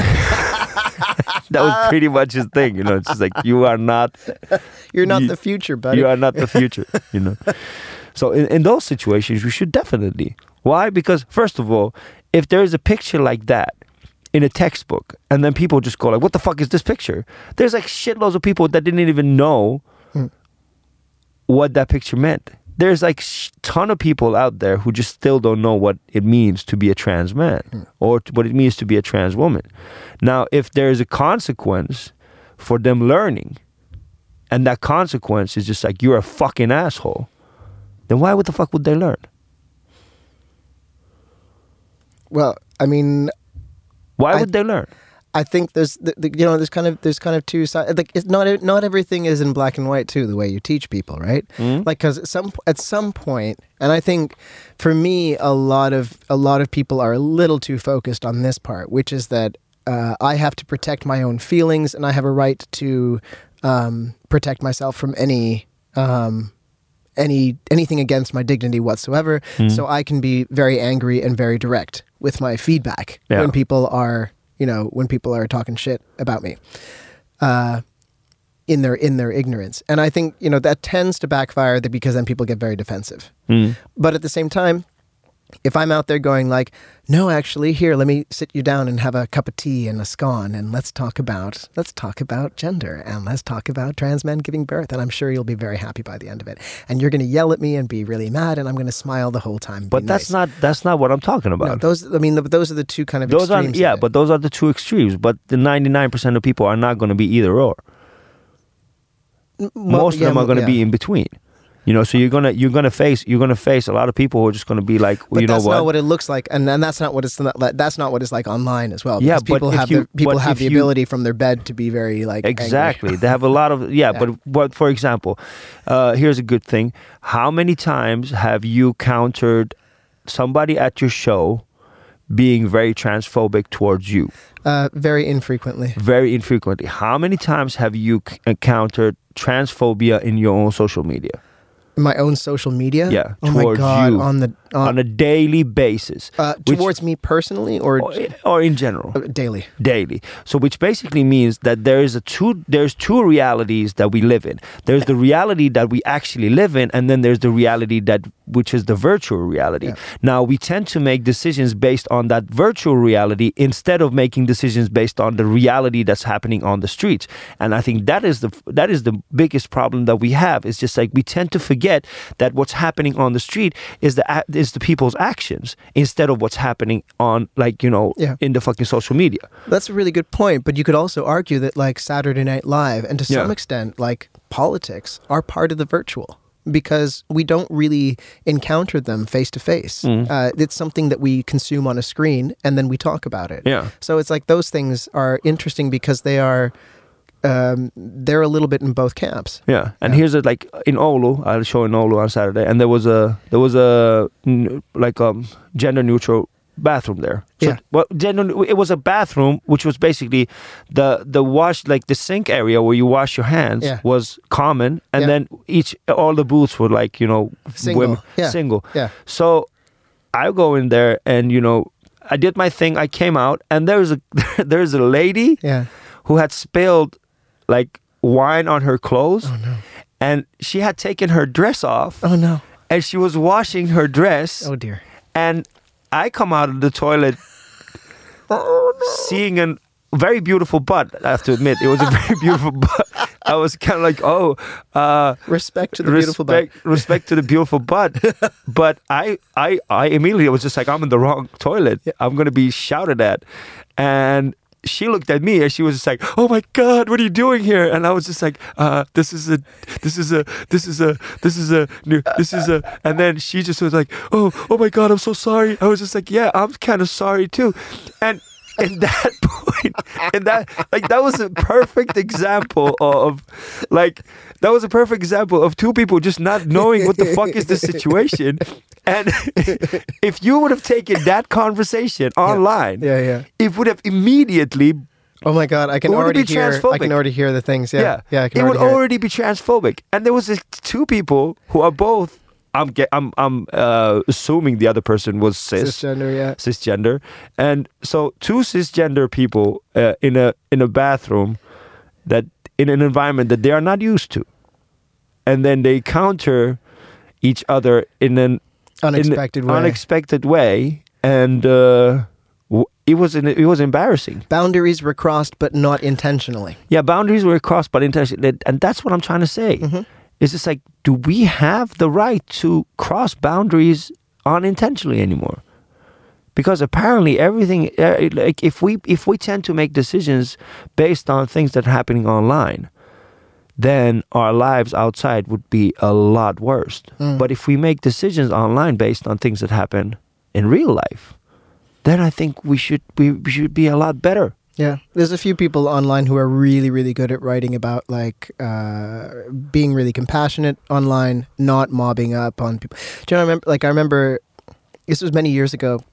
that 1.52 1.62
was 1.62 1.90
pretty 1.90 2.08
much 2.08 2.34
his 2.34 2.46
thing 2.54 2.76
you 2.76 2.84
know 2.84 2.96
it's 2.98 3.08
just 3.08 3.22
like 3.22 3.32
you 3.44 3.66
are 3.66 3.78
not 3.78 4.18
You're 4.94 5.06
not 5.06 5.22
You- 5.22 5.28
the 5.30 5.38
future, 5.38 5.76
buddy. 5.76 6.00
you 6.00 6.08
are 6.08 6.18
not 6.18 6.34
the 6.36 6.48
future 6.48 6.86
you 7.14 7.20
know 7.20 7.38
so 8.14 8.32
in, 8.32 8.48
in 8.48 8.64
those 8.64 8.84
situations 8.84 9.44
we 9.44 9.52
should 9.52 9.72
definitely 9.72 10.36
why 10.64 10.90
because 10.90 11.26
first 11.30 11.60
of 11.60 11.72
all 11.72 11.94
if 12.34 12.48
there 12.50 12.64
is 12.64 12.74
a 12.74 12.80
picture 12.80 13.20
like 13.20 13.46
that 13.48 13.74
in 14.34 14.44
a 14.44 14.50
textbook 14.50 15.16
and 15.30 15.44
then 15.44 15.54
people 15.54 15.82
just 15.82 16.00
go 16.00 16.10
like 16.10 16.22
what 16.22 16.32
the 16.34 16.40
fuck 16.40 16.62
is 16.62 16.70
this 16.70 16.82
picture 16.82 17.26
there's 17.58 17.74
like 17.74 17.86
shitloads 17.86 18.36
of 18.36 18.42
people 18.42 18.68
that 18.68 18.82
didn't 18.84 19.00
even 19.10 19.36
know 19.36 19.82
Hmm. 20.14 20.26
what 21.48 21.74
that 21.74 21.88
picture 21.90 22.18
meant 22.18 22.50
there's 22.78 23.02
like 23.02 23.22
sh- 23.22 23.52
ton 23.62 23.92
of 23.92 24.00
people 24.00 24.36
out 24.36 24.60
there 24.60 24.78
who 24.78 24.92
just 24.92 25.14
still 25.14 25.40
don't 25.40 25.62
know 25.62 25.76
what 25.76 25.98
it 26.10 26.24
means 26.24 26.64
to 26.66 26.78
be 26.78 26.90
a 26.90 26.96
trans 26.96 27.36
man 27.36 27.62
hmm. 27.72 27.84
or 28.00 28.20
t- 28.20 28.32
what 28.34 28.46
it 28.46 28.54
means 28.54 28.76
to 28.78 28.86
be 28.86 28.98
a 28.98 29.02
trans 29.02 29.36
woman. 29.36 29.62
Now 30.22 30.48
if 30.52 30.72
there 30.72 30.90
is 30.90 31.00
a 31.00 31.06
consequence 31.06 32.12
for 32.58 32.80
them 32.80 33.08
learning 33.08 33.58
and 34.50 34.66
that 34.68 34.82
consequence 34.82 35.58
is 35.58 35.66
just 35.66 35.84
like 35.84 36.02
you're 36.02 36.18
a 36.18 36.24
fucking 36.24 36.72
asshole 36.72 37.30
then 38.08 38.20
why 38.20 38.34
would 38.34 38.46
the 38.46 38.52
fuck 38.52 38.74
would 38.74 38.84
they 38.84 38.94
learn? 38.94 39.16
Well, 42.30 42.58
I 42.80 42.86
mean, 42.86 43.30
why 44.18 44.34
I- 44.34 44.40
would 44.42 44.52
they 44.52 44.64
learn 44.64 44.88
I 45.34 45.44
think 45.44 45.74
there's 45.74 45.96
the, 45.98 46.14
the, 46.18 46.30
you 46.38 46.46
know 46.46 46.58
there's 46.58 46.70
kind 46.70 46.88
of 46.88 47.00
there's 47.02 47.20
kind 47.20 47.36
of 47.36 47.46
two 47.46 47.66
sides. 47.66 47.94
Like 47.98 48.12
it's 48.14 48.26
not 48.26 48.62
not 48.62 48.84
everything 48.84 49.26
is 49.26 49.40
in 49.42 49.54
black 49.54 49.78
and 49.78 49.88
white 49.88 50.08
too. 50.08 50.28
The 50.28 50.36
way 50.36 50.48
you 50.48 50.60
teach 50.60 50.90
people, 50.90 51.18
right? 51.18 51.48
Mm. 51.58 51.86
Like 51.86 52.00
because 52.00 52.30
some 52.30 52.52
at 52.68 52.78
some 52.80 53.14
point, 53.14 53.60
and 53.80 53.92
I 53.92 54.00
think 54.02 54.36
for 54.78 54.94
me, 54.94 55.38
a 55.38 55.52
lot 55.54 55.94
of 55.94 56.18
a 56.30 56.36
lot 56.36 56.60
of 56.62 56.70
people 56.70 57.00
are 57.00 57.14
a 57.14 57.20
little 57.20 57.60
too 57.60 57.80
focused 57.80 58.26
on 58.26 58.42
this 58.42 58.58
part, 58.58 58.92
which 58.92 59.14
is 59.14 59.28
that 59.28 59.58
uh, 59.88 60.16
I 60.20 60.36
have 60.36 60.56
to 60.58 60.66
protect 60.66 61.06
my 61.06 61.24
own 61.24 61.40
feelings, 61.40 61.96
and 61.96 62.06
I 62.06 62.12
have 62.12 62.26
a 62.26 62.32
right 62.32 62.66
to 62.74 63.20
um, 63.64 64.16
protect 64.30 64.62
myself 64.62 64.96
from 64.96 65.14
any. 65.18 65.66
Um, 65.96 66.52
any 67.18 67.58
anything 67.70 68.00
against 68.00 68.34
my 68.34 68.42
dignity 68.42 68.80
whatsoever 68.80 69.42
Mm. 69.58 69.70
so 69.70 69.86
i 69.86 70.02
can 70.02 70.22
be 70.22 70.46
very 70.50 70.80
angry 70.80 71.22
and 71.22 71.36
very 71.36 71.58
direct 71.60 72.04
with 72.22 72.40
my 72.40 72.56
feedback 72.56 73.20
Yeah. 73.30 73.42
when 73.42 73.52
people 73.52 73.86
are 73.88 74.32
you 74.62 74.68
know 74.72 74.82
when 74.98 75.08
people 75.08 75.32
are 75.38 75.48
talking 75.48 75.76
shit 75.86 76.00
about 76.26 76.42
me 76.48 76.56
uh 77.48 77.82
in 78.68 78.84
their 78.84 78.94
in 79.08 79.18
their 79.18 79.32
ignorance 79.42 79.82
and 79.90 80.00
i 80.00 80.10
think 80.16 80.36
you 80.44 80.50
know 80.52 80.60
that 80.60 80.78
tends 80.84 81.18
to 81.20 81.28
backfire 81.28 81.82
because 81.82 82.14
then 82.18 82.26
people 82.32 82.46
get 82.46 82.60
very 82.60 82.76
defensive 82.84 83.32
Mm. 83.50 83.76
but 83.98 84.14
at 84.18 84.22
the 84.22 84.30
same 84.38 84.50
time 84.50 84.86
if 85.64 85.76
i'm 85.76 85.92
out 85.92 86.08
there 86.08 86.20
going 86.20 86.50
like 86.50 86.72
no 87.08 87.30
actually 87.30 87.74
here 87.74 87.96
let 87.96 88.08
me 88.08 88.26
sit 88.30 88.50
you 88.54 88.62
down 88.64 88.88
and 88.88 89.00
have 89.00 89.16
a 89.16 89.28
cup 89.28 89.48
of 89.48 89.56
tea 89.56 89.88
and 89.88 90.00
a 90.02 90.06
scone 90.06 90.56
and 90.56 90.72
let's 90.72 90.92
talk 90.92 91.20
about 91.20 91.68
let's 91.76 91.92
talk 91.94 92.22
about 92.22 92.56
gender 92.56 93.04
and 93.06 93.26
let's 93.26 93.42
talk 93.42 93.70
about 93.70 93.98
trans 93.98 94.24
men 94.24 94.38
giving 94.38 94.66
birth 94.66 94.92
and 94.92 95.02
i'm 95.02 95.10
sure 95.10 95.32
you'll 95.32 95.44
be 95.44 95.56
very 95.56 95.78
happy 95.78 96.02
by 96.02 96.18
the 96.18 96.30
end 96.30 96.42
of 96.42 96.48
it. 96.48 96.58
And 96.88 97.02
you're 97.02 97.10
going 97.10 97.22
to 97.22 97.26
yell 97.26 97.54
at 97.54 97.60
me 97.60 97.76
and 97.76 97.88
be 97.88 98.04
really 98.04 98.30
mad 98.30 98.58
and 98.58 98.68
i'm 98.68 98.76
going 98.76 98.86
to 98.86 98.92
smile 98.92 99.32
the 99.32 99.40
whole 99.40 99.60
time 99.60 99.88
but 99.88 100.06
that's 100.06 100.30
nice. 100.30 100.50
not 100.50 100.62
that's 100.62 100.86
not 100.86 101.00
what 101.00 101.12
i'm 101.12 101.20
talking 101.20 101.52
about. 101.52 101.68
no 101.68 101.76
those 101.76 102.14
i 102.14 102.18
mean 102.18 102.36
th 102.36 102.46
those 102.50 102.72
are 102.72 102.76
the 102.76 102.84
two 102.84 103.06
kind 103.06 103.24
of 103.24 103.30
those 103.30 103.52
are 103.52 103.64
yeah 103.64 103.96
but 103.96 104.14
those 104.14 104.30
are 104.30 104.38
the 104.38 104.50
two 104.50 104.70
extremes 104.70 105.18
but 105.18 105.38
the 105.48 105.56
99% 105.56 106.36
of 106.36 106.42
people 106.44 106.66
are 106.66 106.78
not 106.78 106.98
going 106.98 107.10
to 107.10 107.16
be 107.16 107.26
either 107.26 107.60
or. 107.60 107.76
Well, 109.60 109.72
most 109.76 110.16
of 110.16 110.22
them 110.22 110.38
are 110.38 110.46
going 110.46 110.58
to 110.58 110.62
yeah. 110.62 110.68
be 110.68 110.82
in 110.82 110.90
between 110.90 111.28
you 111.86 111.94
know 111.94 112.04
so 112.04 112.18
you're 112.18 112.30
gonna 112.30 112.52
you're 112.52 112.70
gonna 112.70 112.92
face 112.92 113.24
you're 113.26 113.40
gonna 113.40 113.56
face 113.56 113.88
a 113.88 113.94
lot 113.94 114.08
of 114.08 114.14
people 114.14 114.42
who 114.42 114.48
are 114.48 114.52
just 114.52 114.68
gonna 114.68 114.82
be 114.84 115.00
like 115.00 115.20
well, 115.32 115.42
you 115.42 115.48
know 115.48 115.54
that's 115.56 115.66
what 115.66 115.76
not 115.76 115.86
what 115.86 115.96
it 115.96 116.04
looks 116.04 116.30
like, 116.30 116.48
and, 116.52 116.70
and 116.70 116.82
that's 116.84 117.00
not 117.00 117.14
what 117.14 117.26
it's 117.26 117.40
not, 117.40 117.58
like- 117.60 117.76
that's 117.76 117.98
not 117.98 118.12
what 118.12 118.22
it's 118.22 118.32
like 118.32 118.48
online 118.48 118.94
as 118.94 119.04
well. 119.04 119.22
Yeah, 119.24 119.40
people 119.40 119.72
have 119.72 119.90
you- 119.90 120.02
the, 120.02 120.18
people 120.18 120.38
have 120.38 120.58
the 120.60 120.66
you- 120.66 120.70
ability 120.70 121.06
from 121.06 121.24
their 121.24 121.34
bed 121.34 121.66
to 121.66 121.74
be 121.74 121.90
very 121.90 122.26
like. 122.26 122.46
Exactly. 122.46 123.16
They 123.16 123.28
have 123.28 123.42
a 123.44 123.48
lot 123.50 123.72
of 123.72 123.92
yeah, 124.02 124.12
Yeah. 124.12 124.20
but 124.20 124.30
but 124.46 124.76
for 124.76 124.90
example, 124.90 125.40
uh, 125.88 126.14
here's 126.14 126.38
a 126.38 126.44
good 126.44 126.64
thing. 126.64 126.94
How 127.22 127.50
many 127.50 127.76
times 127.76 128.30
have 128.32 128.64
you 128.64 128.94
countered 128.96 129.74
somebody 130.28 130.78
at 130.78 131.02
your 131.02 131.10
show 131.10 131.66
being 132.36 132.68
very 132.68 132.94
transphobic 132.94 133.70
towards 133.72 134.14
you? 134.14 134.30
Uh, 134.64 134.90
very 134.94 135.26
infrequently. 135.28 135.96
Very 135.98 136.36
infrequently. 136.36 136.86
How 136.86 137.18
many 137.18 137.36
times 137.38 137.76
have 137.78 137.96
you 137.96 138.22
c- 138.30 138.38
encountered 138.46 139.16
transphobia 139.36 140.22
in 140.22 140.38
your 140.38 140.56
own 140.56 140.72
social 140.72 141.04
media? 141.04 141.32
My 141.98 142.16
own 142.16 142.36
social 142.36 142.72
media. 142.72 143.10
Yeah, 143.10 143.36
Oh 143.44 143.52
my 143.52 143.76
god. 143.76 144.14
you. 144.14 144.22
On 144.22 144.40
the 144.40 144.52
Uh, 144.74 144.88
on 144.88 144.98
a 144.98 145.04
daily 145.04 145.64
basis, 145.64 146.32
uh, 146.38 146.54
which- 146.66 146.78
towards 146.80 147.02
me 147.02 147.16
personally 147.16 147.78
or 147.80 148.00
or, 148.02 148.14
or 148.46 148.62
in 148.62 148.76
general. 148.76 149.12
uh, 149.16 149.20
daily? 149.42 149.66
daily. 149.82 150.22
So 150.46 150.58
which 150.58 150.80
basically 150.80 151.24
means 151.24 151.58
that 151.60 151.84
there 151.84 152.02
is 152.02 152.16
a 152.16 152.22
two 152.22 152.64
there's 152.68 152.96
two 152.96 153.22
realities 153.24 153.94
that 153.96 154.12
we 154.12 154.22
live 154.22 154.46
in. 154.46 154.60
There's 154.86 155.06
the 155.06 155.16
reality 155.16 155.68
that 155.70 155.90
we 155.90 156.00
actually 156.06 156.50
live 156.50 156.76
in 156.76 156.90
and 156.94 157.10
then 157.10 157.20
there's 157.22 157.40
the 157.40 157.50
reality 157.50 158.00
that 158.02 158.22
which 158.46 158.74
is 158.74 158.86
the 158.86 158.96
virtual 158.96 159.40
reality. 159.40 159.88
Yeah. 159.88 159.96
Now 160.22 160.44
we 160.44 160.58
tend 160.58 160.88
to 160.88 161.00
make 161.00 161.24
decisions 161.24 161.74
based 161.74 162.08
on 162.12 162.28
that 162.28 162.44
virtual 162.46 162.98
reality 162.98 163.52
instead 163.56 164.02
of 164.02 164.14
making 164.14 164.46
decisions 164.46 164.90
based 164.90 165.20
on 165.20 165.36
the 165.38 165.46
reality 165.46 166.04
that's 166.04 166.24
happening 166.24 166.64
on 166.64 166.80
the 166.82 166.88
streets. 166.88 167.28
And 167.60 167.74
I 167.74 167.82
think 167.82 168.06
that 168.06 168.24
is 168.24 168.40
the 168.40 168.50
that 168.68 168.90
is 168.90 169.04
the 169.04 169.14
biggest 169.36 169.70
problem 169.70 170.06
that 170.06 170.18
we 170.18 170.32
have. 170.32 170.66
It's 170.66 170.80
just 170.80 170.98
like 170.98 171.12
we 171.14 171.24
tend 171.24 171.52
to 171.52 171.60
forget 171.60 172.06
that 172.38 172.54
what's 172.54 172.74
happening 172.74 173.18
on 173.18 173.34
the 173.34 173.40
street 173.40 173.74
is 174.02 174.16
the 174.16 174.26
is 174.62 174.72
the 174.72 174.80
people's 174.80 175.16
actions 175.32 175.76
instead 175.96 176.30
of 176.32 176.36
what's 176.42 176.58
happening 176.68 177.00
on 177.20 177.48
like, 177.64 177.84
you 177.86 177.90
know, 177.96 178.14
Yeah. 178.18 178.36
in 178.46 178.54
the 178.54 178.62
fucking 178.62 178.86
social 178.96 179.16
media. 179.24 179.44
That's 179.74 179.90
a 179.90 179.94
really 179.94 180.12
good 180.12 180.30
point, 180.32 180.64
but 180.66 180.74
you 180.78 180.84
could 180.84 180.96
also 181.04 181.22
argue 181.38 181.60
that 181.60 181.74
like 181.86 181.98
Saturday 182.00 182.44
Night 182.44 182.66
Live 182.66 183.04
and 183.10 183.18
to 183.20 183.26
some 183.26 183.48
Yeah. 183.48 183.52
extent 183.52 184.00
like 184.08 184.30
politics 184.50 185.20
are 185.30 185.42
part 185.42 185.72
of 185.72 185.78
the 185.78 185.86
virtual 185.98 186.30
because 186.72 187.24
we 187.38 187.44
don't 187.44 187.68
really 187.72 188.18
encounter 188.46 189.02
them 189.02 189.26
face 189.26 189.50
to 189.52 189.60
face. 189.60 190.06
It's 190.62 190.76
something 190.76 191.10
that 191.10 191.20
we 191.20 191.44
consume 191.54 191.88
on 191.88 191.98
a 191.98 192.02
screen 192.04 192.54
and 192.64 192.78
then 192.78 192.88
we 192.88 192.98
talk 192.98 193.26
about 193.26 193.50
it. 193.52 193.64
Yeah. 193.66 193.88
So 194.00 194.20
it's 194.20 194.30
like 194.30 194.46
those 194.48 194.70
things 194.70 195.10
are 195.14 195.40
interesting 195.44 195.90
because 195.90 196.22
they 196.22 196.38
are 196.40 196.72
um, 197.44 197.92
they're 197.96 198.42
a 198.42 198.48
little 198.48 198.68
bit 198.68 198.82
in 198.82 198.94
both 198.94 199.16
camps. 199.16 199.62
Yeah, 199.68 199.92
and 200.02 200.14
Yeah. 200.14 200.18
here's 200.18 200.34
a 200.36 200.42
like 200.42 200.68
in 200.86 200.96
Oulu. 200.96 201.46
I'll 201.46 201.64
show 201.64 201.84
in 201.86 201.92
Oulu 201.92 202.18
on 202.22 202.30
Saturday, 202.30 202.66
and 202.66 202.80
there 202.80 202.88
was 202.88 203.06
a 203.06 203.38
there 203.50 203.60
was 203.60 203.76
a 203.76 204.30
like 204.96 205.20
um 205.22 205.46
gender 205.76 206.04
neutral 206.04 206.48
bathroom 206.78 207.20
there. 207.22 207.44
So, 207.62 207.68
Yeah. 207.70 207.78
Well, 207.92 208.06
gender 208.18 208.64
it 208.66 208.78
was 208.78 208.92
a 208.92 208.98
bathroom 208.98 209.60
which 209.66 209.86
was 209.86 209.98
basically 209.98 210.48
the 210.90 211.24
the 211.26 211.44
wash 211.44 211.86
like 211.88 212.06
the 212.08 212.16
sink 212.16 212.50
area 212.50 212.82
where 212.82 212.96
you 212.98 213.06
wash 213.06 213.38
your 213.38 213.46
hands 213.48 213.84
Yeah. 213.86 214.00
was 214.04 214.40
common, 214.50 215.02
and 215.14 215.22
Yeah. 215.22 215.28
then 215.28 215.48
each 215.68 215.96
all 216.08 216.36
the 216.36 216.46
booths 216.46 216.80
were 216.80 216.90
like 216.90 217.20
you 217.20 217.28
know 217.28 217.52
Single. 217.76 218.00
women 218.00 218.18
Yeah. 218.38 218.50
single. 218.50 218.84
Yeah. 218.96 219.10
So 219.26 219.66
I 220.34 220.52
go 220.52 220.76
in 220.76 220.90
there 220.90 221.20
and 221.26 221.52
you 221.52 221.62
know 221.62 221.86
I 222.34 222.38
did 222.38 222.56
my 222.56 222.70
thing. 222.70 222.98
I 222.98 223.08
came 223.08 223.36
out 223.38 223.62
and 223.70 223.88
there's 223.88 224.12
a 224.12 224.20
there's 224.64 224.94
a 224.94 225.02
lady 225.02 225.58
Yeah. 225.64 225.86
who 226.26 226.38
had 226.38 226.52
spilled 226.52 227.18
like 227.72 228.00
wine 228.22 228.68
on 228.68 228.82
her 228.84 228.98
clothes. 229.00 229.46
Oh 229.48 229.58
no. 229.64 229.76
and 230.20 230.46
she 230.60 230.82
had 230.82 230.96
taken 230.98 231.30
her 231.38 231.46
dress 231.48 231.84
off. 231.84 232.20
Oh 232.24 232.36
no. 232.36 232.62
and 232.90 233.00
she 233.04 233.18
was 233.18 233.34
washing 233.38 233.88
her 233.96 234.08
dress. 234.08 234.68
Oh 234.68 234.76
dear. 234.76 235.02
and 235.34 235.66
I 236.12 236.30
come 236.30 236.52
out 236.54 236.68
of 236.70 236.82
the 236.84 236.92
toilet 236.92 237.36
seeing 239.28 239.60
a 239.60 239.76
very 240.16 240.42
beautiful 240.42 240.80
butt 240.82 241.08
I 241.26 241.32
have 241.32 241.44
to 241.44 241.54
admit. 241.54 241.78
It 241.82 241.88
was 241.88 242.02
a 242.02 242.10
very 242.12 242.36
beautiful 242.42 242.72
butt. 242.72 243.08
I 243.46 243.56
was 243.56 243.76
kind 243.78 243.98
of 243.98 244.04
like 244.04 244.22
oh 244.24 244.58
uh 244.94 245.36
Respect 245.48 245.96
to 245.96 246.04
the 246.04 246.12
beautiful 246.12 246.44
butt. 246.46 246.64
respect 246.68 246.86
respect 246.96 247.28
to 247.30 247.36
the 247.36 247.44
beautiful 247.44 247.80
butt. 247.80 248.14
But 248.68 249.00
I 249.10 249.38
I 249.56 249.80
I 249.90 250.08
immediately 250.08 250.50
was 250.50 250.62
just 250.62 250.76
like 250.78 250.90
I'm 250.90 251.02
in 251.04 251.10
the 251.10 251.20
wrong 251.20 251.48
toilet. 251.60 252.02
I'm 252.20 252.36
gonna 252.36 252.52
be 252.52 252.70
shouted 252.72 253.22
at. 253.22 253.44
And 253.98 254.54
she 254.86 255.08
looked 255.08 255.30
at 255.30 255.42
me 255.42 255.62
and 255.62 255.72
she 255.72 255.84
was 255.84 255.96
just 255.96 256.08
like, 256.08 256.22
"Oh 256.38 256.48
my 256.48 256.62
God, 256.74 257.10
what 257.10 257.20
are 257.20 257.24
you 257.24 257.30
doing 257.30 257.64
here?" 257.64 257.92
And 257.92 258.06
I 258.06 258.12
was 258.12 258.26
just 258.26 258.42
like, 258.42 258.58
uh, 258.78 259.06
"This 259.14 259.34
is 259.34 259.50
a, 259.50 259.60
this 260.02 260.18
is 260.18 260.32
a, 260.32 260.46
this 260.70 260.88
is 260.88 261.02
a, 261.02 261.18
this 261.42 261.58
is 261.58 261.72
a 261.72 261.88
new, 262.06 262.22
this 262.38 262.54
is 262.54 262.68
a." 262.70 262.82
And 263.04 263.20
then 263.20 263.38
she 263.38 263.64
just 263.64 263.82
was 263.82 263.94
like, 263.94 264.12
"Oh, 264.32 264.52
oh 264.70 264.78
my 264.78 264.90
God, 264.90 265.12
I'm 265.12 265.18
so 265.18 265.34
sorry." 265.34 265.78
I 265.82 265.88
was 265.88 266.00
just 266.00 266.16
like, 266.16 266.32
"Yeah, 266.32 266.52
I'm 266.54 266.74
kind 266.74 267.02
of 267.02 267.10
sorry 267.10 267.48
too," 267.48 267.74
and. 268.22 268.42
In 268.82 269.00
that 269.00 269.32
point, 269.42 269.96
in 270.34 270.44
that 270.46 270.70
like 270.92 271.08
that 271.10 271.22
was 271.24 271.40
a 271.40 271.50
perfect 271.50 272.18
example 272.18 272.96
of 273.00 273.44
like 273.90 274.22
that 274.62 274.72
was 274.72 274.84
a 274.84 274.90
perfect 274.90 275.22
example 275.24 275.62
of 275.64 275.76
two 275.76 275.94
people 275.94 276.20
just 276.20 276.40
not 276.40 276.66
knowing 276.66 277.06
what 277.06 277.18
the 277.18 277.26
fuck 277.26 277.50
is 277.50 277.66
the 277.66 277.78
situation. 277.78 278.60
And 279.06 279.28
if 280.22 280.44
you 280.44 280.60
would 280.60 280.72
have 280.72 280.84
taken 280.84 281.24
that 281.26 281.50
conversation 281.50 282.32
online, 282.38 283.02
Yeah, 283.02 283.20
yeah. 283.20 283.44
it 283.60 283.78
would 283.78 283.88
have 283.88 284.02
immediately 284.04 284.94
Oh 285.44 285.54
my 285.54 285.66
god, 285.66 285.90
I 285.90 286.00
can 286.00 286.14
already 286.14 286.44
hear 286.44 286.80
I 286.92 286.98
can 287.00 287.12
already 287.12 287.32
hear 287.32 287.52
the 287.52 287.62
things. 287.62 287.94
Yeah. 287.94 288.02
yeah, 288.02 288.22
Yeah, 288.30 288.44
I 288.44 288.50
can 288.50 288.62
it 288.62 288.64
would 288.70 288.78
already 288.78 288.94
already 288.96 289.18
be 289.18 289.28
transphobic. 289.28 290.02
And 290.14 290.24
there 290.24 290.34
was 290.34 290.46
this 290.46 290.62
two 290.82 291.06
people 291.06 291.58
who 291.70 291.82
are 291.82 291.92
both 291.92 292.38
I'm 292.74 292.94
I'm 293.12 293.32
I'm 293.38 293.68
uh, 293.74 294.22
assuming 294.28 294.78
the 294.78 294.88
other 294.88 295.02
person 295.02 295.40
was 295.40 295.58
cis, 295.58 295.92
cisgender, 296.02 296.36
yeah. 296.36 296.54
cisgender, 296.56 297.20
and 297.58 297.88
so 298.02 298.34
two 298.40 298.60
cisgender 298.62 299.30
people 299.30 299.84
uh, 299.96 300.14
in 300.22 300.36
a 300.38 300.54
in 300.72 300.82
a 300.82 300.88
bathroom 300.88 301.58
that 302.26 302.46
in 302.78 302.90
an 302.90 303.02
environment 303.02 303.50
that 303.50 303.62
they 303.64 303.72
are 303.72 303.82
not 303.82 304.02
used 304.02 304.32
to, 304.32 304.46
and 305.46 305.66
then 305.66 305.82
they 305.84 306.02
counter 306.02 306.80
each 307.42 307.64
other 307.68 308.06
in 308.20 308.38
an 308.38 308.60
Unexpected 309.04 309.64
in 309.64 309.70
way. 309.70 309.78
unexpected 309.78 310.46
way, 310.46 311.04
and 311.24 311.66
uh, 311.66 312.24
it 313.06 313.16
was 313.16 313.36
it 313.36 313.66
was 313.66 313.80
embarrassing. 313.80 314.46
Boundaries 314.48 315.02
were 315.02 315.14
crossed 315.16 315.58
but 315.60 315.74
not 315.74 316.02
intentionally. 316.04 316.78
Yeah, 316.90 317.02
boundaries 317.02 317.44
were 317.44 317.60
crossed, 317.60 317.92
but 317.92 318.04
intentionally, 318.04 318.54
and 318.66 318.80
that's 318.80 319.04
what 319.04 319.14
I'm 319.14 319.22
trying 319.22 319.42
to 319.42 319.48
say. 319.48 319.78
Mhm. 319.80 320.06
It's 320.42 320.54
just 320.54 320.66
like, 320.66 320.82
do 321.04 321.14
we 321.14 321.44
have 321.46 322.00
the 322.00 322.10
right 322.10 322.46
to 322.62 322.88
cross 322.98 323.36
boundaries 323.36 324.12
unintentionally 324.44 325.22
anymore? 325.22 325.62
Because 326.56 326.82
apparently, 326.82 327.40
everything 327.40 327.92
uh, 327.98 328.28
like 328.34 328.62
if 328.64 328.82
we 328.82 328.98
if 329.06 329.28
we 329.28 329.38
tend 329.38 329.64
to 329.66 329.74
make 329.74 329.94
decisions 329.94 330.58
based 330.96 331.30
on 331.30 331.48
things 331.48 331.72
that 331.74 331.88
are 331.88 331.92
happening 331.92 332.28
online, 332.28 332.90
then 333.78 334.24
our 334.32 334.52
lives 334.52 334.94
outside 334.96 335.48
would 335.48 335.70
be 335.70 335.94
a 336.00 336.12
lot 336.12 336.60
worse. 336.60 337.04
Mm. 337.20 337.38
But 337.38 337.52
if 337.52 337.68
we 337.68 337.78
make 337.78 338.02
decisions 338.02 338.52
online 338.52 338.96
based 338.96 339.28
on 339.28 339.38
things 339.38 339.60
that 339.60 339.70
happen 339.70 340.18
in 340.54 340.66
real 340.66 340.94
life, 340.94 341.36
then 342.04 342.20
I 342.20 342.32
think 342.32 342.66
we 342.66 342.78
should 342.78 343.04
we, 343.16 343.32
we 343.32 343.52
should 343.52 343.76
be 343.76 343.86
a 343.86 343.96
lot 343.96 344.22
better. 344.22 344.56
Yeah, 344.82 344.98
there's 345.14 345.32
a 345.32 345.38
few 345.38 345.56
people 345.56 345.88
online 345.88 346.26
who 346.26 346.36
are 346.38 346.50
really, 346.50 346.90
really 346.90 347.14
good 347.14 347.32
at 347.32 347.40
writing 347.44 347.76
about 347.76 348.04
like 348.10 348.50
uh, 348.60 349.30
being 349.72 349.94
really 349.94 350.12
compassionate 350.12 350.80
online, 350.90 351.46
not 351.60 351.92
mobbing 351.92 352.34
up 352.34 352.60
on 352.60 352.80
people. 352.80 352.98
Do 353.28 353.36
you 353.36 353.38
know? 353.38 353.42
I 353.42 353.44
remember, 353.44 353.70
like, 353.70 353.84
I 353.84 353.90
remember 353.90 354.40
this 355.06 355.22
was 355.22 355.34
many 355.34 355.52
years 355.52 355.76
ago. 355.76 356.04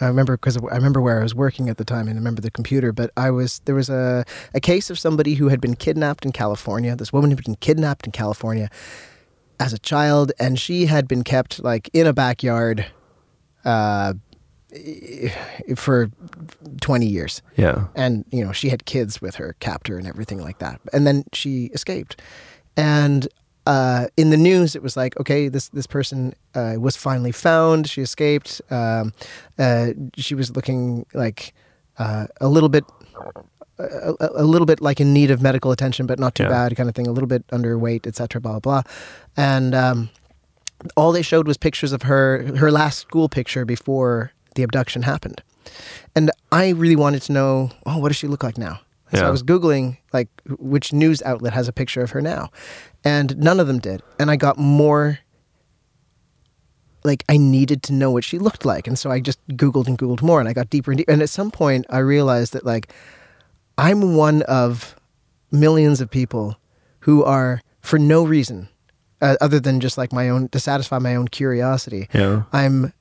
I 0.00 0.08
remember 0.08 0.36
because 0.36 0.56
I 0.56 0.74
remember 0.74 1.00
where 1.00 1.20
I 1.20 1.22
was 1.22 1.36
working 1.36 1.68
at 1.68 1.76
the 1.76 1.84
time, 1.84 2.08
and 2.08 2.16
I 2.16 2.18
remember 2.18 2.42
the 2.42 2.50
computer. 2.50 2.90
But 2.90 3.12
I 3.16 3.30
was 3.30 3.60
there 3.66 3.76
was 3.76 3.88
a 3.88 4.24
a 4.52 4.60
case 4.60 4.90
of 4.90 4.98
somebody 4.98 5.34
who 5.34 5.46
had 5.46 5.60
been 5.60 5.76
kidnapped 5.76 6.24
in 6.24 6.32
California. 6.32 6.96
This 6.96 7.12
woman 7.12 7.30
had 7.30 7.44
been 7.44 7.54
kidnapped 7.54 8.06
in 8.06 8.10
California 8.10 8.70
as 9.60 9.72
a 9.72 9.78
child, 9.78 10.32
and 10.40 10.58
she 10.58 10.86
had 10.86 11.06
been 11.06 11.22
kept 11.22 11.62
like 11.62 11.88
in 11.92 12.08
a 12.08 12.12
backyard. 12.12 12.86
Uh, 13.64 14.14
for 15.76 16.10
20 16.80 17.06
years. 17.06 17.42
Yeah. 17.56 17.86
and 17.94 18.24
you 18.30 18.44
know 18.44 18.52
she 18.52 18.68
had 18.70 18.84
kids 18.84 19.20
with 19.20 19.34
her 19.36 19.54
captor 19.60 19.98
and 19.98 20.06
everything 20.06 20.40
like 20.40 20.58
that. 20.58 20.80
And 20.92 21.06
then 21.06 21.24
she 21.32 21.66
escaped. 21.74 22.20
And 22.76 23.28
uh, 23.66 24.06
in 24.16 24.30
the 24.30 24.36
news 24.36 24.74
it 24.74 24.82
was 24.82 24.96
like 24.96 25.18
okay 25.20 25.48
this 25.48 25.68
this 25.68 25.86
person 25.86 26.34
uh, 26.54 26.74
was 26.78 26.96
finally 26.96 27.32
found. 27.32 27.88
She 27.88 28.00
escaped. 28.02 28.60
Um, 28.70 29.12
uh, 29.58 29.88
she 30.16 30.34
was 30.34 30.54
looking 30.56 31.06
like 31.14 31.52
uh, 31.98 32.26
a 32.40 32.48
little 32.48 32.68
bit 32.68 32.84
a, 33.78 34.14
a- 34.20 34.42
a 34.42 34.44
little 34.44 34.66
bit 34.66 34.80
like 34.80 35.00
in 35.00 35.12
need 35.12 35.30
of 35.30 35.40
medical 35.42 35.70
attention 35.70 36.06
but 36.06 36.18
not 36.18 36.34
too 36.34 36.44
Yeah. 36.44 36.48
bad 36.50 36.76
kind 36.76 36.88
of 36.88 36.94
thing. 36.94 37.06
A 37.06 37.12
little 37.12 37.28
bit 37.28 37.46
underweight 37.48 38.06
etc 38.06 38.40
blah 38.40 38.58
blah 38.58 38.60
blah. 38.60 38.82
And 39.36 39.74
um, 39.74 40.08
all 40.96 41.12
they 41.12 41.22
showed 41.22 41.46
was 41.46 41.56
pictures 41.56 41.92
of 41.92 42.02
her 42.02 42.56
her 42.56 42.70
last 42.72 42.98
school 42.98 43.28
picture 43.28 43.64
before 43.64 44.32
the 44.54 44.62
abduction 44.62 45.02
happened. 45.02 45.42
And 46.14 46.30
i 46.50 46.70
really 46.70 46.96
wanted 46.96 47.22
to 47.22 47.32
know 47.32 47.70
oh 47.86 47.98
what 47.98 48.08
does 48.08 48.16
she 48.16 48.26
look 48.28 48.42
like 48.42 48.58
now? 48.58 48.80
So 49.14 49.26
i 49.26 49.30
was 49.30 49.42
googling 49.42 49.98
like 50.12 50.28
which 50.58 50.92
news 50.92 51.22
outlet 51.22 51.52
has 51.52 51.68
a 51.68 51.72
picture 51.72 52.02
of 52.02 52.10
her 52.12 52.20
now? 52.22 52.50
And 53.04 53.36
none 53.38 53.60
of 53.60 53.66
them 53.66 53.78
did. 53.78 54.02
And 54.18 54.30
i 54.30 54.36
got 54.36 54.58
more 54.58 55.18
like 57.04 57.24
i 57.28 57.36
needed 57.36 57.82
to 57.84 57.92
know 57.92 58.10
what 58.10 58.24
she 58.24 58.38
looked 58.38 58.64
like. 58.64 58.86
And 58.86 58.98
so 58.98 59.10
i 59.10 59.20
just 59.20 59.38
googled 59.48 59.86
and 59.86 59.98
googled 59.98 60.22
more 60.22 60.40
and 60.40 60.48
i 60.48 60.52
got 60.52 60.70
deeper 60.70 60.90
and 60.92 60.98
deeper 60.98 61.12
and 61.12 61.22
at 61.22 61.30
some 61.30 61.50
point 61.50 61.86
i 61.90 61.98
realized 61.98 62.52
that 62.52 62.64
like 62.64 62.92
i'm 63.78 64.14
one 64.16 64.42
of 64.42 64.94
millions 65.50 66.00
of 66.00 66.10
people 66.10 66.56
who 67.00 67.22
are 67.24 67.60
for 67.80 67.98
no 67.98 68.24
reason 68.24 68.68
uh, 69.20 69.36
other 69.40 69.60
than 69.60 69.80
just 69.80 69.98
like 69.98 70.12
my 70.12 70.28
own 70.28 70.48
to 70.48 70.58
satisfy 70.60 70.98
my 70.98 71.14
own 71.16 71.28
curiosity 71.28 72.08
Yeah. 72.14 72.42
i'm 72.52 72.92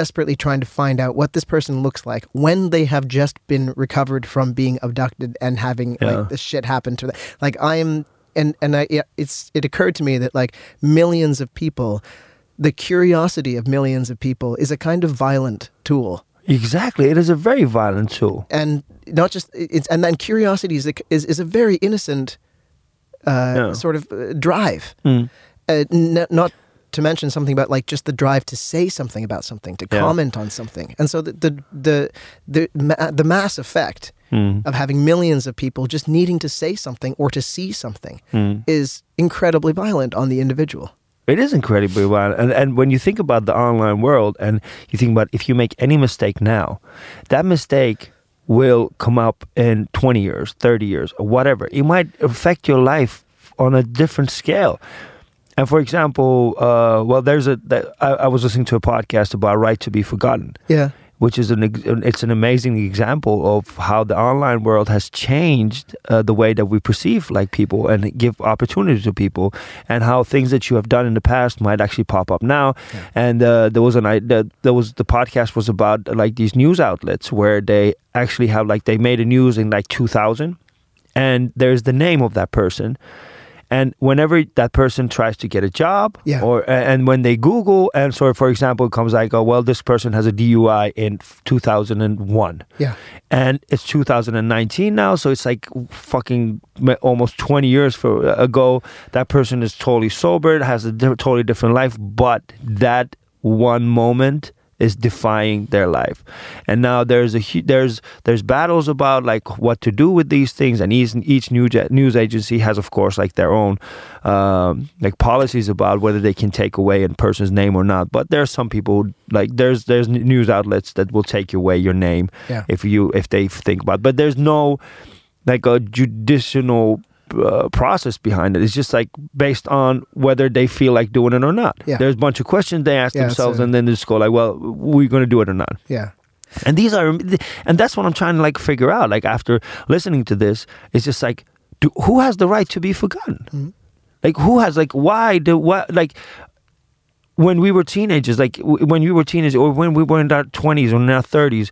desperately 0.00 0.36
trying 0.36 0.60
to 0.60 0.66
find 0.66 0.98
out 1.04 1.14
what 1.20 1.32
this 1.32 1.44
person 1.44 1.82
looks 1.86 2.02
like 2.12 2.24
when 2.32 2.70
they 2.70 2.84
have 2.94 3.04
just 3.20 3.36
been 3.46 3.72
recovered 3.76 4.24
from 4.26 4.52
being 4.52 4.76
abducted 4.82 5.30
and 5.40 5.58
having 5.58 5.90
Yeah. 6.00 6.06
like 6.10 6.28
this 6.30 6.40
shit 6.50 6.64
happen 6.64 6.96
to 6.96 7.06
them 7.06 7.16
like 7.44 7.56
i'm 7.72 8.04
and 8.36 8.54
and 8.62 8.74
i 8.80 8.86
yeah, 8.90 9.02
it's 9.16 9.50
it 9.54 9.64
occurred 9.64 9.94
to 9.98 10.02
me 10.02 10.18
that 10.18 10.32
like 10.34 10.52
millions 10.82 11.40
of 11.40 11.48
people 11.54 12.02
the 12.66 12.72
curiosity 12.88 13.54
of 13.60 13.66
millions 13.66 14.10
of 14.10 14.16
people 14.18 14.50
is 14.64 14.70
a 14.70 14.76
kind 14.76 15.04
of 15.04 15.10
violent 15.28 15.70
tool. 15.84 16.24
Exactly. 16.46 17.10
It 17.10 17.18
is 17.18 17.28
a 17.30 17.34
very 17.34 17.64
violent 17.64 18.10
tool. 18.18 18.46
and 18.50 18.82
not 19.20 19.30
just 19.34 19.46
it's 19.54 19.88
and 19.92 20.02
then 20.04 20.14
curiosity 20.16 20.76
is 20.76 20.86
a, 20.86 20.92
is, 21.10 21.24
is 21.24 21.40
a 21.40 21.44
very 21.44 21.76
innocent 21.76 22.38
uh, 23.26 23.54
Yeah. 23.56 23.72
sort 23.74 23.96
of 23.96 24.02
uh, 24.12 24.32
drive. 24.38 24.84
Mm. 25.04 25.28
Uh, 25.68 25.84
n- 25.90 26.26
not 26.30 26.52
to 26.94 27.02
mention 27.02 27.30
something 27.30 27.52
about 27.52 27.70
like 27.70 27.86
just 27.86 28.04
the 28.04 28.12
drive 28.12 28.44
to 28.46 28.56
say 28.56 28.88
something 28.88 29.24
about 29.24 29.44
something, 29.44 29.76
to 29.76 29.86
Yeah. 29.90 30.00
comment 30.00 30.36
on 30.36 30.50
something, 30.50 30.94
and 30.98 31.08
so 31.10 31.20
the 31.22 31.32
the 31.32 31.50
the 31.72 32.08
the, 32.48 32.68
ma- 32.74 33.10
the 33.10 33.24
mass 33.24 33.58
effect 33.58 34.12
Mm. 34.32 34.66
of 34.66 34.74
having 34.74 35.04
millions 35.04 35.46
of 35.46 35.54
people 35.54 35.86
just 35.86 36.08
needing 36.08 36.40
to 36.40 36.48
say 36.48 36.74
something 36.74 37.14
or 37.18 37.30
to 37.30 37.40
see 37.40 37.70
something 37.72 38.20
Mm. 38.32 38.64
is 38.66 39.02
incredibly 39.16 39.72
violent 39.72 40.14
on 40.14 40.28
the 40.28 40.40
individual. 40.40 40.88
It 41.26 41.38
is 41.38 41.52
incredibly 41.52 42.04
violent. 42.04 42.40
And, 42.40 42.52
and 42.52 42.76
when 42.76 42.90
you 42.90 42.98
think 42.98 43.18
about 43.20 43.44
the 43.46 43.54
online 43.54 44.00
world 44.00 44.36
and 44.40 44.60
you 44.90 44.98
think 44.98 45.12
about 45.12 45.28
if 45.32 45.48
you 45.48 45.54
make 45.54 45.74
any 45.78 45.96
mistake 45.96 46.40
now, 46.40 46.80
that 47.28 47.44
mistake 47.44 48.10
will 48.48 48.90
come 48.98 49.18
up 49.28 49.44
in 49.56 49.86
20 49.92 50.20
years, 50.20 50.54
30 50.58 50.84
years, 50.86 51.12
or 51.18 51.26
whatever. 51.28 51.68
It 51.70 51.84
might 51.84 52.08
affect 52.20 52.66
your 52.68 52.78
life 52.96 53.24
on 53.58 53.74
a 53.74 53.82
different 53.82 54.30
scale. 54.30 54.78
And 55.56 55.68
for 55.68 55.78
example, 55.78 56.54
uh, 56.58 57.02
well, 57.04 57.22
there's 57.22 57.46
a. 57.46 57.56
That, 57.56 57.94
I, 58.00 58.10
I 58.12 58.26
was 58.26 58.42
listening 58.42 58.64
to 58.66 58.76
a 58.76 58.80
podcast 58.80 59.34
about 59.34 59.56
right 59.56 59.78
to 59.80 59.90
be 59.90 60.02
forgotten, 60.02 60.56
Yeah, 60.68 60.90
which 61.18 61.38
is 61.38 61.50
an 61.50 61.62
it's 62.04 62.22
an 62.24 62.30
amazing 62.30 62.76
example 62.84 63.56
of 63.56 63.76
how 63.76 64.02
the 64.04 64.18
online 64.18 64.64
world 64.64 64.88
has 64.88 65.08
changed 65.10 65.94
uh, 66.08 66.22
the 66.22 66.34
way 66.34 66.54
that 66.54 66.66
we 66.66 66.80
perceive 66.80 67.30
like 67.30 67.52
people 67.52 67.86
and 67.86 68.16
give 68.18 68.40
opportunity 68.40 69.00
to 69.00 69.12
people, 69.12 69.54
and 69.88 70.02
how 70.02 70.24
things 70.24 70.50
that 70.50 70.68
you 70.70 70.76
have 70.76 70.88
done 70.88 71.06
in 71.06 71.14
the 71.14 71.20
past 71.20 71.60
might 71.60 71.80
actually 71.80 72.04
pop 72.04 72.30
up 72.32 72.42
now. 72.42 72.74
And 73.14 73.40
uh, 73.42 73.68
there 73.68 73.82
was 73.82 73.94
an 73.94 74.06
I 74.06 74.18
the, 74.18 74.50
there 74.62 74.74
was 74.74 74.94
the 74.94 75.04
podcast 75.04 75.54
was 75.54 75.68
about 75.68 76.08
like 76.08 76.34
these 76.34 76.56
news 76.56 76.80
outlets 76.80 77.30
where 77.30 77.60
they 77.60 77.94
actually 78.14 78.48
have 78.48 78.66
like 78.66 78.84
they 78.84 78.98
made 78.98 79.20
a 79.20 79.24
news 79.24 79.56
in 79.56 79.70
like 79.70 79.86
2000, 79.88 80.56
and 81.14 81.52
there's 81.54 81.84
the 81.84 81.92
name 81.92 82.22
of 82.22 82.34
that 82.34 82.50
person. 82.50 82.98
And 83.70 83.94
whenever 83.98 84.42
that 84.56 84.72
person 84.72 85.08
tries 85.08 85.36
to 85.38 85.48
get 85.48 85.64
a 85.64 85.70
job, 85.70 86.18
Yeah. 86.24 86.42
or 86.42 86.68
and 86.68 87.06
when 87.06 87.22
they 87.22 87.36
Google, 87.36 87.90
and 87.94 88.14
so 88.14 88.32
for 88.34 88.48
example, 88.48 88.86
it 88.86 88.92
comes 88.92 89.12
like, 89.12 89.32
oh 89.34 89.42
well, 89.42 89.62
this 89.62 89.82
person 89.82 90.12
has 90.12 90.26
a 90.26 90.32
DUI 90.32 90.92
in 90.96 91.18
2001, 91.44 92.62
yeah, 92.78 92.94
and 93.30 93.58
it's 93.68 93.84
2019 93.84 94.94
now, 94.94 95.14
so 95.14 95.30
it's 95.30 95.46
like 95.46 95.66
fucking 95.90 96.60
almost 97.00 97.38
20 97.38 97.68
years 97.68 97.94
for, 97.94 98.26
uh, 98.26 98.34
ago. 98.36 98.82
That 99.12 99.28
person 99.28 99.62
is 99.62 99.76
totally 99.76 100.08
sober, 100.08 100.62
has 100.62 100.84
a 100.84 100.92
totally 100.92 101.42
different 101.42 101.74
life, 101.74 101.96
but 101.98 102.42
that 102.62 103.16
one 103.42 103.86
moment 103.86 104.52
is 104.78 104.96
defying 104.96 105.66
their 105.66 105.86
life. 105.86 106.24
And 106.66 106.82
now 106.82 107.04
there's 107.04 107.34
a 107.34 107.60
there's 107.62 108.00
there's 108.24 108.42
battles 108.42 108.88
about 108.88 109.24
like 109.24 109.58
what 109.58 109.80
to 109.82 109.92
do 109.92 110.10
with 110.10 110.28
these 110.28 110.52
things, 110.52 110.80
and 110.80 110.92
each 110.92 111.14
each 111.16 111.50
news 111.50 111.70
news 111.90 112.16
agency 112.16 112.58
has 112.58 112.78
of 112.78 112.90
course 112.90 113.18
like 113.18 113.34
their 113.34 113.52
own 113.52 113.78
um, 114.24 114.88
like 115.00 115.18
policies 115.18 115.68
about 115.68 116.00
whether 116.00 116.20
they 116.20 116.34
can 116.34 116.50
take 116.50 116.76
away 116.76 117.04
a 117.04 117.08
person's 117.08 117.50
name 117.50 117.76
or 117.76 117.84
not. 117.84 118.10
But 118.10 118.30
there's 118.30 118.50
some 118.50 118.68
people 118.68 119.06
like 119.30 119.50
there's 119.52 119.84
there's 119.84 120.08
news 120.08 120.50
outlets 120.50 120.94
that 120.94 121.12
will 121.12 121.22
take 121.22 121.52
away 121.54 121.76
your 121.76 121.94
name 121.94 122.28
yeah. 122.48 122.64
if 122.68 122.84
you 122.84 123.10
if 123.12 123.28
they 123.28 123.48
think 123.48 123.82
about 123.82 124.02
but 124.02 124.16
there's 124.16 124.36
no 124.36 124.78
like 125.46 125.66
a 125.66 125.80
judicial 125.80 127.00
uh, 127.34 127.68
process 127.70 128.18
behind 128.18 128.56
it 128.56 128.62
it's 128.62 128.74
just 128.74 128.92
like 128.92 129.08
based 129.36 129.66
on 129.68 130.02
whether 130.12 130.48
they 130.48 130.66
feel 130.66 130.92
like 130.92 131.10
doing 131.12 131.32
it 131.32 131.42
or 131.44 131.52
not 131.52 131.76
Yeah. 131.86 131.96
there's 131.98 132.14
a 132.14 132.18
bunch 132.18 132.38
of 132.40 132.46
questions 132.46 132.84
they 132.84 132.96
ask 132.96 133.14
Yeah, 133.14 133.22
themselves 133.26 133.58
and 133.60 133.72
then 133.74 133.84
they 133.86 133.92
just 133.92 134.06
go 134.06 134.16
like 134.16 134.30
well 134.30 134.56
we're 134.58 135.08
going 135.08 135.22
to 135.22 135.26
do 135.26 135.40
it 135.40 135.48
or 135.48 135.54
not 135.54 135.76
yeah. 135.88 136.10
and 136.66 136.76
these 136.76 136.92
are 136.94 137.08
and 137.66 137.78
that's 137.78 137.96
what 137.96 138.06
i'm 138.06 138.12
trying 138.12 138.36
to 138.36 138.42
like 138.42 138.58
figure 138.58 138.90
out 138.90 139.10
like 139.10 139.24
after 139.24 139.60
listening 139.88 140.24
to 140.24 140.36
this 140.36 140.66
it's 140.92 141.04
just 141.04 141.22
like 141.22 141.44
do, 141.80 141.90
who 142.04 142.20
has 142.20 142.36
the 142.36 142.46
right 142.46 142.68
to 142.68 142.80
be 142.80 142.92
forgotten 142.92 143.38
Mhm. 143.52 143.72
like 144.22 144.36
who 144.36 144.58
has 144.60 144.76
like 144.76 144.92
why 144.92 145.38
do 145.38 145.56
what 145.58 145.92
like 145.94 146.14
when 147.36 147.60
we 147.60 147.72
were 147.72 147.84
teenagers 147.84 148.38
like 148.38 148.56
w- 148.58 148.86
when 148.86 149.02
we 149.02 149.10
were 149.10 149.24
teenagers 149.24 149.56
or 149.56 149.72
when 149.72 149.94
we 149.94 150.02
were 150.04 150.20
in 150.20 150.30
our 150.30 150.44
20s 150.44 150.92
or 150.92 150.96
in 150.96 151.10
our 151.10 151.22
30s 151.22 151.70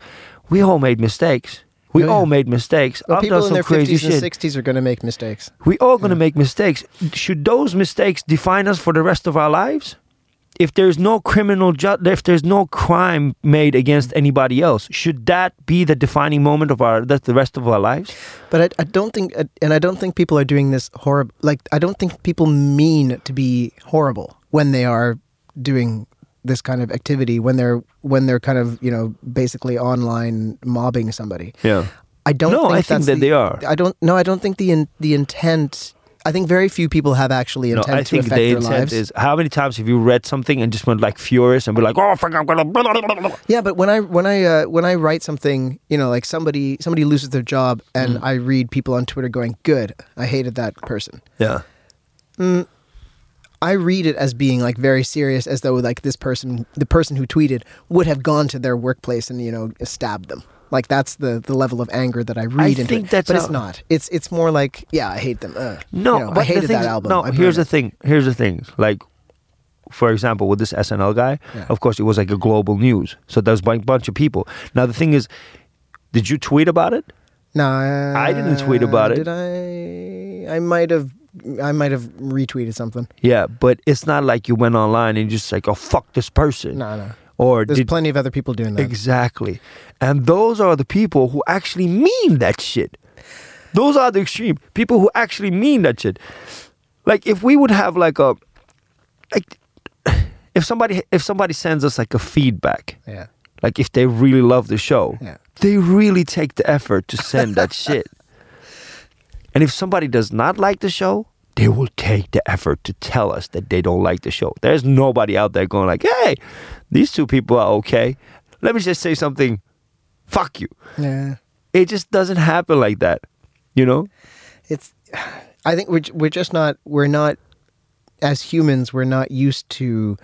we 0.50 0.61
all 0.61 0.78
made 0.78 1.00
mistakes 1.00 1.62
we 1.93 2.03
Oh, 2.03 2.07
yeah. 2.07 2.12
all 2.12 2.26
made 2.26 2.49
mistakes 2.49 3.03
Well, 3.07 3.16
i've 3.18 3.22
people 3.22 3.38
done 3.38 3.45
in 3.45 3.49
some 3.49 3.55
their 3.55 3.62
crazy 3.62 3.93
fifties 3.93 4.05
and 4.05 4.12
shit 4.14 4.20
sixties 4.20 4.57
are 4.57 4.62
going 4.62 4.76
to 4.76 4.82
make 4.82 5.03
mistakes. 5.03 5.51
we 5.64 5.76
all 5.78 5.99
going 5.99 6.11
to 6.11 6.16
Yeah. 6.16 6.26
make 6.26 6.36
mistakes 6.36 6.84
should 7.12 7.45
those 7.45 7.74
mistakes 7.74 8.22
define 8.22 8.66
us 8.68 8.78
for 8.78 8.93
the 8.93 9.03
rest 9.03 9.26
of 9.26 9.36
our 9.36 9.51
lives 9.51 9.97
if 10.61 10.70
there's 10.74 10.99
no 10.99 11.18
criminal 11.18 11.72
ju- 11.72 11.97
if 12.05 12.22
there's 12.22 12.45
no 12.45 12.66
crime 12.66 13.34
made 13.43 13.74
against 13.74 14.12
anybody 14.14 14.61
else 14.61 14.86
should 14.90 15.24
that 15.26 15.53
be 15.66 15.82
the 15.84 15.97
defining 15.97 16.43
moment 16.43 16.70
of 16.70 16.80
our 16.82 17.05
that 17.07 17.22
the 17.24 17.34
rest 17.34 17.57
of 17.57 17.66
our 17.66 17.80
lives 17.80 18.14
But 18.51 18.61
I, 18.61 18.68
I 18.82 18.84
don't 18.84 19.12
think, 19.14 19.32
uh, 19.36 19.45
and 19.62 19.72
I 19.72 19.78
don't 19.78 19.99
think 19.99 20.14
people 20.14 20.36
are 20.38 20.45
doing 20.45 20.70
this 20.72 20.90
horrible. 20.95 21.32
Like 21.40 21.61
I 21.72 21.78
don't 21.78 21.99
think 21.99 22.22
people 22.22 22.47
mean 22.47 23.18
to 23.24 23.32
be 23.32 23.72
horrible 23.95 24.36
when 24.51 24.72
they 24.72 24.84
are 24.84 25.16
doing 25.62 26.07
this 26.45 26.61
kind 26.62 26.82
of 26.82 26.90
activity. 26.90 27.38
When 27.40 27.57
they're 27.57 27.82
when 28.01 28.26
they're 28.26 28.40
kind 28.40 28.59
of 28.59 28.82
you 28.82 28.90
know 28.90 29.14
basically 29.32 29.78
online 29.78 30.59
mobbing 30.64 31.12
somebody. 31.12 31.55
yeah 31.62 31.86
I 32.24 32.32
don't. 32.32 32.53
no 32.53 32.62
think 32.68 32.72
i 32.74 32.82
think 32.82 33.05
that 33.07 33.14
the, 33.16 33.20
they 33.20 33.32
are 33.32 33.59
I 33.66 33.74
don't. 33.74 33.97
No, 34.01 34.16
I 34.16 34.22
don't 34.22 34.40
think 34.40 34.57
the 34.57 34.70
in, 34.70 34.88
the 35.01 35.14
intent. 35.14 35.95
I 36.24 36.30
think 36.30 36.47
very 36.47 36.68
few 36.68 36.88
people 36.88 37.14
have 37.14 37.32
actually 37.32 37.72
no, 37.72 37.78
intent 37.78 37.97
I 37.99 38.03
to 38.05 38.09
think 38.11 38.26
affect 38.26 38.36
the 38.38 38.47
their 38.51 38.57
intent 38.59 38.74
lives. 38.78 38.93
is 38.93 39.12
how 39.16 39.34
many 39.34 39.49
times 39.49 39.76
have 39.78 39.88
you 39.88 39.99
read 39.99 40.24
something 40.24 40.62
and 40.62 40.72
just 40.72 40.86
went 40.86 41.01
like 41.01 41.18
furious 41.18 41.66
and 41.66 41.74
be 41.74 41.82
like, 41.82 41.99
oh, 41.99 42.14
fuck, 42.14 42.32
I'm 42.32 42.47
gonna. 42.47 42.64
Blah, 42.64 42.84
blah, 42.84 43.01
blah, 43.01 43.14
blah. 43.16 43.36
Yeah, 43.49 43.61
but 43.61 43.76
when 43.76 43.90
I 43.90 43.99
when 43.99 44.24
I 44.24 44.45
uh, 44.45 44.64
when 44.66 44.84
I 44.84 44.95
write 44.95 45.24
something, 45.24 45.80
you 45.88 45.99
know, 45.99 46.11
like 46.11 46.24
somebody 46.24 46.76
somebody 46.80 47.05
loses 47.05 47.30
their 47.30 47.43
job, 47.43 47.82
and 47.93 48.18
Mm. 48.18 48.22
I 48.22 48.34
read 48.34 48.70
people 48.70 48.95
on 48.95 49.05
Twitter 49.05 49.28
going, 49.28 49.57
"Good, 49.64 49.95
I 50.16 50.26
hated 50.26 50.55
that 50.55 50.76
person." 50.76 51.22
Yeah, 51.40 51.62
Mm, 52.38 52.68
I 53.63 53.73
read 53.73 54.05
it 54.07 54.17
as 54.17 54.35
being 54.35 54.61
like 54.61 54.77
very 54.77 55.05
serious, 55.05 55.47
as 55.47 55.61
though 55.63 55.75
like 55.75 56.03
this 56.03 56.17
person, 56.17 56.67
the 56.75 56.87
person 56.87 57.17
who 57.17 57.27
tweeted, 57.27 57.63
would 57.89 58.07
have 58.07 58.23
gone 58.23 58.49
to 58.49 58.59
their 58.59 58.77
workplace 58.77 59.31
and 59.31 59.41
you 59.41 59.53
know 59.53 59.73
stabbed 59.85 60.29
them. 60.29 60.43
Like 60.71 60.89
that's 60.89 61.17
the 61.17 61.39
the 61.41 61.55
level 61.55 61.81
of 61.81 61.89
anger 61.93 62.25
that 62.25 62.37
I 62.39 62.45
read 62.47 62.79
into 62.79 62.87
think 62.87 63.05
it. 63.07 63.11
that's 63.11 63.29
but 63.29 63.37
how- 63.37 63.43
it's 63.45 63.51
not. 63.51 63.83
It's 63.89 64.09
it's 64.09 64.31
more 64.33 64.51
like, 64.51 64.85
yeah, 64.91 65.09
I 65.11 65.19
hate 65.19 65.41
them. 65.41 65.55
Ugh. 65.57 65.79
no, 65.93 66.19
You 66.19 66.25
know, 66.27 66.33
but 66.33 66.41
I 66.41 66.45
hated 66.45 66.69
that 66.71 66.87
album. 66.87 67.09
No, 67.11 67.23
I 67.25 67.31
here's 67.31 67.57
the 67.57 67.65
thing. 67.65 67.93
Here's 68.05 68.25
the 68.25 68.35
thing. 68.35 68.65
Like, 68.79 69.03
for 69.91 70.11
example, 70.11 70.49
with 70.49 70.59
this 70.59 70.73
SNL 70.73 71.15
guy, 71.15 71.39
Yeah. 71.55 71.67
of 71.69 71.81
course, 71.81 72.01
it 72.01 72.05
was 72.05 72.17
like 72.19 72.31
a 72.31 72.39
global 72.39 72.79
news. 72.79 73.17
So 73.27 73.41
there's 73.43 73.61
a 73.61 73.79
bunch 73.81 74.09
of 74.09 74.15
people. 74.15 74.49
Now 74.75 74.87
the 74.87 74.95
thing 74.95 75.13
is, 75.13 75.29
did 76.13 76.29
you 76.31 76.39
tweet 76.39 76.69
about 76.69 76.95
it? 76.95 77.13
No, 77.55 77.67
uh, 77.67 78.15
I 78.17 78.33
didn't 78.33 78.57
tweet 78.59 78.83
about 78.83 79.13
it. 79.13 79.17
Did 79.25 79.29
I? 79.29 80.57
I 80.57 80.59
might 80.59 80.91
have. 80.91 81.11
I 81.62 81.72
might 81.72 81.93
have 81.93 82.03
retweeted 82.20 82.74
something. 82.74 83.09
Yeah, 83.22 83.47
but 83.47 83.80
it's 83.87 84.07
not 84.07 84.22
like 84.24 84.49
you 84.49 84.55
went 84.55 84.74
online 84.74 85.16
and 85.16 85.30
just 85.30 85.51
like, 85.53 85.66
oh 85.68 85.74
fuck 85.74 86.12
this 86.12 86.28
person, 86.28 86.78
No, 86.78 86.97
no. 86.97 87.11
or 87.39 87.64
There's 87.64 87.78
did 87.78 87.89
plenty 87.89 88.09
of 88.11 88.16
other 88.16 88.30
people 88.30 88.53
doing 88.55 88.74
that. 88.74 88.83
exactly. 88.83 89.61
And 90.01 90.26
those 90.26 90.61
are 90.61 90.76
the 90.76 90.85
people 90.85 91.28
who 91.28 91.43
actually 91.47 91.87
mean 91.87 92.39
that 92.39 92.61
shit. 92.61 92.99
Those 93.74 93.97
are 93.97 94.11
the 94.11 94.20
extreme 94.20 94.59
people 94.74 95.01
who 95.01 95.11
actually 95.14 95.51
mean 95.51 95.83
that 95.83 96.01
shit. 96.01 96.18
Like 97.07 97.26
if 97.26 97.43
we 97.43 97.57
would 97.57 97.70
have 97.70 97.97
like 97.97 98.18
a 98.18 98.35
like 99.35 99.59
if 100.55 100.64
somebody 100.64 101.03
if 101.11 101.22
somebody 101.22 101.55
sends 101.55 101.83
us 101.85 101.97
like 101.99 102.12
a 102.14 102.18
feedback, 102.18 102.97
yeah, 103.09 103.28
like 103.62 103.78
if 103.78 103.91
they 103.93 104.07
really 104.07 104.43
love 104.43 104.68
the 104.68 104.76
show, 104.76 105.16
yeah. 105.22 105.39
they 105.61 105.78
really 105.78 106.24
take 106.24 106.57
the 106.57 106.68
effort 106.70 107.09
to 107.09 107.16
send 107.16 107.55
that 107.55 107.72
shit. 107.85 108.07
And 109.55 109.62
if 109.62 109.72
somebody 109.72 110.09
does 110.09 110.32
not 110.32 110.59
like 110.59 110.80
the 110.80 110.90
show, 110.90 111.26
they 111.57 111.68
will 111.68 111.88
take 111.96 112.30
the 112.30 112.42
effort 112.50 112.82
to 112.84 112.92
tell 112.94 113.32
us 113.32 113.48
that 113.48 113.68
they 113.68 113.82
don't 113.82 114.03
like 114.03 114.22
the 114.22 114.30
show. 114.30 114.55
There's 114.62 114.84
nobody 114.84 115.36
out 115.36 115.53
there 115.53 115.66
going 115.66 115.86
like, 115.86 116.03
"Hey, 116.03 116.36
these 116.90 117.12
two 117.12 117.26
people 117.26 117.59
are 117.59 117.68
okay. 117.80 118.16
Let 118.62 118.74
me 118.74 118.80
just 118.80 119.03
say 119.03 119.14
something. 119.14 119.61
Fuck 120.26 120.61
you." 120.61 120.68
Yeah. 120.96 121.36
It 121.72 121.88
just 121.88 122.11
doesn't 122.11 122.38
happen 122.38 122.80
like 122.80 123.00
that. 123.00 123.20
You 123.74 123.86
know? 123.86 124.07
it's 124.68 124.94
i 125.64 125.76
think 125.76 125.88
we're, 125.88 126.03
we're 126.12 126.30
just 126.30 126.53
not 126.53 126.76
we're 126.84 127.07
not 127.07 127.36
as 128.22 128.42
humans 128.42 128.92
we're 128.92 129.05
not 129.05 129.30
used 129.30 129.68
to 129.68 130.16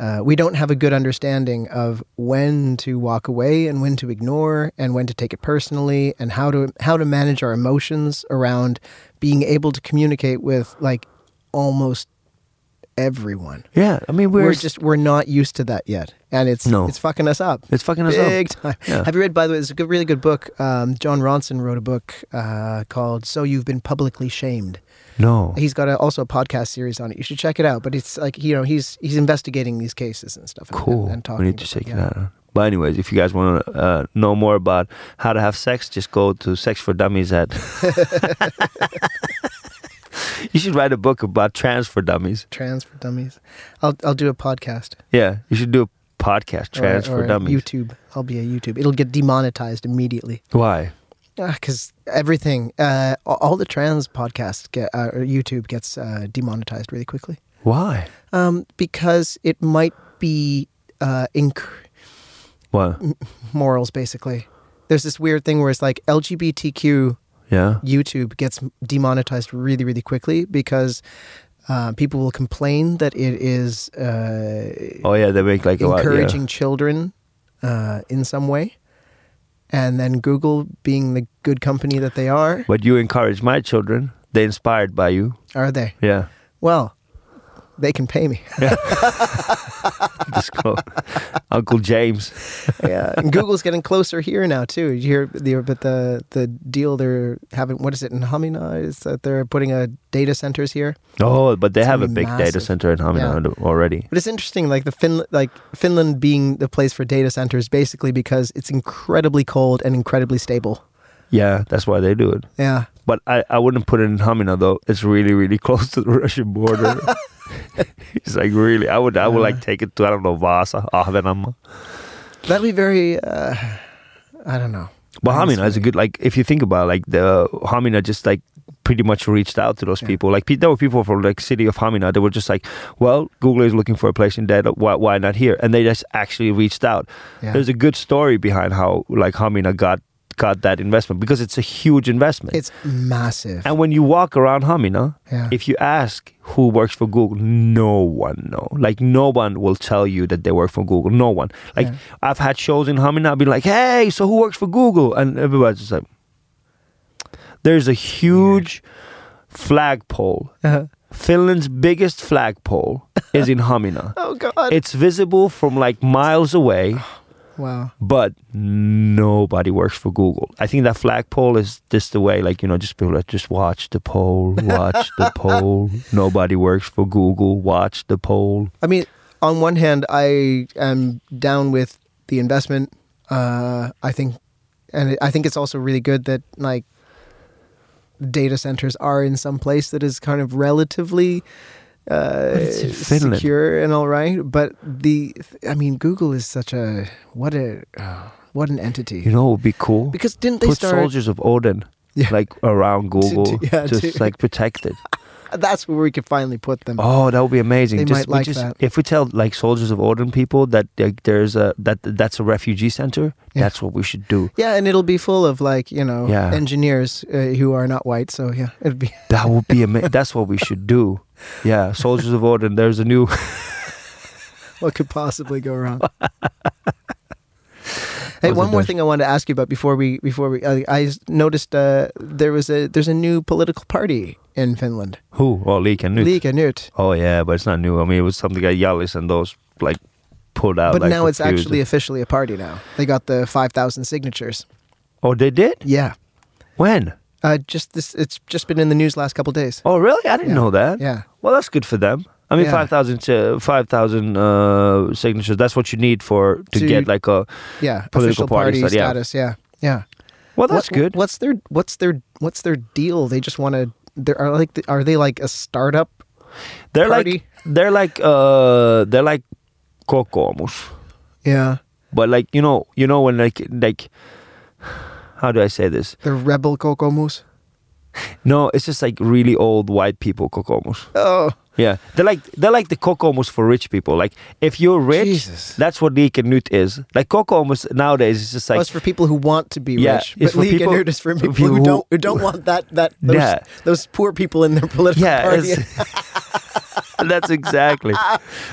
uh, 0.00 0.20
we 0.24 0.34
don't 0.34 0.54
have 0.54 0.70
a 0.70 0.74
good 0.74 0.92
understanding 0.94 1.68
of 1.68 2.02
when 2.16 2.76
to 2.78 2.98
walk 2.98 3.28
away 3.28 3.68
and 3.68 3.80
when 3.82 3.94
to 3.96 4.08
ignore 4.10 4.72
and 4.78 4.94
when 4.94 5.06
to 5.06 5.14
take 5.14 5.32
it 5.32 5.42
personally 5.42 6.14
and 6.18 6.32
how 6.32 6.50
to 6.50 6.72
how 6.80 6.96
to 6.96 7.04
manage 7.04 7.42
our 7.42 7.52
emotions 7.52 8.24
around 8.30 8.80
being 9.20 9.42
able 9.42 9.70
to 9.72 9.80
communicate 9.82 10.40
with 10.42 10.74
like 10.80 11.06
almost 11.52 12.08
everyone 12.98 13.64
Yeah. 13.74 14.00
I 14.08 14.12
mean, 14.12 14.30
we're, 14.30 14.44
we're, 14.44 14.54
just 14.54 14.78
we're 14.82 14.96
not 14.96 15.26
used 15.28 15.56
to 15.56 15.64
that 15.64 15.84
yet 15.86 16.12
and 16.30 16.48
it's 16.48 16.66
No. 16.66 16.86
it's 16.86 16.98
fucking 16.98 17.28
us 17.28 17.40
up 17.40 17.64
it's 17.70 17.82
fucking 17.82 18.04
us 18.06 18.14
big 18.16 18.50
up. 18.56 18.62
time. 18.62 18.74
Yeah. 18.86 19.04
Have 19.04 19.14
you 19.14 19.20
read, 19.20 19.32
by 19.32 19.46
the 19.46 19.54
way, 19.54 19.58
it's 19.58 19.70
a 19.70 19.74
good, 19.74 19.88
really 19.88 20.04
good 20.04 20.20
book. 20.20 20.50
Um, 20.60 20.94
Jon 20.98 21.20
Ronson 21.20 21.60
wrote 21.62 21.78
a 21.78 21.80
book 21.82 22.14
uh, 22.32 22.84
called 22.88 23.24
"So 23.24 23.42
You've 23.42 23.64
Been 23.64 23.80
Publicly 23.80 24.28
Shamed," 24.28 24.80
No. 25.20 25.54
He's 25.56 25.74
got 25.74 25.88
a, 25.88 25.98
also 25.98 26.22
a 26.22 26.26
podcast 26.26 26.68
series 26.68 27.00
on 27.00 27.12
it. 27.12 27.18
You 27.18 27.22
should 27.22 27.38
check 27.38 27.60
it 27.60 27.66
out. 27.66 27.82
But 27.82 27.94
it's 27.94 28.18
like 28.18 28.42
you 28.42 28.54
know 28.54 28.62
he's 28.62 28.98
he's 29.00 29.16
investigating 29.16 29.78
these 29.78 29.94
cases 29.94 30.36
and 30.36 30.48
stuff. 30.48 30.70
Cool. 30.70 31.04
And, 31.04 31.14
and 31.14 31.24
talking. 31.24 31.44
we 31.44 31.50
need 31.50 31.58
to 31.58 31.66
check 31.66 31.86
it 31.86 31.98
out. 31.98 32.16
But 32.52 32.62
anyways, 32.62 32.98
if 32.98 33.12
you 33.12 33.18
guys 33.18 33.32
want 33.32 33.64
to 33.64 33.72
uh, 33.72 34.06
know 34.14 34.34
more 34.34 34.56
about 34.56 34.88
how 35.18 35.32
to 35.32 35.40
have 35.40 35.56
sex, 35.56 35.88
just 35.88 36.10
go 36.10 36.32
to 36.32 36.56
Sex 36.56 36.80
for 36.80 36.92
Dummies 36.92 37.32
at. 37.32 37.52
you 40.52 40.58
should 40.58 40.74
write 40.74 40.92
a 40.92 40.96
book 40.96 41.22
about 41.22 41.54
trans 41.54 41.86
for 41.86 42.02
dummies. 42.02 42.48
Trans 42.50 42.82
for 42.82 42.96
dummies. 42.96 43.38
I'll 43.82 43.96
I'll 44.04 44.14
do 44.14 44.28
a 44.28 44.34
podcast. 44.34 44.94
Yeah, 45.12 45.38
you 45.48 45.56
should 45.56 45.70
do 45.70 45.82
a 45.82 45.88
podcast, 46.22 46.70
trans 46.70 47.08
or, 47.08 47.22
for 47.22 47.26
dummies. 47.26 47.62
YouTube. 47.62 47.96
I'll 48.14 48.22
be 48.22 48.38
a 48.38 48.44
YouTube. 48.44 48.78
It'll 48.78 48.92
get 48.92 49.12
demonetized 49.12 49.84
immediately. 49.84 50.42
Why? 50.50 50.92
Because 51.48 51.92
everything, 52.06 52.72
uh, 52.78 53.16
all 53.26 53.56
the 53.56 53.64
trans 53.64 54.08
podcasts 54.08 54.70
get 54.70 54.88
uh, 54.94 55.10
or 55.12 55.20
YouTube 55.24 55.66
gets 55.68 55.96
uh, 55.98 56.26
demonetized 56.30 56.92
really 56.92 57.04
quickly. 57.04 57.38
Why? 57.62 58.08
Um, 58.32 58.66
because 58.76 59.38
it 59.42 59.60
might 59.62 59.94
be 60.18 60.68
uh, 61.00 61.26
inc- 61.34 61.62
What? 62.70 63.00
morals. 63.52 63.90
Basically, 63.90 64.46
there's 64.88 65.02
this 65.02 65.18
weird 65.20 65.44
thing 65.44 65.60
where 65.60 65.70
it's 65.70 65.82
like 65.82 66.00
LGBTQ 66.06 67.16
Yeah. 67.50 67.80
YouTube 67.84 68.36
gets 68.36 68.60
demonetized 68.86 69.52
really, 69.52 69.84
really 69.84 70.02
quickly 70.02 70.44
because 70.46 71.02
uh, 71.68 71.92
people 71.96 72.20
will 72.20 72.30
complain 72.30 72.96
that 72.98 73.14
it 73.14 73.34
is 73.42 73.88
uh, 73.90 75.00
Oh 75.04 75.14
yeah, 75.14 75.30
they 75.30 75.42
make 75.42 75.64
like 75.64 75.80
a 75.80 75.86
lot. 75.88 75.98
encouraging 76.00 76.46
children 76.46 77.12
uh, 77.62 78.00
in 78.08 78.24
some 78.24 78.48
way. 78.48 78.76
And 79.72 79.98
then 80.00 80.20
Google, 80.20 80.66
being 80.82 81.14
the 81.14 81.26
good 81.42 81.60
company 81.60 81.98
that 82.00 82.14
they 82.14 82.28
are, 82.28 82.64
But 82.66 82.84
you 82.84 82.96
encourage 82.96 83.42
my 83.42 83.60
children. 83.60 84.10
They 84.32 84.44
inspired 84.44 84.94
by 84.94 85.08
you. 85.10 85.34
are 85.54 85.72
they? 85.72 85.94
Yeah. 86.02 86.26
Well, 86.60 86.96
they 87.80 87.92
can 87.92 88.06
pay 88.06 88.28
me. 88.28 88.40
Just 90.34 90.52
go. 90.62 90.76
Uncle 91.50 91.78
James. 91.78 92.32
yeah, 92.82 93.14
and 93.16 93.32
Google's 93.32 93.62
getting 93.62 93.82
closer 93.82 94.20
here 94.20 94.46
now 94.46 94.64
too. 94.64 94.90
You 94.92 95.00
hear 95.08 95.26
the 95.32 95.56
but 95.62 95.80
the 95.80 96.22
the 96.30 96.46
deal 96.46 96.96
they're 96.96 97.38
having. 97.52 97.78
What 97.78 97.94
is 97.94 98.02
it 98.02 98.12
in 98.12 98.20
Hamina? 98.20 98.80
Is 98.82 99.00
that 99.00 99.22
they're 99.22 99.44
putting 99.44 99.72
a 99.72 99.88
data 100.10 100.34
centers 100.34 100.72
here? 100.72 100.94
Oh, 101.20 101.56
but 101.56 101.74
they 101.74 101.80
It's 101.80 101.88
have 101.88 102.02
a 102.02 102.08
big 102.08 102.26
data 102.38 102.60
center 102.60 102.92
in 102.92 102.98
Hamina 102.98 103.58
already. 103.62 104.06
But 104.08 104.18
it's 104.18 104.26
interesting, 104.26 104.68
like 104.68 104.84
the 104.84 104.92
Fin, 104.92 105.22
like 105.30 105.50
Finland 105.74 106.20
being 106.20 106.56
the 106.58 106.68
place 106.68 106.92
for 106.92 107.04
data 107.04 107.30
centers, 107.30 107.68
basically 107.68 108.12
because 108.12 108.52
it's 108.54 108.70
incredibly 108.70 109.44
cold 109.44 109.82
and 109.84 109.94
incredibly 109.94 110.38
stable. 110.38 110.84
Yeah, 111.30 111.64
that's 111.68 111.86
why 111.86 112.00
they 112.00 112.14
do 112.14 112.30
it. 112.32 112.44
Yeah, 112.58 112.86
But 113.06 113.20
I, 113.26 113.44
I 113.48 113.58
wouldn't 113.60 113.86
put 113.86 114.00
it 114.00 114.04
in 114.04 114.18
Hamina 114.18 114.58
though. 114.58 114.78
It's 114.88 115.02
really 115.04 115.32
really 115.32 115.58
close 115.66 115.90
to 115.92 116.02
the 116.02 116.10
Russian 116.10 116.52
border. 116.52 117.00
it's 118.14 118.36
like 118.36 118.52
really. 118.52 118.88
I 118.88 118.98
would 118.98 119.16
I 119.16 119.28
would 119.28 119.40
like 119.42 119.60
take 119.60 119.82
it 119.82 119.94
to 119.96 120.06
I 120.06 120.10
don't 120.10 120.22
know 120.22 120.34
Vasa, 120.36 120.88
Ahvenanmaa. 120.92 121.54
that'd 122.46 122.62
be 122.62 122.72
very. 122.72 123.18
Uh, 123.20 123.54
I 124.46 124.58
don't 124.58 124.72
know. 124.72 124.88
But 125.22 125.32
Hamina 125.32 125.66
is 125.66 125.76
a 125.76 125.80
good 125.80 125.94
like 125.96 126.16
if 126.20 126.36
you 126.36 126.44
think 126.44 126.62
about 126.62 126.84
it, 126.84 126.88
like 126.88 127.06
the 127.06 127.48
Hamina 127.64 128.02
just 128.02 128.24
like 128.26 128.40
pretty 128.84 129.02
much 129.02 129.28
reached 129.28 129.58
out 129.58 129.76
to 129.78 129.84
those 129.84 130.00
Yeah. 130.00 130.08
people. 130.08 130.30
Like 130.30 130.46
there 130.46 130.70
were 130.70 130.76
people 130.76 131.04
from 131.04 131.20
like 131.22 131.40
city 131.40 131.66
of 131.66 131.76
Hamina 131.76 132.12
that 132.12 132.20
were 132.20 132.30
just 132.30 132.48
like, 132.48 132.64
well, 132.98 133.28
Google 133.40 133.62
is 133.62 133.74
looking 133.74 133.96
for 133.96 134.08
a 134.08 134.12
place 134.14 134.38
in 134.38 134.46
data. 134.46 134.70
Why 134.72 134.94
why 134.94 135.18
not 135.18 135.36
here? 135.36 135.56
And 135.62 135.74
they 135.74 135.82
just 135.84 136.04
actually 136.14 136.50
reached 136.52 136.84
out. 136.84 137.08
Yeah. 137.42 137.52
There's 137.52 137.68
a 137.68 137.74
good 137.74 137.96
story 137.96 138.36
behind 138.38 138.72
how 138.72 139.04
like 139.08 139.34
Hamina 139.34 139.74
got 139.76 140.00
got 140.36 140.62
that 140.62 140.80
investment 140.80 141.20
because 141.20 141.40
it's 141.40 141.58
a 141.58 141.60
huge 141.60 142.08
investment. 142.08 142.56
It's 142.56 142.70
massive. 142.84 143.66
and 143.66 143.78
when 143.78 143.92
you 143.92 144.02
walk 144.02 144.36
around 144.36 144.64
Hamina, 144.64 145.14
yeah. 145.30 145.48
if 145.52 145.68
you 145.68 145.76
ask 145.78 146.32
who 146.40 146.68
works 146.68 146.94
for 146.94 147.06
Google, 147.06 147.36
no 147.36 147.98
one 147.98 148.48
know. 148.50 148.68
Like 148.72 149.00
no 149.00 149.28
one 149.30 149.60
will 149.60 149.76
tell 149.76 150.06
you 150.06 150.26
that 150.28 150.44
they 150.44 150.52
work 150.52 150.70
for 150.70 150.84
Google. 150.84 151.10
No 151.10 151.30
one. 151.30 151.50
Like 151.76 151.88
Yeah. 151.88 151.94
I've 152.22 152.38
had 152.38 152.58
shows 152.58 152.88
in 152.88 152.96
Hamina. 152.96 153.32
I've 153.32 153.38
been 153.38 153.48
like, 153.48 153.64
"Hey, 153.64 154.10
so 154.10 154.26
who 154.26 154.36
works 154.38 154.56
for 154.56 154.66
Google?" 154.66 155.14
And 155.14 155.38
everybody's 155.38 155.80
just 155.80 155.92
like, 155.92 156.04
"There's 157.62 157.88
a 157.88 157.92
huge 157.94 158.82
flagpole. 159.48 160.50
Uh-huh. 160.64 160.86
Finland's 161.12 161.68
biggest 161.68 162.20
flagpole 162.22 163.02
is 163.32 163.48
in 163.48 163.58
Hamina. 163.58 164.14
oh 164.16 164.34
God. 164.36 164.72
It's 164.72 164.92
visible 164.92 165.48
from 165.48 165.76
like 165.76 166.02
miles 166.02 166.54
away, 166.54 166.96
wow. 167.58 167.90
but 168.00 168.34
nobody 168.52 169.70
works 169.70 169.96
for 169.96 170.12
Google. 170.12 170.50
I 170.58 170.66
think 170.66 170.84
that 170.84 170.96
flagpole 170.96 171.56
is 171.56 171.82
just 171.90 172.12
the 172.12 172.20
way, 172.20 172.42
like 172.42 172.62
you 172.62 172.68
know, 172.68 172.78
just 172.78 172.96
people 172.96 173.20
just 173.26 173.50
watch 173.50 173.90
the 173.90 174.00
pole, 174.00 174.54
watch 174.62 175.10
the 175.18 175.32
pole. 175.36 175.90
Nobody 176.12 176.56
works 176.56 176.88
for 176.88 177.06
Google. 177.06 177.60
Watch 177.60 178.06
the 178.06 178.18
pole. 178.18 178.70
I 178.82 178.86
mean, 178.86 179.04
on 179.42 179.60
one 179.60 179.76
hand, 179.76 180.06
I 180.08 180.66
am 180.76 181.20
down 181.38 181.72
with 181.72 181.98
the 182.28 182.38
investment. 182.38 182.92
Uh, 183.28 183.90
I 184.02 184.12
think, 184.12 184.36
and 184.92 185.16
I 185.22 185.30
think 185.30 185.46
it's 185.46 185.56
also 185.56 185.78
really 185.78 186.00
good 186.00 186.24
that 186.24 186.42
like 186.56 186.84
data 188.30 188.58
centers 188.58 188.96
are 188.96 189.24
in 189.24 189.36
some 189.36 189.58
place 189.58 189.90
that 189.90 190.02
is 190.02 190.20
kind 190.20 190.40
of 190.40 190.54
relatively 190.54 191.42
uh, 192.10 192.52
But 192.52 192.62
it's 192.62 192.82
in 192.82 192.90
Finland. 192.92 193.34
secure 193.36 193.82
and 193.82 193.92
all 193.92 194.08
right. 194.08 194.38
But 194.42 194.72
the, 194.82 195.32
I 195.68 195.74
mean, 195.74 195.96
Google 195.96 196.32
is 196.36 196.44
such 196.46 196.72
a 196.74 197.06
what 197.32 197.54
a 197.54 197.82
uh, 197.96 198.28
what 198.52 198.68
an 198.70 198.78
entity. 198.78 199.20
You 199.24 199.30
know, 199.32 199.44
what 199.44 199.50
would 199.52 199.62
be 199.62 199.74
cool. 199.78 200.10
because 200.10 200.34
didn't 200.36 200.60
they 200.60 200.66
Put 200.68 200.76
start? 200.78 200.94
soldiers 200.98 201.28
of 201.28 201.38
Odin, 201.44 201.84
Yeah. 202.14 202.28
like 202.34 202.52
around 202.62 203.10
Google, 203.16 203.44
to- 203.46 203.58
yeah, 203.72 203.86
just 203.86 204.02
to- 204.16 204.24
like 204.24 204.38
protected. 204.38 204.94
That's 205.52 205.86
where 205.88 205.98
we 205.98 206.10
could 206.10 206.26
finally 206.26 206.58
put 206.58 206.80
them. 206.84 206.96
Oh, 207.00 207.30
that 207.30 207.40
would 207.42 207.50
be 207.50 207.58
amazing. 207.58 207.98
They 207.98 208.04
just, 208.04 208.28
might 208.28 208.36
like 208.38 208.46
just 208.46 208.60
that. 208.60 208.76
if 208.80 208.96
we 208.96 209.02
tell 209.02 209.28
like 209.32 209.54
soldiers 209.54 209.90
of 209.90 210.00
Odin 210.00 210.30
people 210.30 210.66
that 210.68 210.86
like, 210.98 211.22
there's 211.24 211.56
a 211.56 211.74
that 211.78 211.98
that's 212.02 212.38
a 212.40 212.44
refugee 212.44 212.88
center, 212.90 213.34
Yeah. 213.54 213.62
that's 213.62 213.82
what 213.82 213.92
we 213.92 214.02
should 214.02 214.26
do. 214.28 214.50
Yeah, 214.56 214.74
and 214.76 214.86
it'll 214.86 215.02
be 215.02 215.18
full 215.18 215.44
of 215.46 215.60
like 215.60 215.90
you 215.90 216.04
know 216.04 216.26
Yeah. 216.28 216.52
engineers 216.54 217.24
uh, 217.32 217.54
who 217.58 217.72
are 217.72 217.86
not 217.88 218.04
white. 218.06 218.30
So 218.30 218.52
yeah, 218.52 218.70
it'd 218.80 218.98
be 218.98 219.10
That 219.28 219.48
would 219.48 219.66
be 219.68 219.82
amazing. 219.82 220.10
that's 220.10 220.34
what 220.34 220.48
we 220.48 220.56
should 220.58 220.86
do. 220.86 221.20
Yeah, 221.64 221.92
soldiers 221.92 222.32
of 222.32 222.44
Odin. 222.44 222.74
There's 222.76 222.98
a 222.98 223.04
new. 223.04 223.26
what 224.80 224.94
could 224.94 225.08
possibly 225.10 225.60
go 225.60 225.74
wrong? 225.74 226.00
hey, 228.42 228.52
one 228.52 228.70
more 228.70 228.82
thing 228.84 229.00
I 229.00 229.04
wanted 229.04 229.24
to 229.24 229.30
ask 229.30 229.48
you 229.48 229.52
about 229.52 229.68
before 229.68 229.96
we 229.96 230.18
before 230.22 230.50
we 230.50 230.62
uh, 230.62 230.80
I 230.88 231.04
s- 231.06 231.18
noticed 231.28 231.74
uh, 231.74 232.08
there 232.20 232.52
was 232.52 232.68
a 232.70 232.86
there's 232.88 233.08
a 233.08 233.14
new 233.14 233.42
political 233.42 233.84
party 233.88 234.36
in 234.56 234.76
Finland, 234.76 235.18
Who? 235.32 235.62
Oh, 235.66 235.80
Liike 235.80 236.08
Nyt. 236.10 236.26
Liike 236.26 236.52
Nyt. 236.52 236.90
Oh 236.96 237.12
yeah, 237.12 237.44
but 237.44 237.52
it's 237.54 237.66
not 237.66 237.78
new. 237.80 238.00
I 238.00 238.04
mean, 238.04 238.18
it 238.18 238.22
was 238.24 238.36
something 238.36 238.62
that 238.62 238.76
Hjallis 238.76 239.14
and 239.14 239.28
those 239.30 239.56
like 239.80 239.98
pulled 240.54 240.78
out. 240.78 240.92
But 240.92 241.02
like, 241.02 241.10
now 241.10 241.26
it's 241.28 241.40
actually 241.40 241.80
officially 241.80 242.20
a 242.22 242.26
party 242.26 242.56
now. 242.56 242.78
They 242.96 243.06
got 243.06 243.26
the 243.26 243.46
5,000 243.46 244.04
signatures. 244.04 244.66
Oh, 245.22 245.34
they 245.34 245.50
did. 245.50 245.74
Yeah. 245.84 246.14
When? 246.76 247.12
Uh, 247.42 247.58
just 247.66 247.92
this, 247.92 248.14
it's 248.14 248.40
just 248.52 248.66
been 248.66 248.78
in 248.78 248.88
the 248.88 248.94
news 248.94 249.16
last 249.16 249.34
couple 249.34 249.52
days. 249.52 249.80
Oh, 249.84 249.96
really? 249.98 250.28
I 250.28 250.36
didn't 250.36 250.50
Yeah. 250.50 250.54
know 250.60 250.70
that. 250.70 251.00
Yeah. 251.00 251.22
Well, 251.40 251.54
that's 251.54 251.68
good 251.70 251.86
for 251.86 251.96
them. 251.98 252.24
I 252.50 252.56
mean, 252.56 252.64
Yeah. 252.64 252.72
5,000 252.72 253.28
uh, 253.30 253.58
5,000 253.60 254.36
uh, 254.36 255.14
signatures. 255.14 255.56
That's 255.56 255.76
what 255.76 255.92
you 255.92 255.98
need 255.98 256.22
for 256.22 256.62
to, 256.72 256.80
To- 256.80 256.86
get 256.86 257.06
like 257.06 257.26
a. 257.28 257.46
Yeah. 257.80 258.06
Political 258.12 258.48
party 258.48 258.80
party 258.82 258.88
stat- 258.88 258.92
yeah. 258.92 259.06
status. 259.10 259.34
Yeah. 259.34 259.54
Yeah. 259.80 260.02
Well, 260.56 260.66
that's 260.68 260.90
What- 260.90 260.98
good. 260.98 261.16
What's 261.16 261.38
their 261.38 261.54
what's 261.68 261.96
their 261.96 262.20
what's 262.40 262.62
their 262.62 262.76
deal? 262.94 263.28
They 263.28 263.40
just 263.40 263.58
want 263.58 263.74
to. 263.74 263.92
They 264.16 264.34
are 264.34 264.50
like 264.50 264.70
are 264.88 265.04
they 265.04 265.16
like 265.16 265.38
a 265.40 265.48
startup? 265.48 266.10
they're 266.92 267.08
party? 267.08 267.32
like 267.32 267.42
they're 267.64 267.92
like 267.92 268.18
uh 268.20 269.04
they're 269.06 269.22
like 269.22 269.42
kokoomus, 270.08 270.90
Yeah. 271.46 271.78
but 272.12 272.28
like 272.28 272.48
you 272.52 272.60
know 272.60 272.86
you 272.96 273.06
know 273.06 273.22
when 273.22 273.38
like 273.38 273.62
like 273.70 274.10
how 275.36 275.52
do 275.52 275.62
I 275.62 275.68
say 275.68 275.88
this? 275.88 276.16
The 276.22 276.32
rebel 276.32 276.76
kokoomus. 276.76 277.42
No, 278.44 278.70
it's 278.74 278.84
just 278.86 279.00
like 279.02 279.16
really 279.20 279.54
old 279.54 279.88
white 279.88 280.18
people 280.18 280.50
kokoomus. 280.50 281.06
Oh, 281.14 281.50
Yeah, 281.80 281.96
they're 282.14 282.24
like 282.32 282.42
they're 282.60 282.70
like 282.78 282.88
the 282.88 282.96
kokoomus 282.96 283.48
for 283.50 283.66
rich 283.66 283.90
people. 283.90 284.14
Like 284.16 284.32
if 284.60 284.80
you're 284.80 285.00
rich, 285.00 285.26
Jesus. 285.26 285.74
that's 285.76 286.00
what 286.02 286.14
Liike 286.14 286.44
Nyt 286.44 286.68
is. 286.70 287.00
Like 287.14 287.28
kokoomus 287.28 287.86
nowadays 287.92 288.42
is 288.42 288.52
just 288.52 288.68
like 288.70 288.76
Well, 288.76 288.82
it's 288.82 288.90
for 288.90 289.00
people 289.00 289.26
who 289.26 289.34
want 289.50 289.70
to 289.70 289.80
be 289.80 289.94
Yeah, 289.94 290.16
rich. 290.16 290.36
But 290.38 290.54
Liga 290.54 290.70
people- 290.78 290.92
Nerd 290.94 291.08
is 291.08 291.18
for 291.20 291.34
people 291.34 291.54
who 291.54 291.76
who- 291.76 291.84
don't 291.84 292.06
who 292.10 292.18
don't 292.18 292.42
want 292.42 292.64
that 292.66 292.84
that 292.94 293.14
those, 293.22 293.36
Yeah. 293.36 293.58
those 293.84 294.06
poor 294.12 294.32
people 294.32 294.64
in 294.64 294.74
their 294.76 294.88
political 294.88 295.24
yeah, 295.24 295.42
party. 295.48 295.74
that's 297.28 297.50
exactly. 297.50 298.14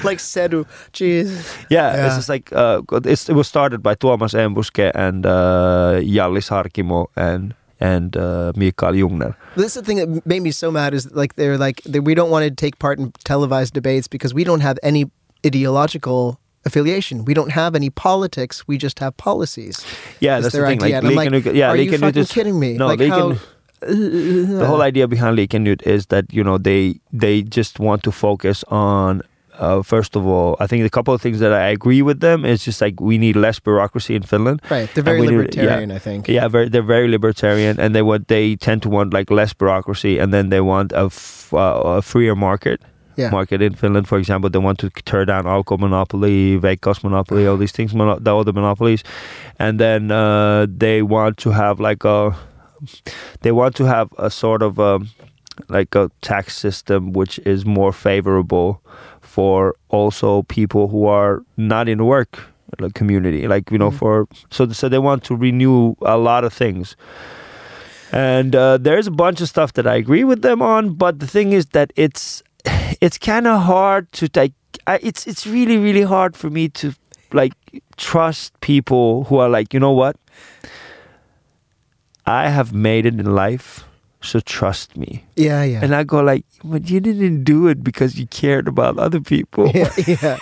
like 0.03 0.19
Sedu. 0.19 0.65
Jesus. 0.93 1.45
Yeah, 1.69 1.93
Yeah. 1.95 2.05
it's 2.07 2.15
just 2.15 2.29
like 2.29 2.51
uh, 2.53 2.81
it's, 3.05 3.29
it 3.29 3.33
was 3.35 3.47
started 3.47 3.83
by 3.83 3.95
Tuomas 3.95 4.33
Enbuske 4.33 4.91
and 4.95 5.25
uh, 5.25 5.99
Hjallis 6.01 6.49
Harkimo 6.49 7.07
and 7.15 7.53
and 7.79 8.15
uh, 8.17 8.51
Mikael 8.55 8.93
Jungner. 8.93 9.35
This 9.55 9.75
is 9.75 9.81
the 9.81 9.83
thing 9.83 9.97
that 9.97 10.25
made 10.25 10.41
me 10.41 10.51
so 10.51 10.71
mad 10.71 10.93
is 10.93 11.11
like 11.11 11.35
they're 11.35 11.57
like 11.57 11.81
they, 11.83 11.99
we 11.99 12.15
don't 12.15 12.29
want 12.31 12.43
to 12.45 12.51
take 12.51 12.79
part 12.79 12.99
in 12.99 13.11
televised 13.23 13.73
debates 13.73 14.07
because 14.07 14.33
we 14.33 14.43
don't 14.43 14.61
have 14.61 14.77
any 14.83 15.09
ideological 15.45 16.39
affiliation. 16.65 17.25
We 17.25 17.33
don't 17.33 17.51
have 17.51 17.75
any 17.75 17.89
politics. 17.89 18.67
We 18.67 18.77
just 18.77 18.99
have 18.99 19.15
policies. 19.17 19.85
Yeah, 20.19 20.39
that's 20.39 20.53
their 20.53 20.63
the 20.63 20.67
thing. 20.69 20.83
idea. 20.83 20.95
Like, 20.95 21.03
And 21.03 21.07
I'm 21.07 21.13
Liike 21.13 21.33
like, 21.33 21.45
Nyt- 21.45 21.55
yeah, 21.55 21.69
are 21.69 21.77
you 21.77 21.97
fucking 21.97 22.21
is- 22.21 22.31
kidding 22.31 22.59
me? 22.59 22.73
No, 22.73 22.87
like 22.87 22.99
Liike 22.99 23.09
how, 23.09 23.29
Nyt- 23.29 23.39
the 24.59 24.65
whole 24.65 24.81
idea 24.81 25.07
behind 25.07 25.37
Liike 25.37 25.59
Nyt 25.61 25.81
is 25.83 26.07
that 26.07 26.25
you 26.33 26.43
know 26.43 26.57
they 26.57 26.99
they 27.13 27.41
just 27.43 27.79
want 27.79 28.03
to 28.03 28.11
focus 28.11 28.63
on. 28.69 29.21
Uh, 29.59 29.81
first 29.83 30.15
of 30.15 30.25
all, 30.25 30.55
I 30.59 30.67
think 30.67 30.85
a 30.85 30.89
couple 30.89 31.13
of 31.13 31.21
things 31.21 31.39
that 31.39 31.51
I 31.51 31.67
agree 31.69 32.01
with 32.01 32.19
them 32.19 32.45
is 32.45 32.63
just 32.65 32.79
like 32.81 32.99
we 33.01 33.17
need 33.17 33.35
less 33.35 33.59
bureaucracy 33.59 34.15
in 34.15 34.23
Finland. 34.23 34.61
Right, 34.69 34.89
they're 34.93 35.03
very 35.03 35.21
we 35.21 35.27
do- 35.27 35.37
libertarian, 35.37 35.91
I 35.91 35.99
think. 35.99 36.27
Yeah, 36.27 36.47
very, 36.47 36.69
they're 36.69 36.81
very 36.97 37.07
libertarian, 37.07 37.79
and 37.79 37.93
they 37.95 38.01
want 38.03 38.27
they 38.27 38.55
tend 38.55 38.81
to 38.83 38.89
want 38.89 39.13
like 39.13 39.31
less 39.31 39.53
bureaucracy, 39.53 40.19
and 40.19 40.31
then 40.33 40.49
they 40.49 40.61
want 40.61 40.91
a, 40.93 41.05
f- 41.05 41.53
uh, 41.53 41.97
a 41.97 42.01
freer 42.01 42.35
market. 42.35 42.81
Yeah. 43.19 43.31
Market 43.31 43.63
in 43.63 43.73
Finland, 43.73 44.07
for 44.07 44.19
example, 44.19 44.47
they 44.47 44.59
want 44.59 44.77
to 44.77 44.89
tear 45.05 45.25
down 45.25 45.47
alcohol 45.47 45.79
monopoly, 45.79 46.59
Veikkaus 46.59 47.03
monopoly, 47.03 47.47
all 47.47 47.57
these 47.57 47.71
things, 47.71 47.95
mono- 47.95 48.19
the 48.19 48.35
other 48.35 48.53
monopolies, 48.53 49.01
and 49.57 49.79
then 49.79 50.11
uh, 50.11 50.67
they 50.69 51.01
want 51.01 51.37
to 51.37 51.49
have 51.49 51.79
like 51.79 52.03
a, 52.05 52.35
they 53.41 53.51
want 53.51 53.75
to 53.77 53.85
have 53.85 54.09
a 54.19 54.29
sort 54.29 54.61
of 54.61 54.79
um 54.79 55.09
like 55.69 55.95
a 55.95 56.11
tax 56.21 56.55
system 56.55 57.11
which 57.13 57.39
is 57.39 57.65
more 57.65 57.91
favorable 57.91 58.79
for 59.37 59.75
also 59.89 60.41
people 60.43 60.87
who 60.93 61.05
are 61.05 61.41
not 61.57 61.87
in 61.87 61.97
the 61.99 62.05
work 62.05 62.39
like, 62.79 62.93
community, 62.99 63.47
like 63.47 63.71
you 63.71 63.77
know, 63.77 63.91
Mhm. 63.91 63.97
for 63.99 64.27
so 64.49 64.65
so 64.79 64.89
they 64.89 64.99
want 65.09 65.23
to 65.29 65.35
renew 65.47 65.93
a 66.01 66.17
lot 66.17 66.43
of 66.43 66.53
things. 66.53 66.95
And 68.11 68.55
uh, 68.55 68.77
there's 68.81 69.07
a 69.07 69.11
bunch 69.11 69.41
of 69.41 69.47
stuff 69.49 69.73
that 69.73 69.85
I 69.85 69.95
agree 70.03 70.23
with 70.23 70.41
them 70.41 70.61
on, 70.61 70.93
but 70.97 71.19
the 71.19 71.27
thing 71.27 71.53
is 71.53 71.65
that 71.77 71.91
it's 71.95 72.43
it's 73.05 73.17
kind 73.31 73.45
of 73.47 73.61
hard 73.61 74.11
to 74.19 74.27
like. 74.41 74.53
I, 74.87 74.99
it's 75.03 75.27
it's 75.27 75.45
really 75.45 75.77
really 75.77 76.05
hard 76.15 76.35
for 76.35 76.49
me 76.49 76.69
to 76.81 76.91
like 77.33 77.53
trust 77.97 78.53
people 78.61 79.23
who 79.29 79.37
are 79.43 79.49
like, 79.59 79.73
you 79.73 79.79
know 79.79 79.95
what? 80.03 80.15
I 82.25 82.49
have 82.49 82.73
made 82.73 83.05
it 83.05 83.19
in 83.19 83.35
life, 83.35 83.83
so 84.21 84.39
trust 84.41 84.97
me. 84.97 85.23
Yeah, 85.35 85.63
yeah. 85.63 85.79
And 85.83 85.93
I 85.95 86.03
go 86.03 86.21
like, 86.21 86.45
but 86.63 86.89
you 86.89 86.99
didn't 86.99 87.43
do 87.43 87.67
it 87.67 87.83
because 87.83 88.17
you 88.19 88.27
cared 88.27 88.67
about 88.67 88.97
other 88.97 89.21
people. 89.21 89.69
yeah, 89.75 89.91
yeah. 90.07 90.37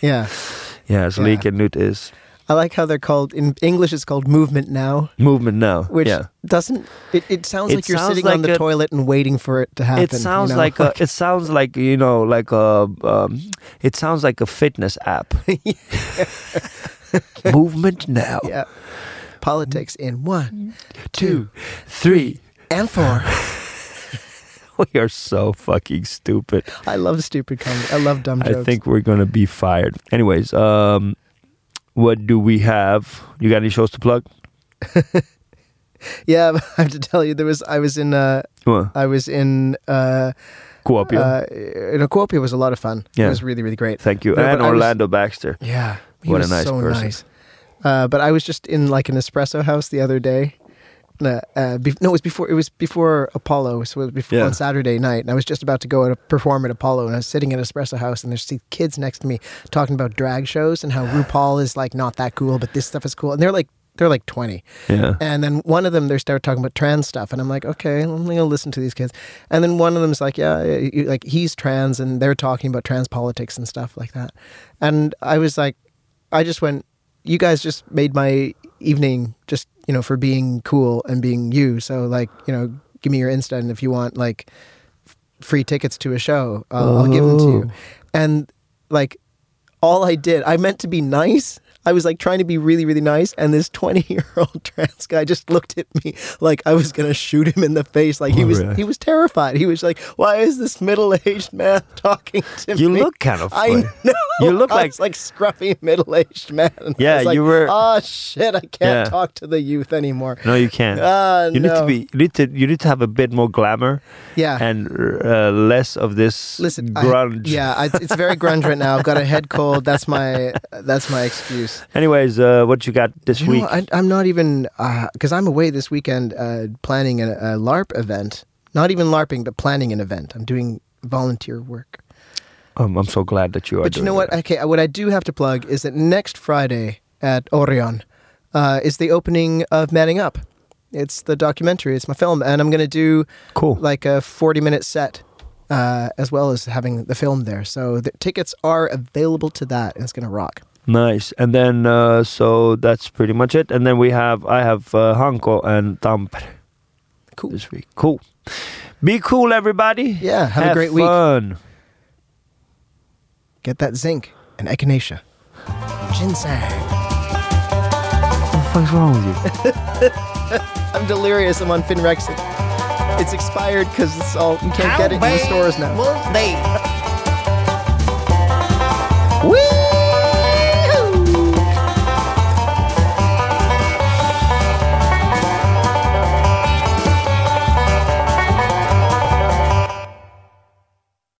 Yeah. 0.00 0.26
yeah, 0.88 1.08
so 1.10 1.24
Yeah. 1.24 1.38
And 1.44 1.58
Newt 1.58 1.76
is 1.76 2.12
I 2.48 2.54
like 2.54 2.74
how 2.74 2.86
they're 2.86 2.98
called 2.98 3.32
in 3.32 3.54
English 3.62 3.92
it's 3.92 4.04
called 4.04 4.26
movement 4.28 4.68
now, 4.68 5.10
movement 5.16 5.58
now. 5.58 5.84
which 5.84 6.08
yeah. 6.08 6.26
doesn't 6.44 6.86
it, 7.12 7.24
it 7.28 7.46
sounds 7.46 7.72
It 7.72 7.76
like 7.76 7.88
you're 7.88 7.98
sounds 7.98 8.16
sitting 8.16 8.30
on 8.30 8.42
the 8.42 8.54
a- 8.54 8.58
toilet 8.58 8.92
and 8.92 9.06
waiting 9.06 9.38
for 9.38 9.62
it 9.62 9.74
to 9.76 9.84
happen. 9.84 10.02
It 10.04 10.12
sounds 10.12 10.50
you 10.50 10.56
know? 10.56 10.62
like 10.62 10.78
a, 10.80 10.92
it 11.00 11.08
sounds 11.08 11.48
like 11.50 11.76
you 11.76 11.96
know 11.96 12.22
like 12.22 12.50
a 12.52 12.88
um, 13.04 13.40
it 13.80 13.96
sounds 13.96 14.22
like 14.24 14.40
a 14.40 14.46
fitness 14.46 14.98
app. 15.06 15.34
Movement 17.44 18.08
now. 18.08 18.40
yeah. 18.44 18.64
Politics 19.40 19.94
in 19.96 20.22
one, 20.24 20.74
Two, 21.12 21.48
three. 21.86 22.38
And 22.72 22.88
four. 22.90 23.22
We 24.94 24.98
are 25.00 25.08
so 25.08 25.52
fucking 25.52 26.06
stupid. 26.06 26.64
I 26.86 26.96
love 26.96 27.22
stupid 27.22 27.60
comedy. 27.60 27.86
I 27.92 27.98
love 27.98 28.22
dumb 28.24 28.42
jokes. 28.42 28.56
I 28.56 28.64
think 28.64 28.86
we're 28.86 29.00
gonna 29.04 29.26
be 29.26 29.46
fired. 29.46 29.96
Anyways, 30.10 30.52
um, 30.54 31.14
what 31.92 32.26
do 32.26 32.38
we 32.38 32.58
have? 32.60 33.22
You 33.38 33.50
got 33.50 33.58
any 33.58 33.68
shows 33.68 33.90
to 33.90 34.00
plug? 34.00 34.24
Yeah, 36.26 36.58
I 36.78 36.82
have 36.82 36.90
to 36.90 36.98
tell 36.98 37.24
you, 37.24 37.32
there 37.34 37.46
was 37.46 37.62
I 37.62 37.78
was 37.78 37.96
in 37.96 38.12
uh, 38.12 38.42
Well, 38.66 38.90
I 38.94 39.06
was 39.06 39.28
in 39.28 39.76
uh, 39.86 40.32
Kuopio. 40.84 41.20
uh, 41.20 41.44
in 41.94 42.00
Kuopio 42.08 42.40
was 42.40 42.52
a 42.52 42.56
lot 42.56 42.72
of 42.72 42.78
fun. 42.80 43.06
Yeah. 43.14 43.26
It 43.26 43.28
was 43.28 43.42
really 43.42 43.62
really 43.62 43.76
great. 43.76 44.00
Thank 44.00 44.24
you, 44.24 44.34
no, 44.34 44.42
and 44.42 44.60
I 44.62 44.64
was- 44.64 44.70
Orlando 44.72 45.06
Baxter. 45.06 45.58
Yeah, 45.60 45.98
What 46.24 46.42
a 46.44 46.48
nice 46.48 46.64
so 46.66 46.80
person. 46.80 47.04
nice. 47.04 47.24
Uh, 47.84 48.08
but 48.08 48.20
I 48.20 48.32
was 48.32 48.42
just 48.42 48.66
in 48.66 48.88
like 48.88 49.08
an 49.08 49.14
espresso 49.16 49.62
house 49.62 49.88
the 49.90 50.00
other 50.00 50.18
day. 50.18 50.56
Uh, 51.26 51.40
uh, 51.56 51.78
be- 51.78 51.94
no, 52.00 52.08
it 52.10 52.12
was 52.12 52.20
before. 52.20 52.48
It 52.50 52.54
was 52.54 52.68
before 52.68 53.30
Apollo. 53.34 53.84
So 53.84 54.00
it 54.00 54.04
was 54.06 54.12
before 54.14 54.38
Yeah. 54.40 54.46
on 54.46 54.54
Saturday 54.54 54.98
night, 54.98 55.20
and 55.24 55.30
I 55.30 55.34
was 55.34 55.44
just 55.44 55.62
about 55.62 55.80
to 55.82 55.88
go 55.88 56.08
to 56.08 56.16
perform 56.16 56.64
at 56.64 56.70
Apollo, 56.70 57.06
and 57.06 57.14
I 57.14 57.18
was 57.18 57.26
sitting 57.26 57.52
at 57.52 57.58
espresso 57.58 57.98
house, 57.98 58.22
and 58.22 58.32
there's 58.32 58.46
these 58.46 58.60
kids 58.70 58.98
next 58.98 59.20
to 59.20 59.26
me 59.26 59.38
talking 59.70 59.94
about 59.94 60.14
drag 60.16 60.46
shows 60.46 60.82
and 60.84 60.92
how 60.92 61.06
RuPaul 61.06 61.62
is 61.62 61.76
like 61.76 61.94
not 61.94 62.16
that 62.16 62.34
cool, 62.34 62.58
but 62.58 62.72
this 62.72 62.86
stuff 62.86 63.04
is 63.04 63.14
cool, 63.14 63.32
and 63.32 63.40
they're 63.42 63.52
like 63.52 63.68
they're 63.96 64.08
like 64.08 64.24
20. 64.24 64.64
Yeah. 64.88 65.16
And 65.20 65.44
then 65.44 65.58
one 65.66 65.84
of 65.84 65.92
them, 65.92 66.08
they 66.08 66.16
start 66.16 66.42
talking 66.42 66.60
about 66.64 66.74
trans 66.74 67.06
stuff, 67.06 67.30
and 67.30 67.42
I'm 67.42 67.48
like, 67.50 67.66
okay, 67.66 68.00
I'm 68.00 68.24
gonna 68.24 68.44
listen 68.44 68.72
to 68.72 68.80
these 68.80 68.94
kids. 68.94 69.12
And 69.50 69.62
then 69.62 69.76
one 69.76 69.96
of 69.96 70.00
them's 70.00 70.18
like, 70.18 70.38
yeah, 70.38 70.62
yeah, 70.64 70.88
you- 70.92 71.04
like 71.04 71.24
he's 71.24 71.54
trans, 71.54 72.00
and 72.00 72.18
they're 72.20 72.34
talking 72.34 72.70
about 72.70 72.84
trans 72.84 73.06
politics 73.06 73.58
and 73.58 73.68
stuff 73.68 73.94
like 73.98 74.12
that. 74.12 74.30
And 74.80 75.14
I 75.20 75.36
was 75.36 75.58
like, 75.58 75.76
I 76.32 76.42
just 76.42 76.62
went, 76.62 76.86
you 77.24 77.36
guys 77.36 77.62
just 77.62 77.84
made 77.90 78.14
my 78.14 78.54
evening, 78.88 79.34
just 79.46 79.68
you 79.86 79.94
know, 79.94 80.02
for 80.02 80.16
being 80.16 80.60
cool 80.62 81.04
and 81.08 81.20
being 81.20 81.52
you. 81.52 81.80
So 81.80 82.06
like, 82.06 82.30
you 82.46 82.52
know, 82.52 82.72
give 83.00 83.10
me 83.10 83.18
your 83.18 83.30
Insta, 83.30 83.58
and 83.58 83.70
if 83.70 83.82
you 83.82 83.90
want 83.90 84.16
like 84.16 84.50
free 85.40 85.64
tickets 85.64 85.98
to 85.98 86.12
a 86.12 86.18
show, 86.18 86.64
I'll, 86.70 86.98
I'll 86.98 87.08
give 87.08 87.24
them 87.24 87.38
to 87.38 87.44
you. 87.44 87.64
Oh. 87.66 87.72
And 88.14 88.52
like, 88.90 89.16
all 89.80 90.04
I 90.04 90.14
did, 90.14 90.42
I 90.44 90.56
meant 90.56 90.78
to 90.80 90.88
be 90.88 91.00
nice. 91.00 91.58
I 91.84 91.92
was 91.92 92.04
like 92.04 92.18
trying 92.18 92.38
to 92.38 92.44
be 92.44 92.58
really, 92.58 92.84
really 92.84 93.00
nice, 93.00 93.32
and 93.34 93.52
this 93.52 93.68
twenty-year-old 93.68 94.62
trans 94.64 95.06
guy 95.06 95.24
just 95.24 95.50
looked 95.50 95.76
at 95.78 95.86
me 96.04 96.14
like 96.40 96.62
I 96.66 96.74
was 96.74 96.92
gonna 96.92 97.14
shoot 97.14 97.48
him 97.56 97.64
in 97.64 97.74
the 97.74 97.84
face. 97.84 98.20
Like 98.20 98.34
he 98.34 98.44
Oh, 98.44 98.46
was, 98.46 98.60
really? 98.60 98.74
he 98.76 98.84
was 98.84 98.98
terrified. 98.98 99.56
He 99.56 99.66
was 99.66 99.82
like, 99.82 99.98
"Why 100.16 100.36
is 100.36 100.58
this 100.58 100.80
middle-aged 100.80 101.52
man 101.52 101.82
talking 101.96 102.42
to 102.58 102.76
You 102.76 102.88
me?" 102.88 102.98
You 102.98 103.04
look 103.04 103.18
kind 103.18 103.40
of 103.40 103.52
I 103.54 103.68
know. 104.04 104.12
You 104.40 104.50
look 104.52 104.70
I 104.72 104.76
like- 104.76 104.98
like 105.00 105.12
scruffy 105.14 105.76
middle-aged 105.82 106.52
man. 106.52 106.70
And 106.78 106.94
I 106.98 107.02
Yeah, 107.02 107.22
like, 107.22 107.34
you 107.34 107.44
were- 107.44 107.66
Oh 107.70 108.00
shit! 108.00 108.54
I 108.54 108.60
can't 108.60 108.80
Yeah. 108.80 109.04
talk 109.04 109.34
to 109.34 109.46
the 109.46 109.60
youth 109.60 109.92
anymore. 109.92 110.38
No, 110.44 110.54
you 110.54 110.68
can't. 110.70 111.00
Ah, 111.02 111.46
you 111.46 111.60
need 111.60 111.68
to 111.74 111.86
be. 111.86 112.08
You 112.12 112.18
need 112.18 112.34
to. 112.34 112.48
You 112.50 112.66
need 112.66 112.80
to 112.80 112.88
have 112.88 113.02
a 113.02 113.06
bit 113.08 113.32
more 113.32 113.48
glamour 113.48 114.02
Yeah. 114.36 114.58
and 114.60 114.88
uh, 115.24 115.50
less 115.50 115.96
of 115.96 116.16
this 116.16 116.58
Listen, 116.60 116.92
I- 116.96 117.04
grunge. 117.04 117.46
yeah, 117.46 117.74
I, 117.76 117.86
it's 117.92 118.14
very 118.14 118.36
grunge 118.36 118.64
right 118.64 118.78
now. 118.78 118.96
I've 118.96 119.04
got 119.04 119.16
a 119.16 119.24
head 119.24 119.48
cold. 119.48 119.84
That's 119.84 120.06
my 120.06 120.52
that's 120.70 121.10
my 121.10 121.22
excuse. 121.22 121.71
Anyways, 121.94 122.38
uh, 122.38 122.64
what 122.64 122.86
you 122.86 122.92
got 122.92 123.10
this 123.26 123.40
You 123.40 123.46
know, 123.46 123.52
week? 123.52 123.64
I, 123.64 123.86
I'm 123.92 124.08
not 124.08 124.26
even 124.26 124.68
because 125.12 125.32
I'm 125.32 125.46
away 125.46 125.70
this 125.70 125.90
weekend 125.90 126.34
uh, 126.34 126.66
planning 126.82 127.20
a, 127.20 127.32
a 127.32 127.58
LARP 127.58 127.96
event. 127.98 128.44
Not 128.74 128.90
even 128.90 129.08
LARPing, 129.08 129.44
but 129.44 129.56
planning 129.56 129.92
an 129.92 130.00
event. 130.00 130.34
I'm 130.34 130.44
doing 130.44 130.80
volunteer 131.04 131.60
work. 131.60 131.98
um, 132.76 132.96
I'm 132.96 133.04
so 133.04 133.22
glad 133.24 133.52
that 133.52 133.70
you 133.70 133.80
are. 133.80 133.82
But 133.82 133.96
you 133.96 134.02
know 134.02 134.14
what? 134.14 134.32
Okay, 134.32 134.64
what 134.64 134.80
I 134.80 134.86
do 134.86 135.08
have 135.08 135.24
to 135.24 135.32
plug 135.32 135.66
is 135.66 135.82
that 135.82 135.94
next 135.94 136.38
Friday 136.38 137.00
at 137.20 137.48
Orion 137.52 138.02
uh, 138.54 138.80
is 138.82 138.96
the 138.96 139.10
opening 139.10 139.64
of 139.70 139.92
Manning 139.92 140.18
Up. 140.18 140.38
It's 140.92 141.22
the 141.22 141.36
documentary. 141.36 141.96
It's 141.96 142.08
my 142.08 142.14
film, 142.14 142.42
and 142.42 142.60
I'm 142.60 142.70
going 142.70 142.80
to 142.80 142.88
do. 142.88 143.24
Cool. 143.54 143.76
like 143.76 144.04
a 144.04 144.20
40 144.20 144.60
minute 144.60 144.84
set 144.84 145.22
uh, 145.70 146.10
as 146.18 146.30
well 146.30 146.50
as 146.50 146.66
having 146.66 147.04
the 147.04 147.14
film 147.14 147.44
there. 147.44 147.64
So 147.64 148.00
the 148.00 148.10
tickets 148.20 148.54
are 148.62 148.86
available 148.88 149.48
to 149.50 149.64
that, 149.66 149.94
and 149.96 150.04
it's 150.04 150.12
going 150.12 150.24
to 150.24 150.28
rock. 150.30 150.62
Nice. 150.86 151.32
And 151.32 151.54
then, 151.54 151.86
uh, 151.86 152.24
so 152.24 152.76
that's 152.76 153.08
pretty 153.08 153.32
much 153.32 153.54
it. 153.54 153.70
And 153.70 153.86
then 153.86 153.98
we 153.98 154.10
have, 154.10 154.44
I 154.46 154.62
have 154.62 154.94
uh, 154.94 155.14
Hanko 155.16 155.64
and 155.64 156.00
Tampere 156.00 156.42
Cool. 157.36 157.50
this 157.50 157.70
week. 157.70 157.86
Cool. 157.94 158.20
Be 159.02 159.18
cool, 159.20 159.52
everybody. 159.52 160.18
Yeah, 160.20 160.46
have, 160.46 160.70
a 160.72 160.74
great 160.74 160.92
week. 160.92 161.04
fun. 161.04 161.56
Get 163.62 163.78
that 163.78 163.94
zinc 163.96 164.32
and 164.58 164.68
echinacea. 164.68 165.20
Ginseng. 166.18 166.60
What 168.40 168.52
the 168.52 168.58
fuck's 168.72 168.92
wrong 168.92 169.14
with 169.14 169.24
you? 169.26 169.32
I'm 170.94 171.06
delirious. 171.06 171.60
I'm 171.60 171.70
on 171.70 171.82
Finrexin. 171.82 172.34
It's 173.20 173.32
expired 173.32 173.88
because 173.90 174.16
it's 174.18 174.36
all 174.36 174.54
you 174.54 174.70
can't 174.72 174.98
get 174.98 175.12
it 175.12 175.14
in 175.16 175.20
the 175.20 175.38
stores 175.38 175.78
now. 175.78 175.96
Was 175.96 176.32
they? 176.32 176.54